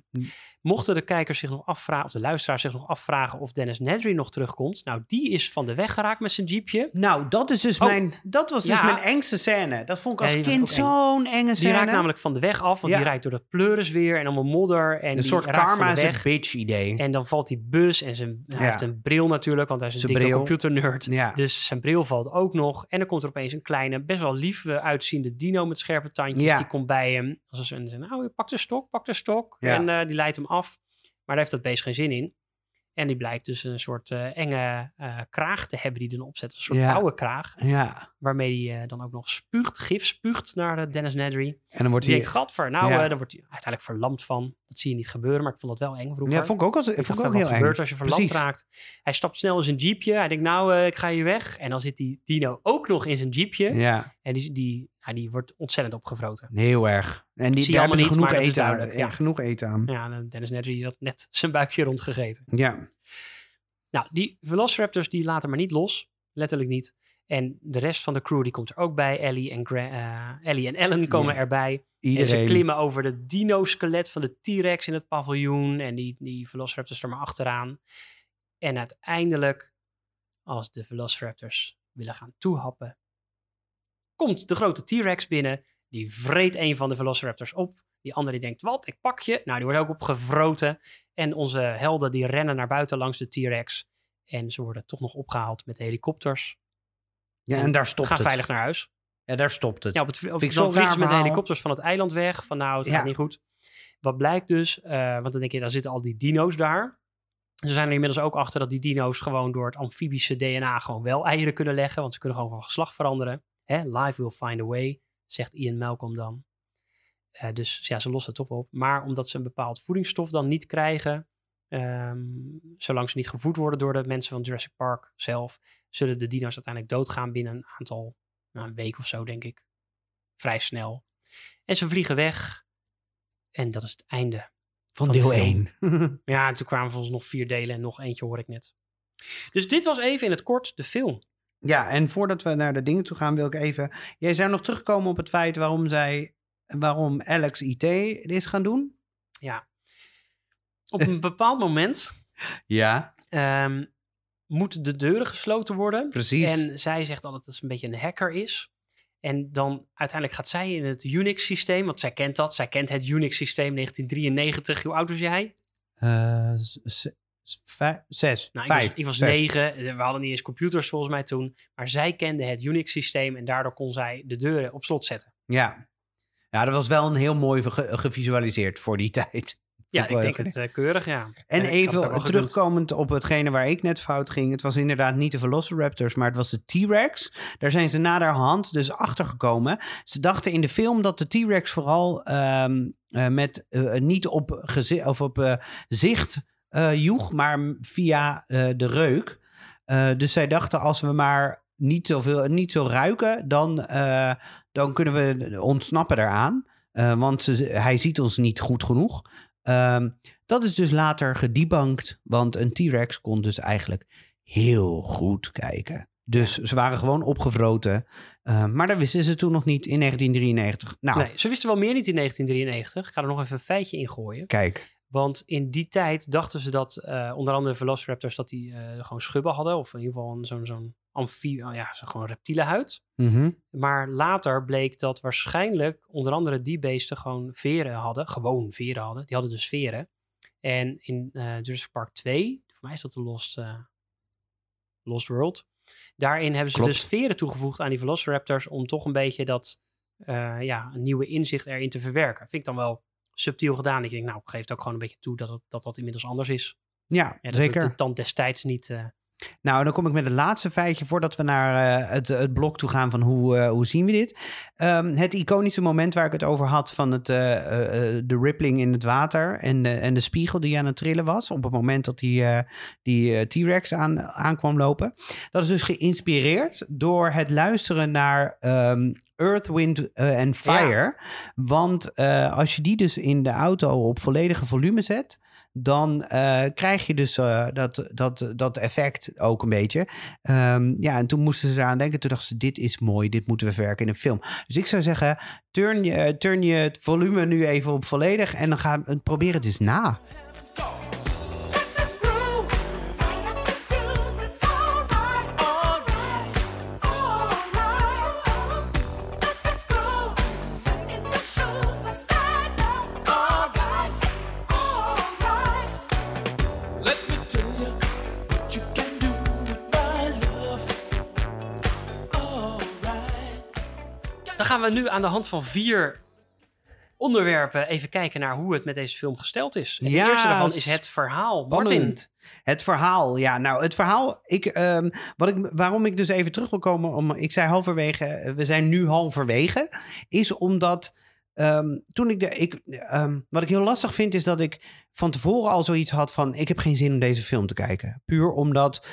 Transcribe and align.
Mochten 0.65 0.95
de 0.95 1.01
kijkers 1.01 1.39
zich 1.39 1.49
nog 1.49 1.65
afvragen, 1.65 2.05
of 2.05 2.11
de 2.11 2.19
luisteraars 2.19 2.61
zich 2.61 2.71
nog 2.73 2.87
afvragen 2.87 3.39
of 3.39 3.51
Dennis 3.51 3.79
Nedry 3.79 4.11
nog 4.13 4.31
terugkomt. 4.31 4.85
Nou, 4.85 5.03
die 5.07 5.29
is 5.29 5.51
van 5.51 5.65
de 5.65 5.75
weg 5.75 5.93
geraakt 5.93 6.19
met 6.19 6.31
zijn 6.31 6.47
jeepje. 6.47 6.89
Nou, 6.91 7.25
dat, 7.29 7.49
is 7.51 7.61
dus 7.61 7.79
Oh. 7.79 7.87
mijn, 7.87 8.13
dat 8.23 8.49
was 8.49 8.63
dus 8.63 8.81
mijn 8.81 8.97
engste 8.97 9.37
scène. 9.37 9.83
Dat 9.83 9.99
vond 9.99 10.13
ik 10.19 10.25
als 10.25 10.33
Ja, 10.33 10.41
die 10.41 10.51
kind 10.51 10.67
eng. 10.69 10.73
zo'n 10.73 11.25
enge 11.25 11.45
Die 11.45 11.55
scène. 11.55 11.73
raakt 11.73 11.91
namelijk 11.91 12.17
van 12.17 12.33
de 12.33 12.39
weg 12.39 12.61
af, 12.61 12.81
want 12.81 12.93
Ja. 12.93 12.99
die 12.99 13.07
rijdt 13.09 13.23
door 13.23 13.31
dat 13.31 13.47
pleuris 13.49 13.89
weer 13.91 14.19
en 14.19 14.25
allemaal 14.25 14.43
modder. 14.43 14.99
En 15.01 15.09
een 15.09 15.15
die 15.15 15.23
soort 15.23 15.45
karma 15.45 15.91
is 15.91 16.01
het 16.01 16.23
bitch 16.23 16.53
idee. 16.53 16.97
En 16.97 17.11
dan 17.11 17.25
valt 17.25 17.47
die 17.47 17.63
bus 17.69 18.01
en 18.01 18.15
zijn, 18.15 18.43
hij 18.47 18.65
heeft 18.65 18.81
een 18.81 19.01
bril 19.01 19.27
natuurlijk, 19.27 19.69
want 19.69 19.81
hij 19.81 19.89
is 19.89 20.03
een 20.03 20.13
dikke 20.13 20.31
computernerd. 20.31 21.35
Dus 21.35 21.65
zijn 21.65 21.79
bril 21.79 22.05
valt 22.05 22.31
ook 22.31 22.53
nog. 22.53 22.85
En 22.87 22.99
dan 22.99 23.07
komt 23.07 23.23
er 23.23 23.29
opeens 23.29 23.53
een 23.53 23.61
kleine, 23.61 24.03
best 24.03 24.19
wel 24.21 24.33
lief 24.35 24.67
uitziende 24.67 25.35
dino 25.35 25.65
met 25.65 25.77
scherpe 25.77 26.11
tandjes. 26.11 26.57
Die 26.57 26.67
komt 26.67 26.85
bij 26.85 27.13
hem. 27.13 27.39
Als 27.49 27.71
een, 27.71 27.95
nou, 27.99 28.27
pak 28.27 28.47
de 28.49 28.57
stok, 28.57 28.89
pak 28.89 29.05
de 29.05 29.13
stok. 29.13 29.57
En 29.59 29.89
eh, 29.89 30.05
die 30.07 30.15
leidt 30.15 30.35
hem 30.35 30.45
af. 30.45 30.53
Maar 30.63 31.35
daar 31.35 31.37
heeft 31.37 31.51
dat 31.51 31.61
beest 31.61 31.83
geen 31.83 31.95
zin 31.95 32.11
in. 32.11 32.33
En 32.93 33.07
die 33.07 33.15
blijkt 33.17 33.45
dus 33.45 33.63
een 33.63 33.79
soort 33.79 34.11
eh, 34.11 34.37
enge 34.37 34.91
eh, 34.95 35.19
kraag 35.29 35.67
te 35.67 35.77
hebben 35.79 35.99
die 35.99 36.09
dan 36.09 36.21
opzet. 36.27 36.53
Een 36.53 36.61
soort 36.61 36.79
Ja. 36.79 36.93
oude 36.93 37.13
kraag. 37.13 37.53
Ja. 37.57 38.13
Waarmee 38.17 38.67
hij 38.69 38.81
eh, 38.81 38.87
dan 38.87 39.03
ook 39.03 39.11
nog 39.11 39.29
spuugt, 39.29 39.79
gif 39.79 40.05
spuugt 40.05 40.55
naar 40.55 40.75
de 40.75 40.87
Dennis 40.87 41.13
Nedry. 41.13 41.47
En 41.69 41.77
dan 41.81 41.89
wordt 41.91 42.05
Die 42.05 42.13
hij... 42.15 42.23
denkt, 42.23 42.37
gadver, 42.37 42.71
nou, 42.71 42.91
Ja. 42.91 43.07
dan 43.07 43.17
wordt 43.17 43.31
hij 43.31 43.41
uiteindelijk 43.41 43.81
verlamd 43.81 44.23
van. 44.23 44.55
Dat 44.67 44.77
zie 44.77 44.89
je 44.91 44.95
niet 44.97 45.09
gebeuren, 45.09 45.43
maar 45.43 45.53
ik 45.53 45.59
vond 45.59 45.77
dat 45.79 45.89
wel 45.89 45.97
eng 45.99 46.15
vroeger. 46.15 46.37
Ja, 46.37 46.43
vond 46.45 46.61
ik 46.61 46.67
ook, 46.67 46.75
als, 46.75 46.87
Ik 46.87 47.05
vond 47.05 47.19
ik 47.19 47.25
ook 47.25 47.33
heel 47.33 47.41
wat 47.41 47.51
eng. 47.51 47.57
gebeurt 47.57 47.79
als 47.79 47.89
je 47.89 47.95
verlamd 47.95 48.19
Precies. 48.25 48.41
raakt? 48.43 48.67
Hij 49.03 49.13
stapt 49.13 49.37
snel 49.37 49.57
in 49.57 49.63
zijn 49.63 49.75
jeepje. 49.77 50.13
Hij 50.13 50.27
denkt, 50.27 50.43
nou, 50.43 50.85
ik 50.85 50.97
ga 50.97 51.09
hier 51.09 51.23
weg. 51.23 51.57
En 51.57 51.69
dan 51.69 51.81
zit 51.81 51.97
die 51.97 52.21
dino 52.25 52.59
ook 52.61 52.87
nog 52.87 53.05
in 53.05 53.17
zijn 53.17 53.29
jeepje. 53.29 53.73
Ja, 53.73 54.15
En 54.21 54.33
die, 54.33 54.51
die, 54.51 54.89
ja, 55.05 55.13
die 55.13 55.31
wordt 55.31 55.55
ontzettend 55.57 55.95
opgevroten. 55.95 56.49
heel 56.53 56.89
erg. 56.89 57.25
En 57.33 57.51
die, 57.51 57.71
daar 57.71 57.87
hebben 57.87 58.05
genoeg 58.05 58.31
niet, 58.31 58.39
is 58.41 58.47
eten, 58.47 58.63
aan, 58.63 58.87
ja, 58.87 58.93
ja. 58.93 59.09
genoeg 59.09 59.39
eten 59.39 59.67
aan. 59.67 59.83
Ja, 59.85 60.11
en 60.11 60.29
Dennis 60.29 60.49
Nedry 60.49 60.81
had 60.83 60.95
net 60.99 61.27
zijn 61.29 61.51
buikje 61.51 61.83
rondgegeten. 61.83 62.43
Ja. 62.45 62.89
Nou, 63.89 64.07
die 64.11 64.37
Velociraptors 64.41 65.09
die 65.09 65.23
laten 65.23 65.49
maar 65.49 65.57
niet 65.57 65.71
los. 65.71 66.09
Letterlijk 66.33 66.69
niet. 66.69 66.95
En 67.25 67.57
de 67.61 67.79
rest 67.79 68.03
van 68.03 68.13
de 68.13 68.21
crew 68.21 68.43
die 68.43 68.51
komt 68.51 68.69
er 68.69 68.77
ook 68.77 68.95
bij. 68.95 69.19
Ellie 69.19 69.51
en, 69.51 69.65
Gra- 69.65 70.37
eh, 70.41 70.49
Ellie 70.49 70.67
en 70.67 70.75
Ellen 70.75 71.07
komen 71.07 71.33
Ja. 71.33 71.39
erbij. 71.39 71.73
En 71.73 71.83
ze 71.99 72.07
Iedereen. 72.09 72.45
klimmen 72.45 72.75
over 72.75 73.03
de 73.03 73.25
dino-skelet 73.25 74.09
van 74.11 74.21
de 74.21 74.35
T-Rex 74.41 74.87
in 74.87 74.93
het 74.93 75.07
paviljoen. 75.07 75.79
En 75.79 75.95
die, 75.95 76.15
die 76.19 76.49
Velociraptors 76.49 77.03
er 77.03 77.09
maar 77.09 77.19
achteraan. 77.19 77.79
En 78.57 78.77
uiteindelijk, 78.77 79.73
als 80.43 80.71
de 80.71 80.83
Velociraptors 80.83 81.77
willen 81.91 82.15
gaan 82.15 82.33
toehappen, 82.37 82.97
komt 84.15 84.47
de 84.47 84.55
grote 84.55 84.83
T-Rex 84.83 85.27
binnen. 85.27 85.65
Die 85.89 86.13
vreet 86.13 86.55
een 86.55 86.77
van 86.77 86.89
de 86.89 86.95
Velociraptors 86.95 87.53
op. 87.53 87.83
Die 88.01 88.13
andere 88.13 88.37
die 88.37 88.47
denkt, 88.47 88.61
wat, 88.61 88.87
ik 88.87 88.97
pak 89.01 89.19
je. 89.19 89.41
Nou, 89.45 89.57
die 89.57 89.67
wordt 89.67 89.81
ook 89.81 89.89
opgevroten. 89.89 90.79
En 91.13 91.33
onze 91.33 91.59
helden 91.59 92.11
die 92.11 92.25
rennen 92.25 92.55
naar 92.55 92.67
buiten 92.67 92.97
langs 92.97 93.17
de 93.17 93.27
T-Rex. 93.27 93.87
En 94.25 94.51
ze 94.51 94.61
worden 94.61 94.85
toch 94.85 94.99
nog 94.99 95.13
opgehaald 95.13 95.65
met 95.65 95.77
helikopters. 95.77 96.57
Ja, 97.43 97.57
en 97.61 97.71
daar 97.71 97.85
stopt 97.85 98.07
gaan 98.07 98.17
het. 98.17 98.25
veilig 98.27 98.47
naar 98.47 98.57
huis. 98.61 98.89
Ja, 99.23 99.35
daar 99.35 99.49
stopt 99.49 99.83
het. 99.83 99.95
Ja, 99.95 100.01
op 100.01 100.07
het, 100.07 100.31
op, 100.31 100.39
Vind 100.39 100.53
zo'n 100.53 100.71
vliegen 100.71 100.93
ze 100.93 100.99
met 100.99 101.09
de 101.09 101.15
helikopters 101.15 101.61
van 101.61 101.71
het 101.71 101.79
eiland 101.79 102.11
weg. 102.11 102.45
Van 102.45 102.57
nou, 102.57 102.77
het 102.77 102.87
Ja. 102.87 102.95
gaat 102.95 103.05
niet 103.05 103.15
goed. 103.15 103.41
Wat 103.99 104.17
blijkt 104.17 104.47
dus, 104.47 104.81
eh, 104.81 105.13
want 105.19 105.31
dan 105.31 105.39
denk 105.39 105.51
je, 105.51 105.59
daar 105.59 105.69
zitten 105.69 105.91
al 105.91 106.01
die 106.01 106.17
dino's 106.17 106.55
daar. 106.55 106.99
Ze 107.55 107.73
zijn 107.73 107.87
er 107.87 107.93
inmiddels 107.93 108.23
ook 108.23 108.35
achter 108.35 108.59
dat 108.59 108.69
die 108.69 108.79
dino's 108.79 109.19
gewoon 109.19 109.51
door 109.51 109.65
het 109.65 109.75
amfibische 109.75 110.35
DNA 110.35 110.79
gewoon 110.79 111.01
wel 111.01 111.25
eieren 111.27 111.53
kunnen 111.53 111.73
leggen. 111.73 112.01
Want 112.01 112.13
ze 112.13 112.19
kunnen 112.19 112.37
gewoon 112.37 112.53
van 112.53 112.63
geslacht 112.63 112.95
veranderen. 112.95 113.43
Hè? 113.65 113.83
Life 113.83 114.21
will 114.21 114.31
find 114.31 114.61
a 114.61 114.65
way, 114.65 115.01
zegt 115.25 115.53
Ian 115.53 115.77
Malcolm 115.77 116.15
dan. 116.15 116.43
Eh, 117.31 117.53
dus 117.53 117.87
ja, 117.87 117.99
ze 117.99 118.09
lossen 118.09 118.33
het 118.33 118.47
toch 118.47 118.57
op. 118.57 118.67
Maar 118.71 119.03
omdat 119.03 119.29
ze 119.29 119.37
een 119.37 119.43
bepaald 119.43 119.81
voedingsstof 119.81 120.29
dan 120.29 120.47
niet 120.47 120.65
krijgen, 120.65 121.27
ehm, 121.67 122.23
zolang 122.77 123.09
ze 123.09 123.17
niet 123.17 123.29
gevoed 123.29 123.55
worden 123.55 123.79
door 123.79 123.93
de 123.93 124.03
mensen 124.03 124.35
van 124.35 124.41
Jurassic 124.41 124.75
Park 124.75 125.13
zelf, 125.15 125.59
zullen 125.89 126.17
de 126.17 126.27
dino's 126.27 126.55
uiteindelijk 126.55 126.93
doodgaan 126.93 127.31
binnen 127.31 127.55
een 127.55 127.65
aantal, 127.77 128.15
nou, 128.51 128.67
een 128.67 128.75
week 128.75 128.97
of 128.97 129.07
zo 129.07 129.23
denk 129.23 129.43
ik. 129.43 129.63
Vrij 130.35 130.59
snel. 130.59 131.05
En 131.65 131.75
ze 131.75 131.89
vliegen 131.89 132.15
weg. 132.15 132.65
En 133.51 133.71
dat 133.71 133.83
is 133.83 133.91
het 133.91 134.03
einde. 134.07 134.37
Van 134.91 135.05
van 135.05 135.07
de 135.07 135.13
deel 135.13 135.29
film. 135.29 135.69
1. 135.79 136.21
Ja, 136.25 136.47
en 136.47 136.53
toen 136.53 136.65
kwamen 136.65 136.91
volgens 136.91 137.11
nog 137.11 137.25
vier 137.25 137.47
delen 137.47 137.75
en 137.75 137.81
nog 137.81 137.99
eentje 137.99 138.25
hoor 138.25 138.39
ik 138.39 138.47
net. 138.47 138.73
Dus 139.51 139.67
dit 139.67 139.83
was 139.83 139.99
even 139.99 140.25
in 140.25 140.31
het 140.31 140.43
kort 140.43 140.75
de 140.75 140.83
film. 140.83 141.21
Ja, 141.67 141.89
en 141.89 142.09
voordat 142.09 142.43
we 142.43 142.53
naar 142.55 142.73
de 142.73 142.83
dingen 142.83 143.03
toe 143.03 143.17
gaan, 143.17 143.35
wil 143.35 143.45
ik 143.45 143.53
even... 143.53 143.91
Jij 144.17 144.33
zou 144.33 144.49
nog 144.49 144.61
terugkomen 144.61 145.09
op 145.09 145.17
het 145.17 145.29
feit 145.29 145.55
waarom 145.55 145.87
zij... 145.87 146.33
Waarom 146.65 147.21
Alex 147.21 147.61
IT 147.61 147.79
dit 147.79 148.31
is 148.31 148.45
gaan 148.45 148.63
doen? 148.63 148.97
Op 150.89 151.01
een 151.01 151.19
bepaald 151.19 151.59
moment 151.59 152.11
Ja, 152.65 153.15
ehm, 153.29 153.85
moeten 154.45 154.83
de 154.83 154.95
deuren 154.95 155.25
gesloten 155.27 155.75
worden. 155.75 156.09
precies. 156.09 156.49
En 156.49 156.79
zij 156.79 157.05
zegt 157.05 157.23
altijd 157.23 157.45
dat 157.45 157.55
ze 157.55 157.63
een 157.63 157.69
beetje 157.69 157.87
een 157.87 157.99
hacker 157.99 158.31
is. 158.31 158.71
En 159.19 159.51
dan 159.51 159.87
uiteindelijk 159.93 160.37
gaat 160.39 160.47
zij 160.47 160.73
in 160.73 160.85
het 160.85 161.03
Unix-systeem, 161.03 161.85
want 161.85 161.99
zij 161.99 162.11
kent 162.11 162.35
dat. 162.35 162.55
Zij 162.55 162.67
kent 162.67 162.89
het 162.89 163.07
Unix-systeem 163.07 163.75
1993. 163.75 164.83
Hoe 164.83 164.93
oud 164.93 165.09
was 165.09 165.19
jij? 165.19 165.55
Z- 166.83 167.07
vijf, 167.63 167.97
zes, 168.07 168.49
Nou, 168.53 168.65
ik 168.65 168.71
vijf, 168.71 168.87
was, 168.89 168.97
ik 168.97 169.05
was 169.05 169.17
zes. 169.17 169.29
negen. 169.37 169.75
We 169.75 170.01
hadden 170.03 170.21
niet 170.21 170.31
eens 170.31 170.41
computers 170.41 170.89
volgens 170.89 171.11
mij 171.11 171.23
toen. 171.23 171.55
Maar 171.75 171.87
zij 171.87 172.13
kende 172.13 172.45
het 172.45 172.63
Unix-systeem 172.63 173.35
en 173.35 173.45
daardoor 173.45 173.73
kon 173.73 173.91
zij 173.91 174.23
de 174.25 174.35
deuren 174.35 174.73
op 174.73 174.83
slot 174.83 175.05
zetten. 175.05 175.33
Ja. 175.45 175.87
ja, 176.49 176.65
dat 176.65 176.73
was 176.73 176.87
wel 176.87 177.07
een 177.07 177.15
heel 177.15 177.35
mooi 177.35 177.61
ge- 177.61 177.97
gevisualiseerd 177.97 178.79
voor 178.79 178.97
die 178.97 179.09
tijd. 179.23 179.57
Ja, 179.89 180.07
ik 180.07 180.21
denk 180.21 180.37
het 180.37 180.55
eh, 180.55 180.71
keurig, 180.71 181.05
ja. 181.05 181.27
En 181.47 181.65
even 181.65 182.19
terugkomend 182.23 182.91
op 182.91 183.09
hetgene 183.09 183.49
waar 183.49 183.67
ik 183.69 183.81
net 183.81 183.99
fout 184.01 184.29
ging. 184.29 184.51
Het 184.51 184.61
was 184.61 184.75
inderdaad 184.75 185.15
niet 185.15 185.31
de 185.31 185.39
Velociraptors, 185.39 186.15
maar 186.15 186.27
het 186.27 186.35
was 186.35 186.49
de 186.49 186.63
T-Rex. 186.65 187.33
Daar 187.57 187.71
zijn 187.71 187.89
ze 187.89 187.97
naderhand 187.97 188.73
dus 188.73 188.91
achter 188.91 189.25
gekomen. 189.25 189.77
Ze 190.03 190.19
dachten 190.19 190.51
in 190.51 190.61
de 190.61 190.69
film 190.69 191.01
dat 191.01 191.17
de 191.17 191.27
T-Rex 191.27 191.71
vooral 191.71 192.23
ehm, 192.23 192.89
eh, 193.09 193.27
met 193.27 193.65
eh, 193.69 193.93
niet 193.93 194.27
op, 194.27 194.51
of 195.05 195.21
op 195.21 195.59
zicht 195.87 196.37
joeg, 196.95 197.31
maar 197.31 197.75
via 197.81 198.43
eh, 198.47 198.69
de 198.75 198.87
reuk. 198.87 199.39
Eh, 199.85 200.09
dus 200.17 200.33
zij 200.33 200.47
dachten 200.47 200.79
als 200.79 201.01
we 201.01 201.11
maar 201.11 201.63
niet, 201.75 202.07
zoveel, 202.07 202.45
niet 202.47 202.71
zo 202.71 202.87
ruiken, 202.87 203.47
dan, 203.47 203.81
eh, 203.85 204.33
dan 204.71 204.93
kunnen 204.93 205.13
we 205.13 205.61
ontsnappen 205.61 206.17
daaraan. 206.17 206.65
Eh, 206.91 207.13
want 207.19 207.43
ze, 207.43 207.53
hij 207.63 207.97
ziet 207.97 208.19
ons 208.19 208.37
niet 208.37 208.59
goed 208.59 208.83
genoeg. 208.83 209.21
Ehm, 209.61 210.09
dat 210.45 210.63
is 210.63 210.75
dus 210.75 210.91
later 210.91 211.35
gedebunked, 211.35 212.19
want 212.23 212.55
een 212.55 212.71
T-Rex 212.73 213.21
kon 213.21 213.41
dus 213.41 213.59
eigenlijk 213.59 214.05
heel 214.43 215.01
goed 215.01 215.51
kijken. 215.51 216.09
Dus 216.23 216.57
ze 216.57 216.75
waren 216.75 216.97
gewoon 216.97 217.21
opgevroten. 217.23 218.05
Eh, 218.43 218.65
maar 218.65 218.87
dat 218.87 218.97
wisten 218.97 219.23
ze 219.23 219.35
toen 219.35 219.51
nog 219.51 219.65
niet 219.65 219.85
in 219.85 219.99
1993. 219.99 220.97
Nou, 220.99 221.17
Nee, 221.17 221.31
ze 221.35 221.47
wisten 221.47 221.69
wel 221.69 221.77
meer 221.77 221.93
niet 221.93 222.07
in 222.07 222.15
1993. 222.15 223.07
Ik 223.07 223.13
ga 223.13 223.21
er 223.21 223.27
nog 223.27 223.41
even 223.41 223.53
een 223.53 223.59
feitje 223.59 223.97
in 223.97 224.09
gooien. 224.09 224.47
kijk. 224.47 224.94
Want 225.07 225.43
in 225.45 225.71
die 225.71 225.87
tijd 225.87 226.31
dachten 226.31 226.59
ze 226.59 226.71
dat 226.71 226.95
eh, 226.97 227.33
onder 227.35 227.53
andere 227.53 227.75
Velociraptors 227.75 228.35
dat 228.35 228.49
die 228.49 228.73
eh, 228.73 229.03
gewoon 229.03 229.21
schubben 229.21 229.53
hadden. 229.53 229.77
Of 229.77 229.93
in 229.93 229.99
ieder 229.99 230.13
geval 230.13 230.37
zo'n 230.45 230.65
zo'n 230.65 230.95
amfie, 231.11 231.65
oh 231.65 231.73
ja, 231.73 231.93
zo 231.93 232.07
gewoon 232.07 232.27
reptiele 232.27 232.61
huid. 232.61 233.01
Mhm. 233.15 233.51
Maar 233.69 234.09
later 234.09 234.65
bleek 234.65 234.99
dat 234.99 235.19
waarschijnlijk 235.21 236.05
onder 236.07 236.33
andere 236.33 236.61
die 236.61 236.79
beesten 236.79 237.17
gewoon 237.17 237.49
veren 237.53 237.93
hadden. 237.93 238.27
Gewoon 238.27 238.71
veren 238.71 239.03
hadden. 239.03 239.25
Die 239.25 239.35
hadden 239.35 239.55
dus 239.55 239.67
veren. 239.67 240.09
En 240.59 240.97
in 241.01 241.29
eh 241.33 241.61
Jurassic 241.61 241.91
Park 241.91 242.13
2, 242.13 242.63
voor 242.67 242.77
mij 242.81 242.93
is 242.93 243.01
dat 243.01 243.13
de 243.13 243.21
Lost, 243.21 243.57
eh, 243.57 243.79
Lost 245.03 245.27
World. 245.27 245.65
Daarin 246.15 246.53
hebben 246.53 246.71
ze 246.71 246.77
Klopt. 246.77 246.91
dus 246.91 247.03
veren 247.03 247.37
toegevoegd 247.37 247.79
aan 247.79 247.89
die 247.89 247.99
Velociraptors 247.99 248.67
om 248.67 248.85
toch 248.85 249.05
een 249.05 249.11
beetje 249.11 249.45
dat 249.45 249.79
eh, 250.17 250.61
ja, 250.61 250.91
een 250.93 251.03
nieuwe 251.03 251.25
inzicht 251.25 251.65
erin 251.65 251.89
te 251.89 251.99
verwerken. 251.99 252.47
Vind 252.47 252.53
ik 252.53 252.65
dan 252.65 252.75
wel 252.75 253.03
subtiel 253.39 253.75
gedaan. 253.75 254.03
Ik 254.03 254.09
denk, 254.09 254.25
nou, 254.25 254.37
ik 254.37 254.49
geef 254.49 254.61
het 254.61 254.71
ook 254.71 254.77
gewoon 254.77 254.93
een 254.93 254.99
beetje 254.99 255.19
toe 255.19 255.37
dat 255.37 255.49
het, 255.49 255.61
dat, 255.67 255.83
dat 255.83 255.97
inmiddels 255.97 256.25
anders 256.25 256.49
is. 256.49 256.77
Ja, 257.05 257.37
dat 257.41 257.53
zeker. 257.53 257.81
het 257.81 257.89
de 257.89 257.97
tand 257.97 258.15
destijds 258.15 258.63
niet... 258.63 258.89
Nou, 259.61 259.83
dan 259.83 259.93
kom 259.93 260.07
ik 260.07 260.13
met 260.13 260.23
het 260.25 260.33
laatste 260.33 260.69
feitje 260.69 261.05
voordat 261.05 261.35
we 261.35 261.43
naar 261.43 261.99
eh, 262.01 262.09
het, 262.09 262.27
het 262.27 262.53
blok 262.53 262.77
toe 262.77 262.89
gaan 262.89 263.11
van 263.11 263.21
hoe, 263.21 263.57
eh, 263.57 263.69
hoe 263.69 263.85
zien 263.85 264.05
we 264.05 264.11
dit. 264.11 264.39
Ehm, 264.75 265.15
het 265.15 265.33
iconische 265.33 265.81
moment 265.81 266.13
waar 266.13 266.25
ik 266.25 266.31
het 266.31 266.43
over 266.43 266.67
had 266.67 266.93
van 266.93 267.11
het, 267.11 267.29
eh, 267.29 267.35
de 268.25 268.39
rippling 268.41 268.79
in 268.79 268.91
het 268.91 269.03
water 269.03 269.59
en, 269.59 269.83
de- 269.83 269.89
en 269.89 270.13
de 270.13 270.19
spiegel 270.19 270.59
die 270.59 270.77
aan 270.77 270.85
het 270.85 270.95
trillen 270.95 271.25
was 271.25 271.51
op 271.51 271.63
het 271.63 271.71
moment 271.73 272.05
dat 272.05 272.19
die, 272.19 272.43
die 273.01 273.47
T-Rex 273.47 273.93
aan, 273.93 274.21
aankwam 274.21 274.77
lopen. 274.77 275.13
Dat 275.51 275.61
is 275.63 275.67
dus 275.67 275.83
geïnspireerd 275.83 276.85
door 276.87 277.29
het 277.31 277.49
luisteren 277.49 278.11
naar 278.11 278.57
ehm, 278.59 279.13
Earth, 279.35 279.67
Wind 279.67 280.09
and 280.15 280.57
Fire. 280.57 281.17
Want 281.55 282.15
als 282.51 282.75
je 282.75 282.81
die 282.81 282.95
dus 282.95 283.17
in 283.17 283.43
de 283.43 283.49
auto 283.49 284.07
op 284.07 284.19
volledige 284.19 284.65
volume 284.65 285.01
zet, 285.01 285.39
dan 285.77 286.23
eh, 286.23 286.63
krijg 286.73 287.07
je 287.07 287.13
dus 287.13 287.37
eh, 287.37 287.67
dat, 287.73 288.09
dat, 288.13 288.53
dat 288.55 288.77
effect 288.77 289.39
ook 289.39 289.63
een 289.63 289.69
beetje. 289.69 290.07
Ehm, 290.41 290.93
ja, 290.99 291.17
en 291.17 291.27
toen 291.27 291.39
moesten 291.39 291.69
ze 291.69 291.75
eraan 291.75 291.97
denken. 291.97 292.19
Toen 292.19 292.29
dachten 292.29 292.47
ze, 292.47 292.57
dit 292.57 292.77
is 292.77 292.99
mooi, 292.99 293.29
dit 293.29 293.47
moeten 293.47 293.67
we 293.67 293.73
verwerken 293.73 294.05
in 294.05 294.11
een 294.11 294.19
film. 294.19 294.39
Dus 294.67 294.77
ik 294.77 294.85
zou 294.85 295.01
zeggen, 295.01 295.37
turn 295.71 296.03
je, 296.03 296.37
turn 296.37 296.61
je 296.61 296.73
het 296.73 296.97
volume 297.01 297.45
nu 297.45 297.67
even 297.67 297.91
op 297.91 298.05
volledig 298.05 298.53
en 298.53 298.69
dan 298.69 299.03
we 299.05 299.17
probeer 299.23 299.53
het 299.53 299.65
eens 299.65 299.79
na. 299.79 300.19
We 324.85 324.99
nu 324.99 325.09
aan 325.09 325.21
de 325.21 325.27
hand 325.27 325.47
van 325.47 325.63
vier 325.63 326.23
onderwerpen 327.17 327.87
even 327.87 328.09
kijken 328.09 328.39
naar 328.39 328.55
hoe 328.55 328.73
het 328.73 328.85
met 328.85 328.95
deze 328.95 329.17
film 329.17 329.37
gesteld 329.37 329.75
is. 329.75 329.99
En 330.03 330.09
Ja, 330.09 330.25
de 330.25 330.31
eerste 330.31 330.47
daarvan 330.47 330.73
is 330.73 330.85
het 330.85 331.07
verhaal. 331.07 331.67
Martin, 331.67 331.91
Spannend. 331.91 332.31
Het 332.63 332.83
verhaal, 332.83 333.37
ja, 333.37 333.57
nou, 333.57 333.83
het 333.83 333.95
verhaal. 333.95 334.41
Ik, 334.45 334.65
ehm, 334.65 335.09
wat 335.37 335.47
ik, 335.47 335.55
waarom 335.71 336.05
ik 336.05 336.17
dus 336.17 336.27
even 336.27 336.51
terug 336.51 336.69
wil 336.69 336.79
komen, 336.79 337.13
om, 337.13 337.31
ik 337.31 337.51
zei 337.51 337.67
halverwege, 337.67 338.25
eh, 338.25 338.53
we 338.53 338.65
zijn 338.65 338.89
nu 338.89 339.07
halverwege, 339.07 339.91
is 340.29 340.51
omdat 340.51 341.13
ehm, 341.53 341.99
toen 342.07 342.29
ik 342.29 342.39
de, 342.39 342.49
ik, 342.49 342.81
ehm, 342.85 343.39
wat 343.49 343.61
ik 343.61 343.69
heel 343.69 343.83
lastig 343.83 344.13
vind, 344.13 344.33
is 344.33 344.43
dat 344.43 344.59
ik 344.59 344.81
van 345.11 345.31
tevoren 345.31 345.71
al 345.71 345.83
zoiets 345.83 346.11
had 346.11 346.33
van, 346.33 346.53
ik 346.53 346.67
heb 346.67 346.79
geen 346.79 346.95
zin 346.95 347.11
om 347.11 347.19
deze 347.19 347.41
film 347.41 347.67
te 347.67 347.73
kijken, 347.73 348.21
puur 348.25 348.51
omdat 348.51 349.05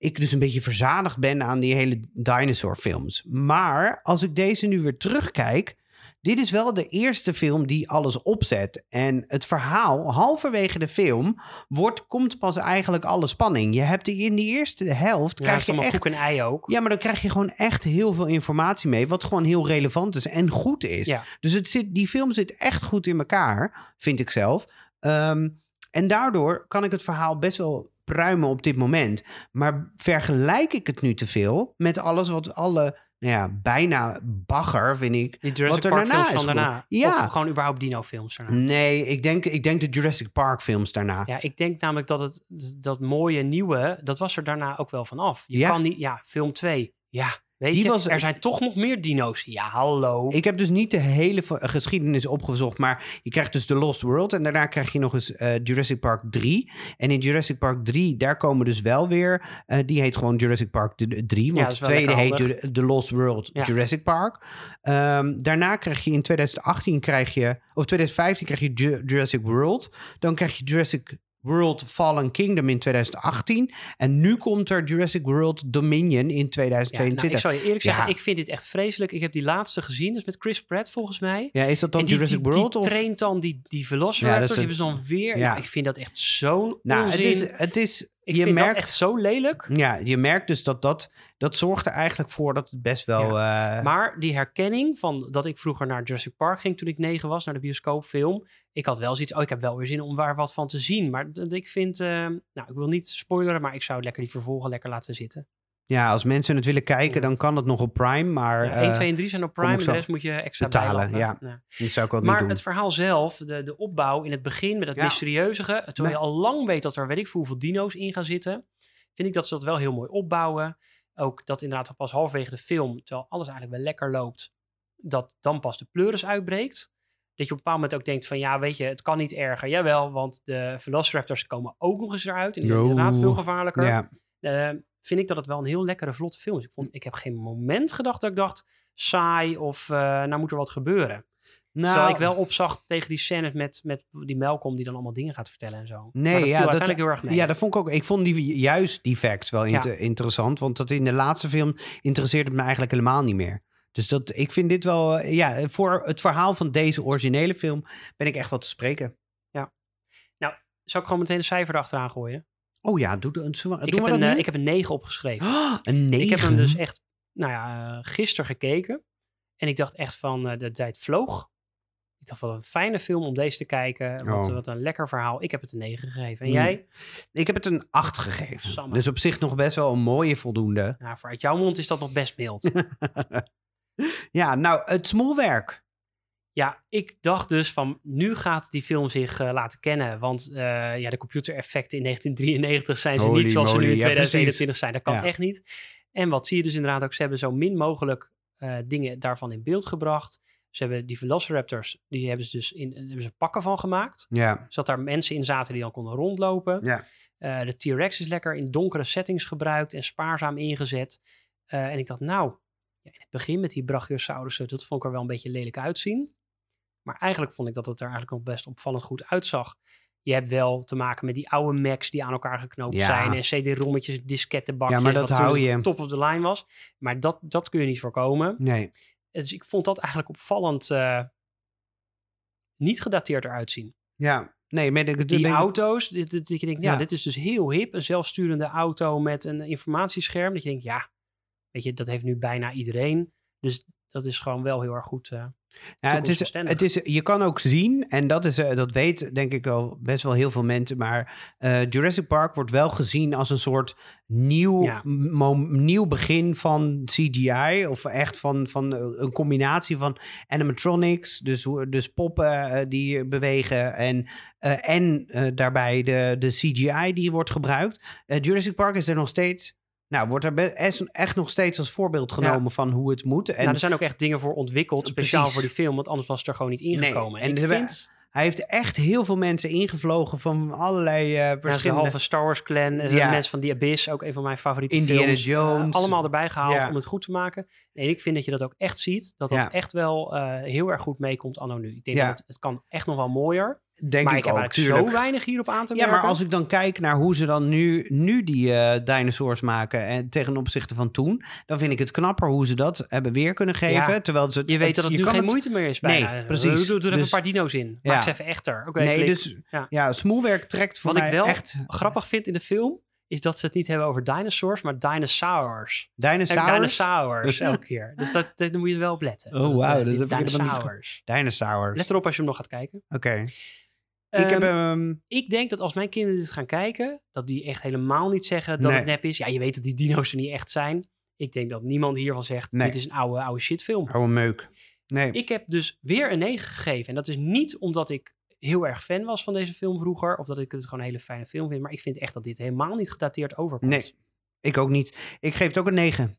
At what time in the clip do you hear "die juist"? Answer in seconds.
148.24-149.02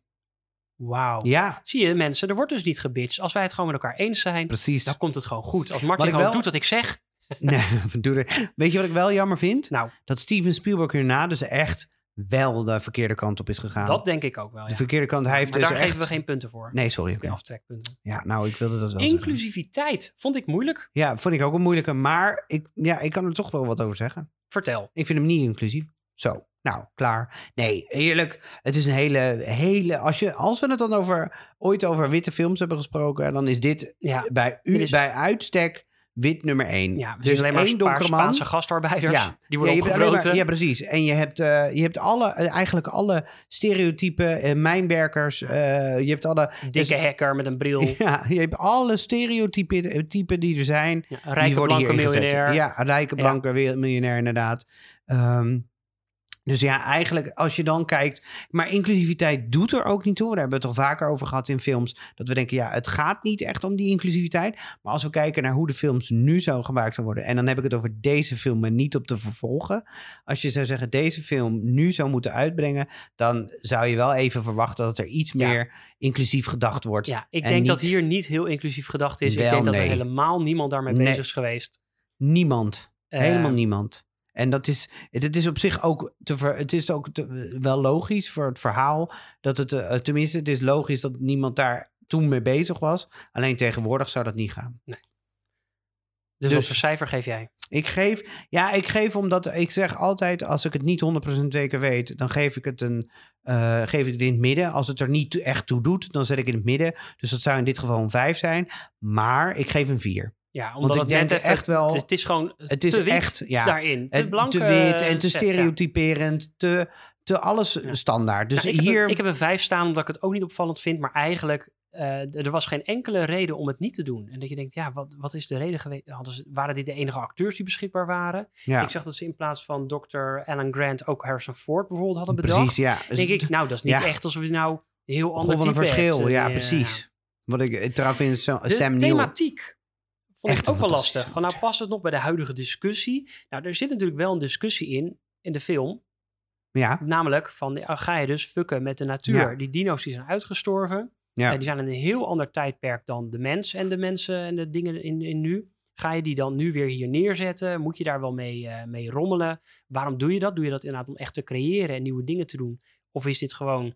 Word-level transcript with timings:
Wauw. 0.75 1.19
Ja, 1.25 1.61
Zie 1.63 1.87
je 1.87 1.93
mensen, 1.93 2.27
er 2.29 2.35
wordt 2.35 2.51
dus 2.51 2.63
niet 2.63 2.79
gebitcht. 2.79 3.19
Als 3.19 3.33
wij 3.33 3.43
het 3.43 3.53
gewoon 3.53 3.71
met 3.71 3.81
elkaar 3.81 3.97
eens 3.97 4.21
zijn, 4.21 4.47
precies. 4.47 4.83
dan 4.83 4.97
komt 4.97 5.15
het 5.15 5.25
gewoon 5.25 5.43
goed. 5.43 5.71
Als 5.73 5.81
Martin 5.81 6.05
gewoon 6.07 6.21
wel- 6.21 6.31
doet 6.31 6.45
wat 6.45 6.53
ik 6.53 6.63
zeg. 6.63 6.99
Nee, 7.39 7.63
doe 8.01 8.23
er. 8.23 8.51
Weet 8.55 8.71
je 8.71 8.77
wat 8.77 8.88
ik 8.88 8.93
wel 8.93 9.11
jammer 9.13 9.38
vind? 9.38 9.69
Nou, 9.69 9.89
Dat 10.05 10.19
Steven 10.19 10.53
Spielberg 10.53 10.91
hierna 10.91 11.27
dus 11.27 11.41
echt 11.41 11.89
wel 12.13 12.63
de 12.63 12.79
verkeerde 12.79 13.15
kant 13.15 13.39
op 13.39 13.49
is 13.49 13.57
gegaan. 13.57 13.88
dat 13.88 14.05
denk 14.05 14.23
ik 14.23 14.38
ook 14.38 14.53
wel. 14.53 14.67
de 14.67 14.75
verkeerde 14.75 15.05
kant. 15.05 15.25
Hij 15.25 15.38
heeft 15.38 15.51
maar 15.51 15.59
dus 15.59 15.69
daar 15.69 15.77
echt... 15.77 15.88
geven 15.88 16.01
we 16.01 16.07
geen 16.13 16.23
punten 16.23 16.49
voor. 16.49 16.69
Nee, 16.73 16.89
sorry. 16.89 17.17
Geen 17.19 17.32
aftrekpunten. 17.32 17.97
Ja, 18.01 18.23
nou, 18.25 18.47
ik 18.47 18.55
wilde 18.55 18.79
dat 18.79 18.91
wel 18.91 19.01
zeggen. 19.01 19.17
Inclusiviteit 19.17 20.13
vond 20.17 20.36
ik 20.36 20.45
moeilijk. 20.45 20.89
Ja, 20.91 21.17
vond 21.17 21.34
ik 21.34 21.41
ook 21.41 21.53
een 21.53 21.61
moeilijke. 21.61 21.93
Maar 21.93 22.43
ik, 22.47 22.67
ja, 22.73 22.99
ik 22.99 23.11
kan 23.11 23.25
er 23.25 23.34
toch 23.34 23.51
wel 23.51 23.65
wat 23.65 23.82
over 23.82 23.95
zeggen. 23.95 24.32
Vertel. 24.49 24.89
Ik 24.93 25.05
vind 25.05 25.19
hem 25.19 25.27
niet 25.27 25.41
inclusief. 25.41 25.86
Zo, 26.13 26.45
nou, 26.61 26.86
klaar. 26.95 27.51
Nee, 27.55 27.84
eerlijk. 27.88 28.59
Het 28.61 28.75
is 28.75 28.86
een 28.86 28.93
hele, 28.93 29.19
hele... 29.43 29.97
Als, 29.97 30.19
je, 30.19 30.34
als 30.34 30.59
we 30.59 30.69
het 30.69 30.79
dan 30.79 30.93
over, 30.93 31.36
ooit 31.57 31.86
over 31.86 32.09
witte 32.09 32.32
films 32.32 32.59
hebben 32.59 32.77
gesproken... 32.77 33.34
dan 33.34 33.47
is 33.47 33.59
dit 33.59 33.95
Ja, 33.97 34.25
bij, 34.32 34.59
u, 34.63 34.79
is- 34.82 34.89
bij 34.89 35.11
uitstek 35.11 35.86
wit 36.14 36.43
nummer 36.43 36.66
één. 36.66 36.97
ja 36.97 37.18
dus 37.20 37.39
alleen 37.39 37.53
maar 37.53 37.62
één 37.66 37.72
Spa- 37.72 37.84
donkere 37.86 38.09
man... 38.09 38.20
Spaanse 38.20 38.45
gastarbeiders. 38.45 39.12
Ja. 39.14 39.26
Die 39.47 39.57
Ja, 39.59 39.66
worden 39.66 39.76
opgevroten. 39.84 40.28
maar- 40.28 40.36
ja, 40.36 40.43
precies. 40.43 40.82
En 40.82 41.03
je 41.03 41.14
hebt, 41.14 41.39
eh, 41.39 41.74
je 41.74 41.82
hebt 41.82 41.97
alle, 41.97 42.34
eh, 42.34 42.51
eigenlijk 42.55 42.88
alle 42.88 43.26
stereotypen, 43.47 44.41
eh, 44.41 44.55
mijnwerkers. 44.55 45.39
je 45.39 46.05
hebt 46.07 46.26
alle... 46.26 46.51
Dikke 46.72 46.97
hacker 46.97 47.36
met 47.36 47.45
een 47.45 47.57
bril. 47.57 47.80
Ja, 47.97 48.24
je 48.28 48.39
hebt 48.39 48.57
alle 48.57 48.97
stereotypen 48.97 50.07
typen 50.07 50.39
die 50.39 50.57
er 50.57 50.66
zijn. 50.66 51.05
Ja, 51.07 51.18
die 51.24 51.34
rijke 51.34 51.55
worden 51.55 51.78
blanke 51.78 51.95
miljonair. 51.95 52.53
Ja, 52.53 52.74
rijke 52.78 53.16
Ja. 53.16 53.22
blanke 53.22 53.76
miljonair 53.76 54.18
inderdaad. 54.18 54.66
Ehm, 55.05 55.57
dus 56.43 56.59
ja, 56.59 56.83
eigenlijk 56.83 57.29
als 57.29 57.55
je 57.55 57.63
dan 57.63 57.85
kijkt... 57.85 58.25
Maar 58.49 58.69
inclusiviteit 58.69 59.51
doet 59.51 59.71
er 59.71 59.83
ook 59.83 60.05
niet 60.05 60.15
toe. 60.15 60.29
Daar 60.29 60.39
hebben 60.39 60.59
we 60.61 60.67
het 60.67 60.77
al 60.77 60.83
vaker 60.83 61.09
over 61.09 61.27
gehad 61.27 61.47
in 61.47 61.59
films. 61.59 62.11
Dat 62.15 62.27
we 62.27 62.33
denken, 62.33 62.57
ja, 62.57 62.69
het 62.69 62.87
gaat 62.87 63.23
niet 63.23 63.41
echt 63.41 63.63
om 63.63 63.75
die 63.75 63.89
inclusiviteit. 63.89 64.55
Maar 64.81 64.93
als 64.93 65.03
we 65.03 65.09
kijken 65.09 65.43
naar 65.43 65.53
hoe 65.53 65.67
de 65.67 65.73
films 65.73 66.09
nu 66.09 66.39
zo 66.41 66.61
gemaakt 66.63 66.93
zou 66.93 67.05
worden... 67.05 67.23
en 67.25 67.35
dan 67.35 67.47
heb 67.47 67.57
ik 67.57 67.63
het 67.63 67.73
over 67.73 68.01
deze 68.01 68.37
film 68.37 68.63
en 68.65 68.75
niet 68.75 68.95
op 68.95 69.07
de 69.07 69.17
vervolgen. 69.17 69.83
Als 70.23 70.41
je 70.41 70.49
zou 70.49 70.65
zeggen, 70.65 70.89
deze 70.89 71.21
film 71.21 71.73
nu 71.73 71.91
zou 71.91 72.09
moeten 72.09 72.31
uitbrengen... 72.33 72.87
dan 73.15 73.49
zou 73.61 73.85
je 73.85 73.95
wel 73.95 74.13
even 74.13 74.43
verwachten 74.43 74.85
dat 74.85 74.97
er 74.97 75.05
iets 75.05 75.31
Ja. 75.31 75.47
meer 75.47 75.73
inclusief 75.97 76.45
gedacht 76.45 76.83
wordt. 76.83 77.07
Ja, 77.07 77.27
ik 77.29 77.43
En 77.43 77.49
denk 77.51 77.65
dat 77.67 77.81
niet- 77.81 77.89
hier 77.89 78.03
niet 78.03 78.25
heel 78.25 78.45
inclusief 78.45 78.87
gedacht 78.87 79.21
is. 79.21 79.35
Wel, 79.35 79.45
ik 79.45 79.51
denk 79.51 79.65
dat 79.65 79.73
er 79.73 79.81
helemaal 79.81 80.41
niemand 80.41 80.71
daarmee 80.71 80.93
Nee. 80.93 81.05
bezig 81.05 81.25
is 81.25 81.31
geweest. 81.31 81.79
Niemand. 82.17 82.93
Helemaal 83.07 83.51
niemand. 83.51 84.09
En 84.41 84.49
dat 84.49 84.67
is, 84.67 84.89
het 85.09 85.35
is 85.35 85.47
op 85.47 85.57
zich 85.57 85.83
ook, 85.83 86.13
te 86.23 86.37
ver, 86.37 86.57
het 86.57 86.73
is 86.73 86.91
ook 86.91 87.09
te- 87.11 87.57
wel 87.61 87.81
logisch 87.81 88.29
voor 88.29 88.45
het 88.45 88.59
verhaal. 88.59 89.11
Dat 89.41 89.57
het, 89.57 89.71
eh, 89.71 89.95
tenminste, 89.95 90.37
het 90.37 90.47
is 90.47 90.59
logisch 90.59 91.01
dat 91.01 91.19
niemand 91.19 91.55
daar 91.55 91.91
toen 92.07 92.27
mee 92.27 92.41
bezig 92.41 92.79
was. 92.79 93.07
Alleen 93.31 93.55
tegenwoordig 93.55 94.09
zou 94.09 94.25
dat 94.25 94.35
niet 94.35 94.51
gaan. 94.51 94.81
Dus, 94.85 94.95
Dus- 96.37 96.53
wat 96.53 96.65
voor 96.65 96.75
cijfer 96.75 97.07
geef 97.07 97.25
jij? 97.25 97.49
Ik 97.67 97.87
geef, 97.87 98.45
ja, 98.49 98.71
ik 98.71 98.87
geef 98.87 99.15
omdat 99.15 99.55
ik 99.55 99.71
zeg 99.71 99.97
altijd, 99.97 100.43
als 100.43 100.65
ik 100.65 100.73
het 100.73 100.81
niet 100.81 101.01
100% 101.01 101.53
zeker 101.53 101.79
weet, 101.79 102.17
dan 102.17 102.29
geef 102.29 102.55
ik 102.55 102.65
het 102.65 102.81
een, 102.81 103.11
eh, 103.41 103.81
geef 103.85 104.05
ik 104.05 104.11
het 104.11 104.21
in 104.21 104.31
het 104.31 104.41
midden. 104.41 104.71
Als 104.71 104.87
het 104.87 104.99
er 104.99 105.09
niet 105.09 105.41
echt 105.41 105.67
toe 105.67 105.81
doet, 105.81 106.11
dan 106.11 106.25
zet 106.25 106.37
ik 106.37 106.47
in 106.47 106.53
het 106.53 106.63
midden. 106.63 106.93
Dus 107.17 107.29
dat 107.29 107.41
zou 107.41 107.57
in 107.57 107.63
dit 107.63 107.79
geval 107.79 108.01
een 108.01 108.09
5 108.09 108.37
zijn. 108.37 108.67
Maar 108.97 109.55
ik 109.57 109.69
geef 109.69 109.89
een 109.89 109.99
4. 109.99 110.33
Ja, 110.51 110.75
omdat 110.75 110.95
ik 110.95 111.01
het 111.01 111.09
denk 111.09 111.31
echt 111.31 111.67
wel- 111.67 111.93
Het 111.93 112.11
is, 112.11 112.23
gewoon 112.25 112.53
Het 112.57 112.83
is 112.83 112.93
te 112.93 113.03
wit 113.03 113.13
echt, 113.13 113.43
ja, 113.45 113.63
daarin. 113.65 114.09
Te, 114.09 114.17
En 114.17 114.29
blank, 114.29 114.51
te 114.51 114.59
wit 114.59 115.01
en 115.01 115.17
te 115.17 115.27
ja. 115.27 115.37
stereotyperend, 115.37 116.53
te, 116.57 116.89
te 117.23 117.39
alles 117.39 117.73
Ja. 117.81 117.93
standaard. 117.93 118.49
Dus 118.49 118.63
Nou, 118.63 118.69
ik, 118.69 118.75
heb 118.75 118.85
hier... 118.93 119.03
een, 119.03 119.09
ik 119.09 119.17
heb 119.17 119.25
een 119.25 119.35
vijf 119.35 119.61
staan 119.61 119.87
omdat 119.87 120.01
ik 120.01 120.07
het 120.07 120.21
ook 120.21 120.33
niet 120.33 120.43
opvallend 120.43 120.79
vind. 120.79 120.99
Maar 120.99 121.11
eigenlijk, 121.11 121.69
eh, 121.89 122.35
er 122.35 122.51
was 122.51 122.65
geen 122.65 122.83
enkele 122.83 123.23
reden 123.23 123.57
om 123.57 123.67
het 123.67 123.79
niet 123.79 123.93
te 123.93 124.03
doen. 124.03 124.27
En 124.31 124.39
dat 124.39 124.49
je 124.49 124.55
denkt, 124.55 124.73
ja, 124.73 124.91
wat, 124.93 125.15
wat 125.17 125.33
is 125.33 125.47
de 125.47 125.57
reden 125.57 125.79
geweest? 125.79 126.09
Hadden 126.09 126.33
ze, 126.33 126.45
waren 126.53 126.75
dit 126.75 126.85
de 126.85 126.93
enige 126.93 127.19
acteurs 127.19 127.55
die 127.55 127.65
beschikbaar 127.65 128.05
waren? 128.05 128.47
ja, 128.63 128.81
Ik 128.83 128.89
zag 128.89 129.03
dat 129.03 129.15
ze 129.15 129.25
in 129.25 129.35
plaats 129.35 129.65
van 129.65 129.87
Dr. 129.87 130.17
Alan 130.45 130.73
Grant 130.73 131.07
ook 131.07 131.23
Harrison 131.23 131.53
Ford 131.55 131.87
bijvoorbeeld 131.87 132.17
hadden 132.17 132.35
bedacht. 132.35 132.57
precies, 132.59 132.75
ja. 132.75 132.97
denk 133.15 133.29
ik, 133.29 133.49
nou, 133.49 133.67
dat 133.67 133.77
is 133.77 133.83
niet 133.83 134.03
echt 134.03 134.23
alsof 134.25 134.43
je 134.43 134.49
nou 134.49 134.79
heel 135.05 135.35
ander 135.35 135.51
Gewoon 135.55 135.67
een 135.67 135.73
verschil, 135.75 136.17
hebt. 136.17 136.29
ja, 136.29 136.45
Eh, 136.45 136.51
precies. 136.51 137.09
Wat 137.43 137.61
ik 137.61 137.93
trouwens 137.93 138.19
vind, 138.21 138.37
Sam, 138.39 138.59
De 138.61 138.69
Neill... 138.77 138.97
thematiek 138.99 139.79
vond 140.41 140.53
Echt 140.53 140.67
ik 140.67 140.73
ook 140.73 140.79
wel 140.79 140.89
lastig. 140.89 141.29
Van 141.29 141.41
nou 141.41 141.53
past 141.59 141.79
het 141.79 141.89
nog 141.89 142.01
bij 142.01 142.11
de 142.11 142.17
huidige 142.17 142.53
discussie? 142.53 143.29
Nou, 143.49 143.63
er 143.65 143.75
zit 143.75 143.89
natuurlijk 143.89 144.17
wel 144.19 144.31
een 144.31 144.39
discussie 144.39 144.87
in, 144.87 145.19
in 145.41 145.51
de 145.51 145.59
film. 145.59 146.03
Ja, 146.71 146.99
Namelijk 147.03 147.51
van, 147.51 147.79
ga 147.83 148.17
je 148.17 148.27
dus 148.27 148.45
fucken 148.45 148.83
met 148.83 148.97
de 148.97 149.05
natuur. 149.05 149.35
Ja. 149.35 149.55
Die 149.55 149.69
dino's 149.69 150.03
die 150.03 150.13
zijn 150.13 150.25
uitgestorven. 150.25 151.11
ja. 151.33 151.47
Eh, 151.47 151.53
die 151.53 151.63
zijn 151.63 151.77
in 151.79 151.85
een 151.87 151.91
heel 151.99 152.27
ander 152.27 152.51
tijdperk 152.51 153.05
dan 153.05 153.29
de 153.29 153.39
mens 153.39 153.73
en 153.73 153.89
de 153.89 153.97
mensen 153.97 154.35
en 154.43 154.55
de 154.55 154.69
dingen 154.69 155.03
in, 155.03 155.21
in 155.21 155.41
nu. 155.41 155.71
Ga 155.93 156.13
je 156.13 156.21
die 156.21 156.35
dan 156.35 156.55
nu 156.55 156.71
weer 156.71 156.87
hier 156.87 157.07
neerzetten? 157.07 157.81
Moet 157.81 157.97
je 157.97 158.03
daar 158.03 158.19
wel 158.19 158.33
mee, 158.33 158.67
eh, 158.67 158.83
mee 158.83 159.09
rommelen? 159.09 159.61
Waarom 159.87 160.17
doe 160.17 160.33
je 160.33 160.39
dat? 160.39 160.55
Doe 160.55 160.65
je 160.65 160.71
dat 160.71 160.83
inderdaad 160.83 161.09
om 161.09 161.15
echt 161.15 161.33
te 161.33 161.43
creëren 161.43 161.95
en 161.95 162.01
nieuwe 162.03 162.23
dingen 162.23 162.47
te 162.47 162.57
doen? 162.57 162.79
Of 163.11 163.25
is 163.27 163.39
dit 163.39 163.53
gewoon, 163.53 163.95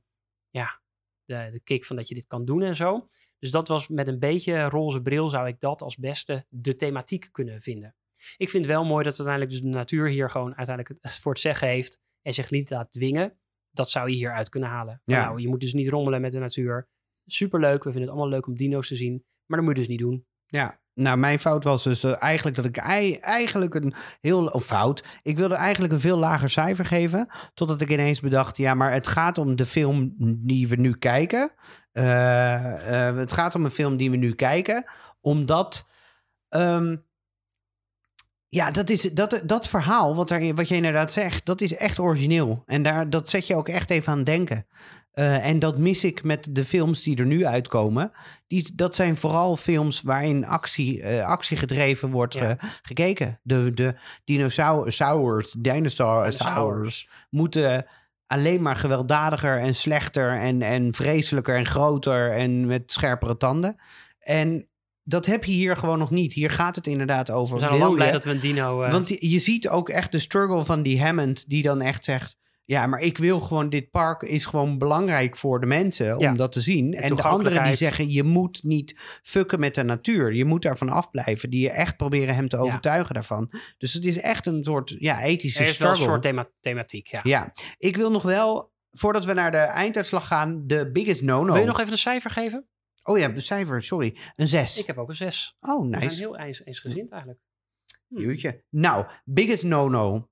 ja, 0.49 0.81
de, 1.25 1.49
de 1.51 1.59
kick 1.63 1.85
van 1.85 1.95
dat 1.95 2.07
je 2.07 2.15
dit 2.15 2.27
kan 2.27 2.45
doen 2.45 2.61
en 2.61 2.75
zo? 2.75 3.09
Dus 3.45 3.53
dat 3.53 3.67
was 3.67 3.87
met 3.87 4.07
een 4.07 4.19
beetje 4.19 4.63
roze 4.63 5.01
bril 5.01 5.29
zou 5.29 5.47
ik 5.47 5.59
dat 5.59 5.81
als 5.81 5.97
beste 5.97 6.45
de 6.49 6.75
thematiek 6.75 7.29
kunnen 7.31 7.61
vinden. 7.61 7.95
Ik 8.37 8.49
vind 8.49 8.65
het 8.65 8.73
wel 8.73 8.85
mooi 8.85 9.03
dat 9.03 9.17
uiteindelijk 9.17 9.51
dus 9.51 9.61
de 9.61 9.77
natuur 9.77 10.07
hier 10.07 10.29
gewoon 10.29 10.55
uiteindelijk 10.55 11.01
het 11.01 11.19
voor 11.19 11.31
het 11.31 11.41
zeggen 11.41 11.67
heeft 11.67 11.99
en 12.21 12.33
zich 12.33 12.49
niet 12.49 12.69
laat 12.69 12.91
dwingen. 12.91 13.37
Dat 13.71 13.89
zou 13.89 14.09
je 14.09 14.15
hieruit 14.15 14.49
kunnen 14.49 14.69
halen. 14.69 15.01
Ja. 15.03 15.25
Nou, 15.25 15.41
je 15.41 15.47
moet 15.47 15.59
dus 15.59 15.73
niet 15.73 15.87
rommelen 15.87 16.21
met 16.21 16.31
de 16.31 16.39
natuur. 16.39 16.89
Superleuk, 17.25 17.83
we 17.83 17.91
vinden 17.91 18.01
het 18.01 18.09
allemaal 18.09 18.29
leuk 18.29 18.47
om 18.47 18.55
dino's 18.55 18.87
te 18.87 18.95
zien. 18.95 19.25
Maar 19.45 19.57
dat 19.57 19.67
moet 19.67 19.75
je 19.75 19.81
dus 19.81 19.89
niet 19.89 19.99
doen. 19.99 20.25
Ja, 20.45 20.81
nou 20.95 21.17
mijn 21.17 21.39
fout 21.39 21.63
was 21.63 21.83
dus 21.83 22.03
eh, 22.03 22.21
eigenlijk 22.23 22.55
dat 22.55 22.65
ik 22.65 22.77
ei- 22.77 23.15
eigenlijk 23.15 23.75
een 23.75 23.93
heel, 24.21 24.45
of 24.45 24.65
fout, 24.65 25.03
ik 25.21 25.37
wilde 25.37 25.55
eigenlijk 25.55 25.93
een 25.93 25.99
veel 25.99 26.17
lager 26.17 26.49
cijfer 26.49 26.85
geven, 26.85 27.27
totdat 27.53 27.81
ik 27.81 27.89
ineens 27.89 28.19
bedacht, 28.19 28.57
ja, 28.57 28.73
maar 28.73 28.91
het 28.91 29.07
gaat 29.07 29.37
om 29.37 29.55
de 29.55 29.65
film 29.65 30.13
die 30.37 30.67
we 30.67 30.75
nu 30.75 30.93
kijken. 30.97 31.51
Eh, 31.91 33.07
eh, 33.07 33.15
het 33.15 33.31
gaat 33.31 33.55
om 33.55 33.65
een 33.65 33.71
film 33.71 33.97
die 33.97 34.11
we 34.11 34.17
nu 34.17 34.33
kijken, 34.33 34.85
omdat, 35.21 35.87
ehm, 36.49 36.95
ja, 38.49 38.71
dat, 38.71 38.89
is, 38.89 39.01
dat, 39.01 39.41
dat 39.45 39.67
verhaal, 39.67 40.15
wat, 40.15 40.31
er, 40.31 40.53
wat 40.55 40.67
je 40.67 40.75
inderdaad 40.75 41.13
zegt, 41.13 41.45
dat 41.45 41.61
is 41.61 41.75
echt 41.75 41.99
origineel. 41.99 42.63
En 42.65 42.83
daar, 42.83 43.09
dat 43.09 43.29
zet 43.29 43.47
je 43.47 43.55
ook 43.55 43.67
echt 43.69 43.89
even 43.89 44.13
aan 44.13 44.23
denken. 44.23 44.67
Eh, 45.15 45.45
en 45.47 45.59
dat 45.59 45.77
mis 45.77 46.03
ik 46.03 46.23
met 46.23 46.47
de 46.51 46.65
films 46.65 47.03
die 47.03 47.17
er 47.17 47.25
nu 47.25 47.45
uitkomen. 47.45 48.11
Die, 48.47 48.71
dat 48.75 48.95
zijn 48.95 49.17
vooral 49.17 49.57
films 49.57 50.01
waarin 50.01 50.45
actie, 50.45 51.01
eh, 51.01 51.25
actie 51.25 51.57
gedreven 51.57 52.11
wordt 52.11 52.33
Ja. 52.33 52.49
ge- 52.49 52.57
gekeken. 52.81 53.39
De, 53.43 53.71
de 53.73 53.95
dinosaurus, 54.23 55.51
dinosaurs, 55.59 56.37
dinosaurs 56.37 57.09
moeten 57.29 57.85
alleen 58.27 58.61
maar 58.61 58.75
gewelddadiger 58.75 59.59
en 59.59 59.75
slechter 59.75 60.37
en, 60.39 60.61
en 60.61 60.93
vreselijker 60.93 61.55
en 61.55 61.65
groter 61.65 62.31
en 62.31 62.65
met 62.65 62.91
scherpere 62.91 63.37
tanden. 63.37 63.75
En 64.19 64.67
dat 65.03 65.25
heb 65.25 65.43
je 65.43 65.51
hier 65.51 65.77
gewoon 65.77 65.99
nog 65.99 66.09
niet. 66.11 66.33
Hier 66.33 66.49
gaat 66.51 66.75
het 66.75 66.87
inderdaad 66.87 67.31
over. 67.31 67.55
We 67.55 67.61
zijn 67.67 67.81
al 67.81 67.93
blij 67.93 68.11
dat 68.11 68.23
we 68.23 68.31
een 68.31 68.39
dino... 68.39 68.81
eh, 68.81 68.91
Want 68.91 69.09
je 69.09 69.39
ziet 69.39 69.69
ook 69.69 69.89
echt 69.89 70.11
de 70.11 70.19
struggle 70.19 70.63
van 70.65 70.81
die 70.81 71.01
Hammond, 71.03 71.49
die 71.49 71.61
dan 71.63 71.81
echt 71.81 72.03
zegt: 72.05 72.37
Ja, 72.65 72.87
maar 72.87 72.99
ik 72.99 73.17
wil 73.17 73.39
gewoon, 73.39 73.69
dit 73.69 73.89
park 73.89 74.21
is 74.21 74.45
gewoon 74.45 74.77
belangrijk 74.77 75.35
voor 75.35 75.59
de 75.59 75.65
mensen 75.65 76.15
om 76.15 76.21
Ja. 76.21 76.33
dat 76.33 76.51
te 76.51 76.61
zien. 76.61 76.93
En 76.93 77.15
de 77.15 77.21
anderen 77.23 77.63
die 77.63 77.75
zeggen: 77.75 78.09
Je 78.09 78.23
moet 78.23 78.63
niet 78.63 78.99
fucken 79.21 79.59
met 79.59 79.75
de 79.75 79.83
natuur. 79.83 80.33
Je 80.33 80.45
moet 80.45 80.61
daarvan 80.61 80.89
afblijven. 80.89 81.49
Die 81.49 81.69
echt 81.69 81.97
proberen 81.97 82.35
hem 82.35 82.47
te 82.47 82.57
overtuigen 82.57 83.13
daarvan. 83.13 83.51
Dus 83.77 83.93
het 83.93 84.05
is 84.05 84.19
echt 84.19 84.45
een 84.45 84.63
soort 84.63 84.95
ja, 84.99 85.21
ethische 85.21 85.59
er 85.63 85.67
is 85.69 85.77
wel 85.77 85.89
een 85.89 85.95
struggle. 85.95 86.13
soort 86.13 86.25
thema- 86.25 86.49
thematiek, 86.59 87.07
ja. 87.07 87.19
Ja, 87.23 87.51
ik 87.77 87.95
wil 87.97 88.11
nog 88.11 88.23
wel, 88.23 88.73
voordat 88.91 89.25
we 89.25 89.33
naar 89.33 89.51
de 89.51 89.57
einduitslag 89.57 90.27
gaan, 90.27 90.63
de 90.67 90.91
biggest 90.91 91.21
no-no. 91.21 91.51
Wil 91.53 91.61
je 91.61 91.67
nog 91.67 91.79
even 91.79 91.91
een 91.91 91.97
cijfer 91.97 92.31
geven? 92.31 92.67
Oh 93.03 93.17
ja, 93.17 93.27
de 93.27 93.41
cijfer, 93.41 93.83
sorry. 93.83 94.17
Een 94.35 94.47
6. 94.47 94.79
Ik 94.79 94.87
heb 94.87 94.97
ook 94.97 95.09
een 95.09 95.15
6. 95.15 95.55
Oh, 95.59 95.87
nice. 95.87 96.19
heel 96.19 96.37
eens, 96.37 96.65
eensgezind 96.65 97.11
eigenlijk. 97.11 97.41
Hm. 98.07 98.51
Nou, 98.69 99.05
biggest 99.23 99.63
no-no. 99.63 100.29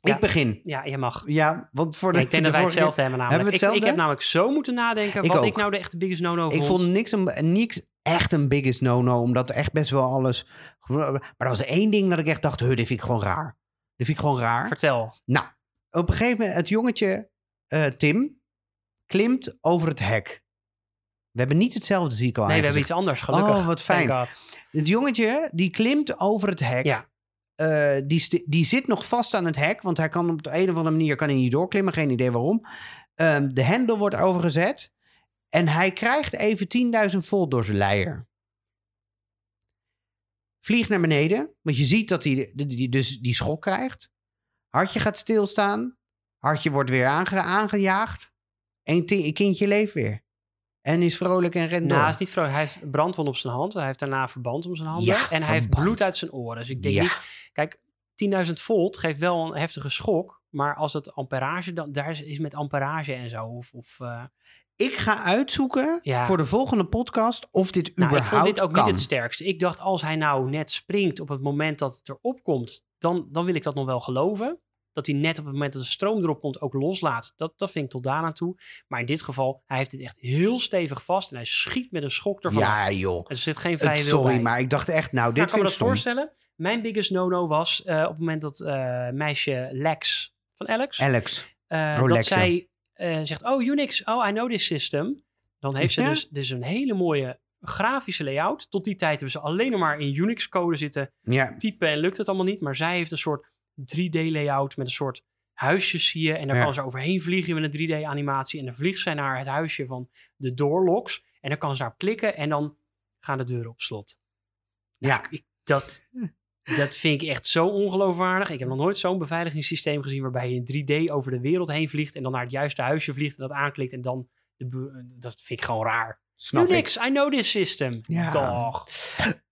Ja. 0.00 0.14
Ik 0.14 0.20
begin. 0.20 0.60
Ja, 0.64 0.84
je 0.84 0.98
mag. 0.98 1.22
Ja, 1.26 1.68
want 1.72 1.96
voor 1.96 2.12
de, 2.12 2.18
Ja, 2.18 2.24
ik 2.24 2.30
denk 2.30 2.44
de 2.44 2.50
dat 2.50 2.58
wij 2.58 2.68
hetzelfde 2.68 3.00
hebben 3.02 3.18
namelijk. 3.18 3.42
Hebben 3.44 3.60
we 3.60 3.66
Ik- 3.66 3.72
Ik, 3.72 3.78
hetzelfde? 3.78 3.86
heb 3.86 3.96
namelijk 3.96 4.22
zo 4.22 4.50
moeten 4.50 4.74
nadenken 4.74 5.22
Ik 5.22 5.32
wat 5.32 5.38
ook. 5.40 5.44
ik 5.46 5.56
nou 5.56 5.70
de 5.70 5.78
echte 5.78 5.96
biggest 5.96 6.22
no-no 6.22 6.48
Ik 6.50 6.64
vond 6.64 6.88
niks, 6.88 7.12
een, 7.12 7.52
niks 7.52 7.82
echt 8.02 8.32
een 8.32 8.48
biggest 8.48 8.80
no-no, 8.80 9.20
omdat 9.20 9.50
echt 9.50 9.72
best 9.72 9.90
wel 9.90 10.10
alles... 10.10 10.46
Maar 10.86 11.22
er 11.36 11.48
was 11.48 11.64
één 11.64 11.90
ding 11.90 12.10
dat 12.10 12.18
ik 12.18 12.26
echt 12.26 12.42
dacht, 12.42 12.60
huh, 12.60 12.68
dit 12.68 12.86
vind 12.86 12.90
ik 13.00 13.00
gewoon 13.06 13.22
raar. 13.22 13.56
Dit 13.96 14.06
vind 14.06 14.18
ik 14.18 14.24
gewoon 14.24 14.40
raar. 14.40 14.66
Vertel. 14.66 15.14
Nou, 15.24 15.46
op 15.90 16.08
een 16.08 16.14
gegeven 16.14 16.38
moment, 16.38 16.56
het 16.56 16.68
jongetje 16.68 17.30
eh, 17.66 17.84
Tim 17.84 18.40
klimt 19.06 19.56
over 19.60 19.88
het 19.88 19.98
hek. 19.98 20.44
We 21.30 21.38
hebben 21.40 21.58
niet 21.58 21.74
hetzelfde, 21.74 22.14
zie 22.14 22.28
ik 22.28 22.38
al 22.38 22.46
Nee, 22.46 22.56
we 22.58 22.62
hebben 22.62 22.80
iets 22.82 22.90
anders, 22.90 23.20
gelukkig. 23.20 23.56
Oh, 23.56 23.66
wat 23.66 23.82
fijn. 23.82 24.26
Het 24.70 24.88
jongetje, 24.88 25.48
die 25.52 25.70
klimt 25.70 26.18
over 26.20 26.48
het 26.48 26.60
hek. 26.60 26.84
Ja. 26.84 27.10
Eh, 27.54 27.96
die, 28.06 28.44
die 28.46 28.64
zit 28.64 28.86
nog 28.86 29.06
vast 29.08 29.34
aan 29.34 29.44
het 29.44 29.56
hek, 29.56 29.82
want 29.82 29.96
hij 29.96 30.08
kan 30.08 30.30
op 30.30 30.42
de 30.42 30.50
een 30.50 30.70
of 30.70 30.76
andere 30.76 30.96
manier 30.96 31.16
kan 31.16 31.28
hij 31.28 31.36
niet 31.36 31.50
doorklimmen, 31.50 31.92
geen 31.92 32.10
idee 32.10 32.30
waarom. 32.30 32.64
Ehm, 33.14 33.48
de 33.48 33.62
hendel 33.62 33.98
wordt 33.98 34.14
overgezet 34.14 34.92
en 35.48 35.68
hij 35.68 35.92
krijgt 35.92 36.32
even 36.34 36.68
10.000 36.68 37.26
volt 37.26 37.50
door 37.50 37.64
zijn 37.64 37.76
leier. 37.76 38.28
Vliegt 40.64 40.88
naar 40.88 41.00
beneden, 41.00 41.54
want 41.62 41.76
je 41.76 41.84
ziet 41.84 42.08
dat 42.08 42.24
hij 42.24 42.52
die, 42.54 42.66
die- 42.66 42.88
dus 42.88 43.18
die 43.18 43.34
schok 43.34 43.62
krijgt. 43.62 44.10
Hartje 44.68 45.00
gaat 45.00 45.18
stilstaan, 45.18 45.96
hartje 46.38 46.70
wordt 46.70 46.90
weer 46.90 47.06
aange- 47.06 47.40
aangejaagd 47.40 48.32
en 48.82 49.06
ti- 49.06 49.32
kindje 49.32 49.66
leeft 49.66 49.92
weer. 49.92 50.24
En 50.80 51.02
is 51.02 51.16
vrolijk 51.16 51.54
en 51.54 51.66
rent 51.68 51.80
Nou, 51.84 51.88
door. 51.88 51.98
hij 52.02 52.10
is 52.10 52.16
niet 52.18 52.28
vrolijk. 52.28 52.52
Hij 52.52 52.60
heeft 52.62 52.90
brandwond 52.90 53.28
op 53.28 53.36
zijn 53.36 53.52
hand. 53.54 53.72
Hij 53.74 53.86
heeft 53.86 53.98
daarna 53.98 54.28
verband 54.28 54.66
om 54.66 54.76
zijn 54.76 54.88
handen. 54.88 55.06
Ja, 55.06 55.30
en 55.30 55.42
hij 55.42 55.54
heeft 55.54 55.68
bloed 55.68 56.02
uit 56.02 56.16
zijn 56.16 56.32
oren. 56.32 56.58
Dus 56.58 56.70
ik 56.70 56.82
denk 56.82 56.94
Ja. 56.94 57.02
niet... 57.02 57.18
Kijk, 57.52 57.78
10.000 58.46 58.52
volt 58.52 58.96
geeft 58.96 59.18
wel 59.18 59.46
een 59.46 59.58
heftige 59.60 59.88
schok. 59.88 60.40
Maar 60.48 60.74
als 60.76 60.92
het 60.92 61.14
amperage... 61.14 61.72
Dan, 61.72 61.92
daar 61.92 62.10
is, 62.10 62.22
is 62.22 62.38
met 62.38 62.54
amperage 62.54 63.12
en 63.14 63.30
zo. 63.30 63.44
Of, 63.44 63.70
of, 63.72 63.96
eh, 64.00 64.24
Ik 64.76 64.92
ga 64.94 65.22
uitzoeken 65.22 66.00
Ja. 66.02 66.24
voor 66.26 66.36
de 66.36 66.44
volgende 66.44 66.84
podcast 66.86 67.48
of 67.50 67.70
dit 67.70 67.96
nou, 67.96 68.10
ik 68.10 68.16
überhaupt 68.16 68.28
vond 68.44 68.54
dit 68.54 68.64
ook 68.64 68.72
kan. 68.72 68.84
niet 68.84 68.92
het 68.94 69.02
sterkste. 69.02 69.44
Ik 69.44 69.58
dacht, 69.58 69.80
als 69.80 70.02
hij 70.02 70.16
nou 70.16 70.50
net 70.50 70.70
springt 70.70 71.20
op 71.20 71.28
het 71.28 71.40
moment 71.42 71.78
dat 71.78 71.96
het 71.96 72.08
erop 72.08 72.42
komt... 72.42 72.86
Dan, 72.98 73.28
dan 73.30 73.44
wil 73.44 73.54
ik 73.54 73.62
dat 73.62 73.74
nog 73.74 73.86
wel 73.86 74.00
geloven. 74.00 74.58
Dat 74.92 75.06
hij 75.06 75.14
net 75.14 75.38
op 75.38 75.44
het 75.44 75.52
moment 75.54 75.72
dat 75.72 75.82
de 75.82 75.88
stroom 75.88 76.22
erop 76.22 76.40
komt 76.40 76.60
ook 76.60 76.72
loslaat. 76.72 77.32
Dat, 77.36 77.52
dat 77.56 77.70
vind 77.70 77.84
ik 77.84 77.90
tot 77.90 78.02
daar 78.02 78.22
aan 78.24 78.32
toe. 78.32 78.54
Maar 78.88 79.00
in 79.00 79.06
dit 79.06 79.22
geval, 79.22 79.62
hij 79.66 79.76
heeft 79.78 79.90
dit 79.90 80.00
echt 80.00 80.18
heel 80.20 80.58
stevig 80.58 81.04
vast. 81.04 81.30
En 81.30 81.36
hij 81.36 81.44
schiet 81.44 81.90
met 81.92 82.02
een 82.02 82.10
schok 82.10 82.42
ervan 82.42 82.62
Ja, 82.62 82.86
af. 82.86 82.92
joh. 82.92 83.24
Er 83.28 83.36
zit 83.36 83.56
geen 83.56 83.78
vrije 83.78 84.02
wil 84.02 84.04
sorry, 84.18 84.32
bij. 84.34 84.42
maar 84.42 84.60
ik 84.60 84.70
dacht 84.70 84.88
echt, 84.88 85.12
nou, 85.12 85.22
Nou, 85.22 85.34
dit 85.34 85.42
ik 85.44 85.50
kan 85.50 85.62
me 85.62 85.68
vind 85.68 85.78
dat 85.80 85.88
ik 85.90 85.96
stom. 86.00 86.14
voorstellen. 86.14 86.40
Mijn 86.54 86.82
biggest 86.82 87.10
no-no 87.10 87.46
was 87.46 87.82
eh, 87.84 88.02
op 88.02 88.08
het 88.08 88.18
moment 88.18 88.40
dat 88.42 88.60
eh, 88.60 89.08
meisje 89.10 89.68
Lex 89.72 90.34
van 90.54 90.68
Alex, 90.68 91.00
Alex. 91.00 91.56
eh, 91.66 91.98
oh, 92.00 92.08
dat 92.08 92.24
zij 92.24 92.68
zegt, 93.24 93.44
oh 93.44 93.62
Unix, 93.62 94.04
oh 94.04 94.28
I 94.28 94.32
know 94.32 94.50
this 94.50 94.64
system. 94.66 95.24
Dan 95.58 95.76
heeft 95.76 95.92
ze 95.92 96.02
dus, 96.02 96.28
dus 96.28 96.50
een 96.50 96.62
hele 96.62 96.94
mooie 96.94 97.40
grafische 97.60 98.24
layout. 98.24 98.70
Tot 98.70 98.84
die 98.84 98.94
tijd 98.94 99.10
hebben 99.12 99.30
ze 99.30 99.38
alleen 99.40 99.70
nog 99.70 99.80
maar 99.80 99.98
in 99.98 100.16
Unix-code 100.16 100.76
zitten 100.76 101.12
Ja, 101.20 101.56
typen 101.56 101.88
en 101.88 101.98
lukt 101.98 102.16
het 102.16 102.28
allemaal 102.28 102.46
niet. 102.46 102.60
Maar 102.60 102.76
zij 102.76 102.96
heeft 102.96 103.10
een 103.12 103.18
soort 103.18 103.46
3D-layout 103.80 104.76
met 104.76 104.86
een 104.86 104.92
soort 104.92 105.24
huisjes 105.52 106.08
zie 106.08 106.22
je. 106.22 106.32
En 106.34 106.46
daar 106.46 106.56
Ja. 106.56 106.62
kan 106.64 106.74
ze 106.74 106.82
overheen 106.82 107.20
vliegen 107.20 107.54
met 107.60 107.74
een 107.74 107.88
3D-animatie. 107.88 108.58
En 108.58 108.64
dan 108.64 108.74
vliegt 108.74 108.98
zij 109.00 109.14
naar 109.14 109.38
het 109.38 109.46
huisje 109.46 109.86
van 109.86 110.10
de 110.36 110.54
doorlocks. 110.54 111.24
En 111.40 111.48
dan 111.48 111.58
kan 111.58 111.76
ze 111.76 111.82
daar 111.82 111.96
klikken 111.96 112.36
en 112.36 112.48
dan 112.48 112.76
gaan 113.20 113.38
de 113.38 113.44
deuren 113.44 113.70
op 113.70 113.80
slot. 113.80 114.18
ja. 114.98 115.30
Ik, 115.30 115.44
dat, 115.64 116.00
dat 116.62 116.96
vind 116.96 117.22
ik 117.22 117.28
echt 117.28 117.46
zo 117.46 117.66
ongeloofwaardig. 117.66 118.50
Ik 118.50 118.58
heb 118.58 118.68
nog 118.68 118.78
nooit 118.78 118.96
zo'n 118.96 119.18
beveiligingssysteem 119.18 120.02
gezien 120.02 120.22
waarbij 120.22 120.50
je 120.50 120.62
in 120.64 121.06
3D 121.06 121.12
over 121.12 121.30
de 121.30 121.40
wereld 121.40 121.70
heen 121.70 121.88
vliegt 121.88 122.16
en 122.16 122.22
dan 122.22 122.32
naar 122.32 122.42
het 122.42 122.50
juiste 122.50 122.82
huisje 122.82 123.14
vliegt 123.14 123.38
en 123.38 123.46
dat 123.46 123.56
aanklikt 123.56 123.92
en 123.92 124.02
dan 124.02 124.28
de 124.56 125.04
dat 125.18 125.40
vind 125.42 125.60
ik 125.60 125.66
gewoon 125.66 125.86
raar. 125.86 126.20
snap 126.34 126.64
ik. 126.64 126.70
Unix, 126.70 126.96
I 126.96 127.08
know 127.08 127.32
this 127.32 127.50
system. 127.50 128.00
Ja. 128.02 128.84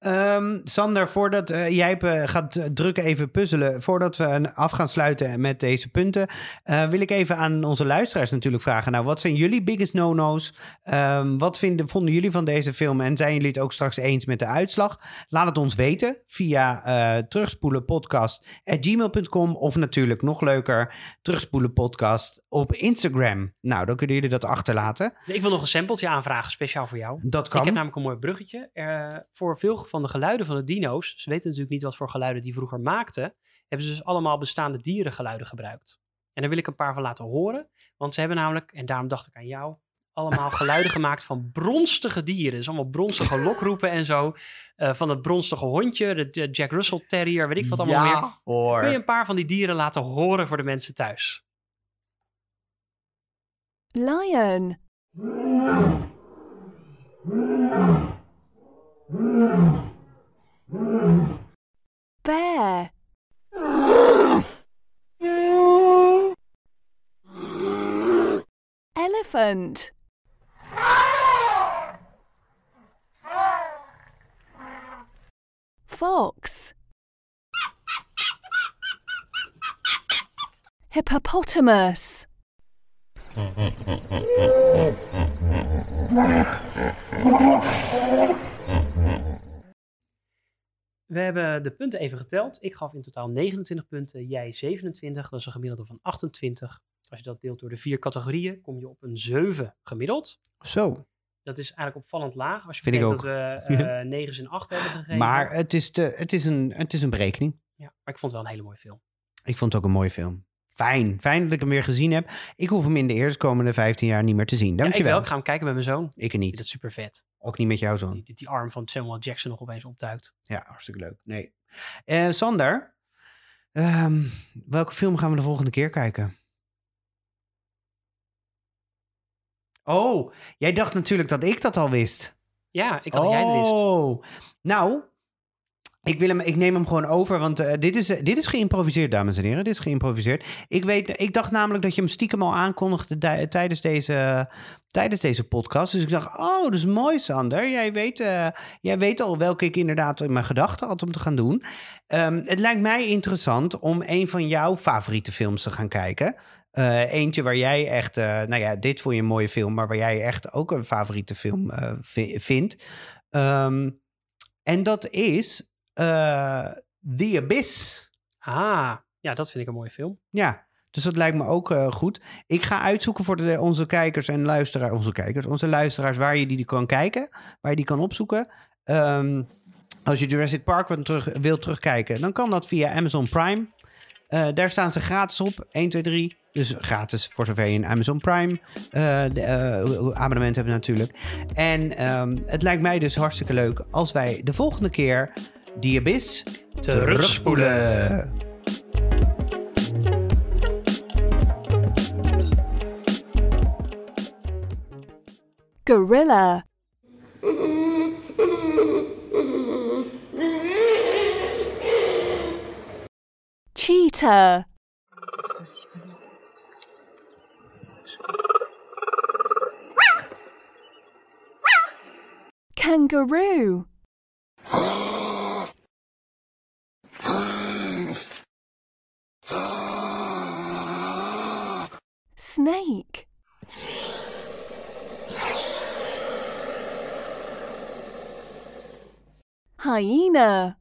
Ehm, 0.01 0.59
Sander, 0.65 1.09
voordat 1.09 1.51
eh, 1.51 1.69
jij 1.71 1.99
gaat 2.27 2.57
eh, 2.57 2.65
drukken 2.65 3.05
even 3.05 3.31
puzzelen, 3.31 3.83
voordat 3.83 4.17
we 4.17 4.25
een- 4.25 4.55
af 4.55 4.71
gaan 4.71 4.89
sluiten 4.89 5.41
met 5.41 5.61
deze 5.61 5.91
punten, 5.91 6.27
eh, 6.63 6.89
wil 6.89 7.01
ik 7.01 7.11
even 7.11 7.37
aan 7.37 7.65
onze 7.65 7.85
luisteraars 7.87 8.31
natuurlijk 8.31 8.63
vragen. 8.63 8.93
Nou, 8.93 9.05
wat 9.05 9.21
zijn 9.21 9.35
jullie 9.35 9.63
biggest 9.63 9.95
no-no's? 9.95 10.55
Ehm, 10.83 11.37
wat 11.39 11.59
vinden, 11.59 11.89
vonden 11.89 12.15
jullie 12.15 12.31
van 12.31 12.45
deze 12.45 12.73
film? 12.73 13.01
En 13.01 13.17
zijn 13.17 13.33
jullie 13.33 13.49
het 13.49 13.59
ook 13.59 13.73
straks 13.73 13.97
eens 13.97 14.25
met 14.27 14.39
de 14.39 14.47
uitslag? 14.47 15.01
Laat 15.29 15.47
het 15.47 15.59
ons 15.59 15.75
weten 15.75 16.23
via 16.27 16.83
terugspoelenpodcast.gmail.com 17.29 19.57
of 19.57 19.77
natuurlijk 19.77 20.23
nog 20.23 20.41
leuker, 20.41 20.95
terugspoelenpodcast 21.23 22.45
op 22.49 22.73
Instagram. 22.73 23.53
Nou, 23.61 23.87
dan 23.87 23.97
kunnen 23.97 24.15
jullie 24.17 24.31
dat 24.31 24.45
achterlaten. 24.45 25.13
Ik 25.27 25.41
wil 25.41 25.51
nog 25.51 25.61
een 25.61 25.67
sampletje 25.67 26.09
aanvragen, 26.09 26.51
speciaal 26.51 26.87
voor 26.87 26.99
jou. 26.99 27.21
Dat 27.29 27.47
Ik 27.47 27.51
kan. 27.53 27.65
heb 27.65 27.73
namelijk 27.73 27.97
een 27.97 28.03
mooi 28.03 28.17
bruggetje. 28.17 28.71
Voor 29.33 29.59
veel 29.59 29.89
van 29.91 30.03
de 30.03 30.09
geluiden 30.09 30.47
van 30.47 30.57
de 30.57 30.65
dino's, 30.65 31.15
ze 31.17 31.31
weten 31.31 31.45
natuurlijk 31.45 31.73
niet 31.73 31.83
wat 31.83 31.97
voor 31.97 32.11
geluiden 32.11 32.43
die 32.43 32.55
vroeger 32.55 32.81
maakten, 32.81 33.35
hebben 33.69 33.87
ze 33.87 33.93
dus 33.93 34.05
allemaal 34.05 34.39
bestaande 34.39 34.79
dierengeluiden 34.79 35.47
gebruikt. 35.47 36.01
En 36.33 36.41
daar 36.43 36.51
wil 36.51 36.59
ik 36.59 36.67
een 36.67 36.75
paar 36.75 36.95
van 36.95 37.03
laten 37.03 37.25
horen, 37.25 37.69
want 37.97 38.15
ze 38.15 38.21
hebben 38.21 38.39
namelijk, 38.39 38.73
en 38.73 38.87
daarom 38.87 39.09
dacht 39.09 39.27
ik 39.27 39.37
aan 39.37 39.47
jou, 39.47 39.77
allemaal 40.13 40.51
geluiden 40.61 40.91
gemaakt 40.91 41.25
van 41.25 41.51
bronstige 41.53 42.23
dieren. 42.23 42.59
Dus 42.59 42.69
allemaal 42.69 42.89
bronstige 42.91 43.39
lokroepen 43.49 43.91
en 43.91 44.05
zo. 44.05 44.35
Eh, 44.77 44.95
van 44.95 45.09
het 45.09 45.23
bronstige 45.23 45.65
hondje, 45.65 46.15
de, 46.15 46.31
de 46.31 46.51
Jack 46.51 46.71
Russell 46.71 47.05
Terrier, 47.07 47.49
weet 47.49 47.65
ik 47.65 47.71
wat 47.71 47.79
allemaal 47.79 48.03
meer. 48.03 48.13
ja, 48.13 48.41
hoor. 48.45 48.81
Kun 48.81 48.91
je 48.91 48.97
een 48.97 49.05
paar 49.05 49.27
van 49.27 49.37
die 49.37 49.45
dieren 49.45 49.75
laten 49.75 50.03
horen 50.03 50.49
voor 50.49 50.57
de 50.57 50.63
mensen 50.63 50.95
thuis? 50.95 51.45
Lion. 53.93 54.79
Bear. 62.23 62.91
Elephant. 68.97 69.91
Fox. 75.89 76.73
Hippopotamus. 80.91 82.27
We 91.11 91.21
hebben 91.21 91.63
de 91.63 91.71
punten 91.71 92.01
even 92.01 92.19
geteld. 92.19 92.59
Ik 92.61 92.75
gaf 92.75 92.95
in 92.95 93.03
totaal 93.03 93.29
29 93.31 93.87
punten, 93.87 94.27
jij 94.27 94.53
27. 94.53 95.29
Dat 95.29 95.41
is 95.41 95.47
een 95.47 95.53
gemiddelde 95.53 95.85
van 95.87 95.99
28. 96.03 96.81
Als 97.09 97.19
je 97.19 97.25
dat 97.25 97.41
deelt 97.41 97.61
door 97.61 97.69
de 97.69 97.77
vier 97.77 97.99
categorieën, 97.99 98.61
kom 98.61 98.79
je 98.79 98.89
op 98.89 99.03
een 99.03 99.17
7 99.17 99.77
gemiddeld. 99.83 100.41
Zo. 100.61 101.07
Dat 101.43 101.59
is 101.59 101.67
eigenlijk 101.73 101.97
opvallend 101.97 102.35
laag. 102.35 102.67
Als 102.67 102.77
je 102.77 102.83
Vind 102.83 102.97
ik 102.97 103.03
dat 103.03 103.23
we 103.23 103.31
eh 104.01 104.07
9 104.07 104.45
en 104.45 104.51
8 104.51 104.71
hebben 104.71 104.91
gegeven. 104.91 105.17
Maar 105.17 105.53
het 105.53 105.75
is, 105.75 105.93
de, 105.93 106.13
het, 106.17 106.33
is 106.33 106.45
een, 106.45 106.73
het 106.77 106.93
is 106.93 107.03
een 107.03 107.11
berekening. 107.11 107.61
ja, 107.75 107.87
maar 107.87 108.15
ik 108.15 108.19
vond 108.19 108.33
het 108.33 108.33
wel 108.33 108.41
een 108.41 108.47
hele 108.47 108.63
mooie 108.63 108.77
film. 108.77 109.01
Ik 109.45 109.57
vond 109.57 109.73
het 109.73 109.83
ook 109.83 109.89
een 109.89 109.95
mooie 109.95 110.11
film. 110.11 110.47
Fijn. 110.85 111.21
Fijn 111.21 111.43
dat 111.45 111.53
ik 111.53 111.61
hem 111.61 111.69
weer 111.69 111.85
gezien 111.85 112.13
heb. 112.13 112.31
Ik 112.57 112.69
hoef 112.69 112.85
hem 112.85 112.97
in 112.97 113.07
de 113.07 113.15
eerstkomende 113.15 113.73
15 113.73 114.09
jaar 114.09 114.23
niet 114.23 114.35
meer 114.37 114.47
te 114.47 114.57
zien. 114.57 114.67
Ja, 114.69 114.73
ik 114.75 114.79
Dankjewel. 114.79 115.11
wel. 115.13 115.21
Ik 115.21 115.27
ga 115.27 115.35
hem 115.35 115.43
kijken 115.43 115.65
met 115.65 115.75
mijn 115.75 115.87
zoon. 115.87 116.13
ik 116.15 116.23
er 116.33 116.39
Dat 116.39 116.41
niet. 116.41 116.59
is 116.59 116.69
super 116.69 116.93
vet. 116.93 117.25
Ook 117.39 117.59
niet 117.59 117.67
met 117.69 117.79
jouw 117.79 117.97
zoon. 117.97 118.13
Die, 118.13 118.23
die, 118.23 118.35
die 118.35 118.49
arm 118.49 118.71
van 118.71 118.89
Samuel 118.89 119.19
Jackson 119.19 119.51
nog 119.51 119.61
opeens 119.61 119.85
opduikt. 119.85 120.35
Ja, 120.41 120.65
hartstikke 120.67 121.01
leuk. 121.01 121.15
Nee. 121.23 121.55
Eh, 122.05 122.31
Sander, 122.31 122.95
ehm, 123.73 124.23
welke 124.67 124.93
film 124.93 125.17
gaan 125.17 125.31
we 125.31 125.37
de 125.37 125.43
volgende 125.43 125.71
keer 125.71 125.91
kijken? 125.91 126.37
Oh, 129.85 130.33
jij 130.59 130.73
dacht 130.73 130.95
natuurlijk 130.95 131.29
dat 131.29 131.43
ik 131.45 131.61
dat 131.61 131.77
al 131.77 131.91
wist. 131.91 132.37
Ja, 132.71 133.01
ik 133.05 133.13
dacht 133.13 133.25
dat 133.25 133.33
jij 133.33 133.45
het 133.45 133.61
wist. 133.61 133.73
Oh, 133.73 134.25
nou, 134.61 135.03
ik, 136.03 136.19
wil 136.19 136.29
hem, 136.29 136.41
ik 136.41 136.57
neem 136.57 136.75
hem 136.75 136.87
gewoon 136.87 137.05
over, 137.07 137.39
want 137.39 137.61
eh, 137.61 137.73
dit, 137.79 137.97
is, 137.97 138.11
eh, 138.11 138.25
dit 138.25 138.39
is 138.39 138.47
geïmproviseerd, 138.47 139.11
dames 139.11 139.37
en 139.37 139.45
heren. 139.45 139.65
Dit 139.65 139.73
is 139.75 139.81
geïmproviseerd. 139.81 140.45
Ik, 140.69 140.85
weet, 140.85 141.21
ik 141.21 141.33
dacht 141.33 141.51
namelijk 141.51 141.83
dat 141.83 141.95
je 141.95 142.01
hem 142.01 142.11
stiekem 142.11 142.43
al 142.43 142.55
aankondigde 142.55 143.19
di- 143.19 143.49
tijdens 143.49 143.81
deze, 143.81 144.49
tijdens 144.87 145.21
deze 145.21 145.45
podcast. 145.49 145.93
Dus 145.93 146.03
ik 146.03 146.11
dacht, 146.11 146.39
oh, 146.39 146.63
dat 146.63 146.75
is 146.75 146.87
mooi, 146.87 147.19
Sander. 147.19 147.71
Jij 147.71 147.93
weet, 147.93 148.21
eh, 148.21 148.47
jij 148.81 148.99
weet 148.99 149.21
al 149.21 149.39
welke 149.39 149.65
ik 149.65 149.77
inderdaad 149.77 150.21
in 150.21 150.33
mijn 150.33 150.45
gedachten 150.45 150.89
had 150.89 151.03
om 151.03 151.13
te 151.13 151.21
gaan 151.21 151.37
doen. 151.37 151.63
Ehm, 152.07 152.41
het 152.45 152.59
lijkt 152.59 152.81
mij 152.81 153.07
interessant 153.07 153.79
om 153.79 154.03
een 154.07 154.29
van 154.29 154.49
jouw 154.49 154.77
favoriete 154.77 155.33
films 155.33 155.63
te 155.63 155.71
gaan 155.71 155.89
kijken. 155.89 156.35
Eentje 157.11 157.43
waar 157.43 157.57
jij 157.57 157.89
echt, 157.89 158.17
nou 158.17 158.57
ja, 158.57 158.77
dit 158.77 159.01
vond 159.01 159.15
je 159.15 159.21
een 159.21 159.27
mooie 159.27 159.49
film, 159.49 159.75
maar 159.75 159.89
waar 159.89 159.97
jij 159.97 160.23
echt 160.23 160.53
ook 160.53 160.71
een 160.71 160.85
favoriete 160.85 161.35
film 161.35 161.71
vi- 162.01 162.41
vindt. 162.41 162.77
Ehm, 163.31 163.91
en 164.63 164.83
dat 164.83 165.09
is 165.09 165.70
eh, 165.93 166.71
The 167.17 167.41
Abyss. 167.43 168.09
Ah, 168.39 168.97
ja, 169.21 169.35
dat 169.35 169.51
vind 169.51 169.63
ik 169.63 169.69
een 169.69 169.75
mooie 169.75 169.91
film. 169.91 170.19
Ja, 170.31 170.67
dus 170.91 171.03
dat 171.03 171.17
lijkt 171.17 171.37
me 171.37 171.45
ook 171.45 171.71
eh, 171.71 171.93
goed. 171.93 172.21
Ik 172.47 172.63
ga 172.63 172.81
uitzoeken 172.81 173.25
voor 173.25 173.37
de, 173.37 173.61
onze 173.61 173.87
kijkers 173.87 174.29
en 174.29 174.45
luisteraars, 174.45 174.93
onze 174.93 175.13
kijkers, 175.13 175.47
onze 175.47 175.67
luisteraars, 175.67 176.17
waar 176.17 176.37
je 176.37 176.47
die 176.47 176.65
kan 176.65 176.87
kijken, 176.87 177.29
waar 177.61 177.71
je 177.71 177.77
die 177.77 177.85
kan 177.85 178.01
opzoeken. 178.01 178.49
Ehm, 178.85 179.43
als 180.05 180.19
je 180.19 180.27
Jurassic 180.27 180.65
Park 180.65 180.89
wilt, 180.89 181.05
terug, 181.05 181.29
wilt 181.41 181.63
terugkijken, 181.63 182.21
dan 182.21 182.33
kan 182.33 182.51
dat 182.51 182.67
via 182.67 182.93
Amazon 182.93 183.29
Prime. 183.29 183.67
Eh, 184.29 184.49
daar 184.55 184.71
staan 184.71 184.91
ze 184.91 185.01
gratis 185.01 185.41
op, 185.41 185.67
1, 185.71 185.89
2, 185.89 186.03
3. 186.03 186.39
Dus 186.53 186.75
gratis 186.79 187.27
voor 187.27 187.47
zover 187.47 187.67
je 187.67 187.79
een 187.79 187.87
Amazon 187.87 188.19
Prime 188.19 188.61
de, 189.33 190.13
abonnement 190.15 190.57
hebt 190.57 190.69
natuurlijk. 190.69 191.19
En 191.55 191.97
ehm, 191.97 192.37
het 192.47 192.63
lijkt 192.63 192.83
mij 192.83 192.99
dus 192.99 193.17
hartstikke 193.17 193.55
leuk 193.55 193.83
als 193.91 194.13
wij 194.13 194.41
de 194.45 194.53
volgende 194.53 194.91
keer 194.91 195.33
die 195.77 195.99
Abyss 195.99 196.45
terugspoelen. 196.83 198.41
Gorilla. 205.85 206.65
Cheetah. 213.75 214.65
Kangaroo. 222.77 223.87
hyena. 240.01 240.80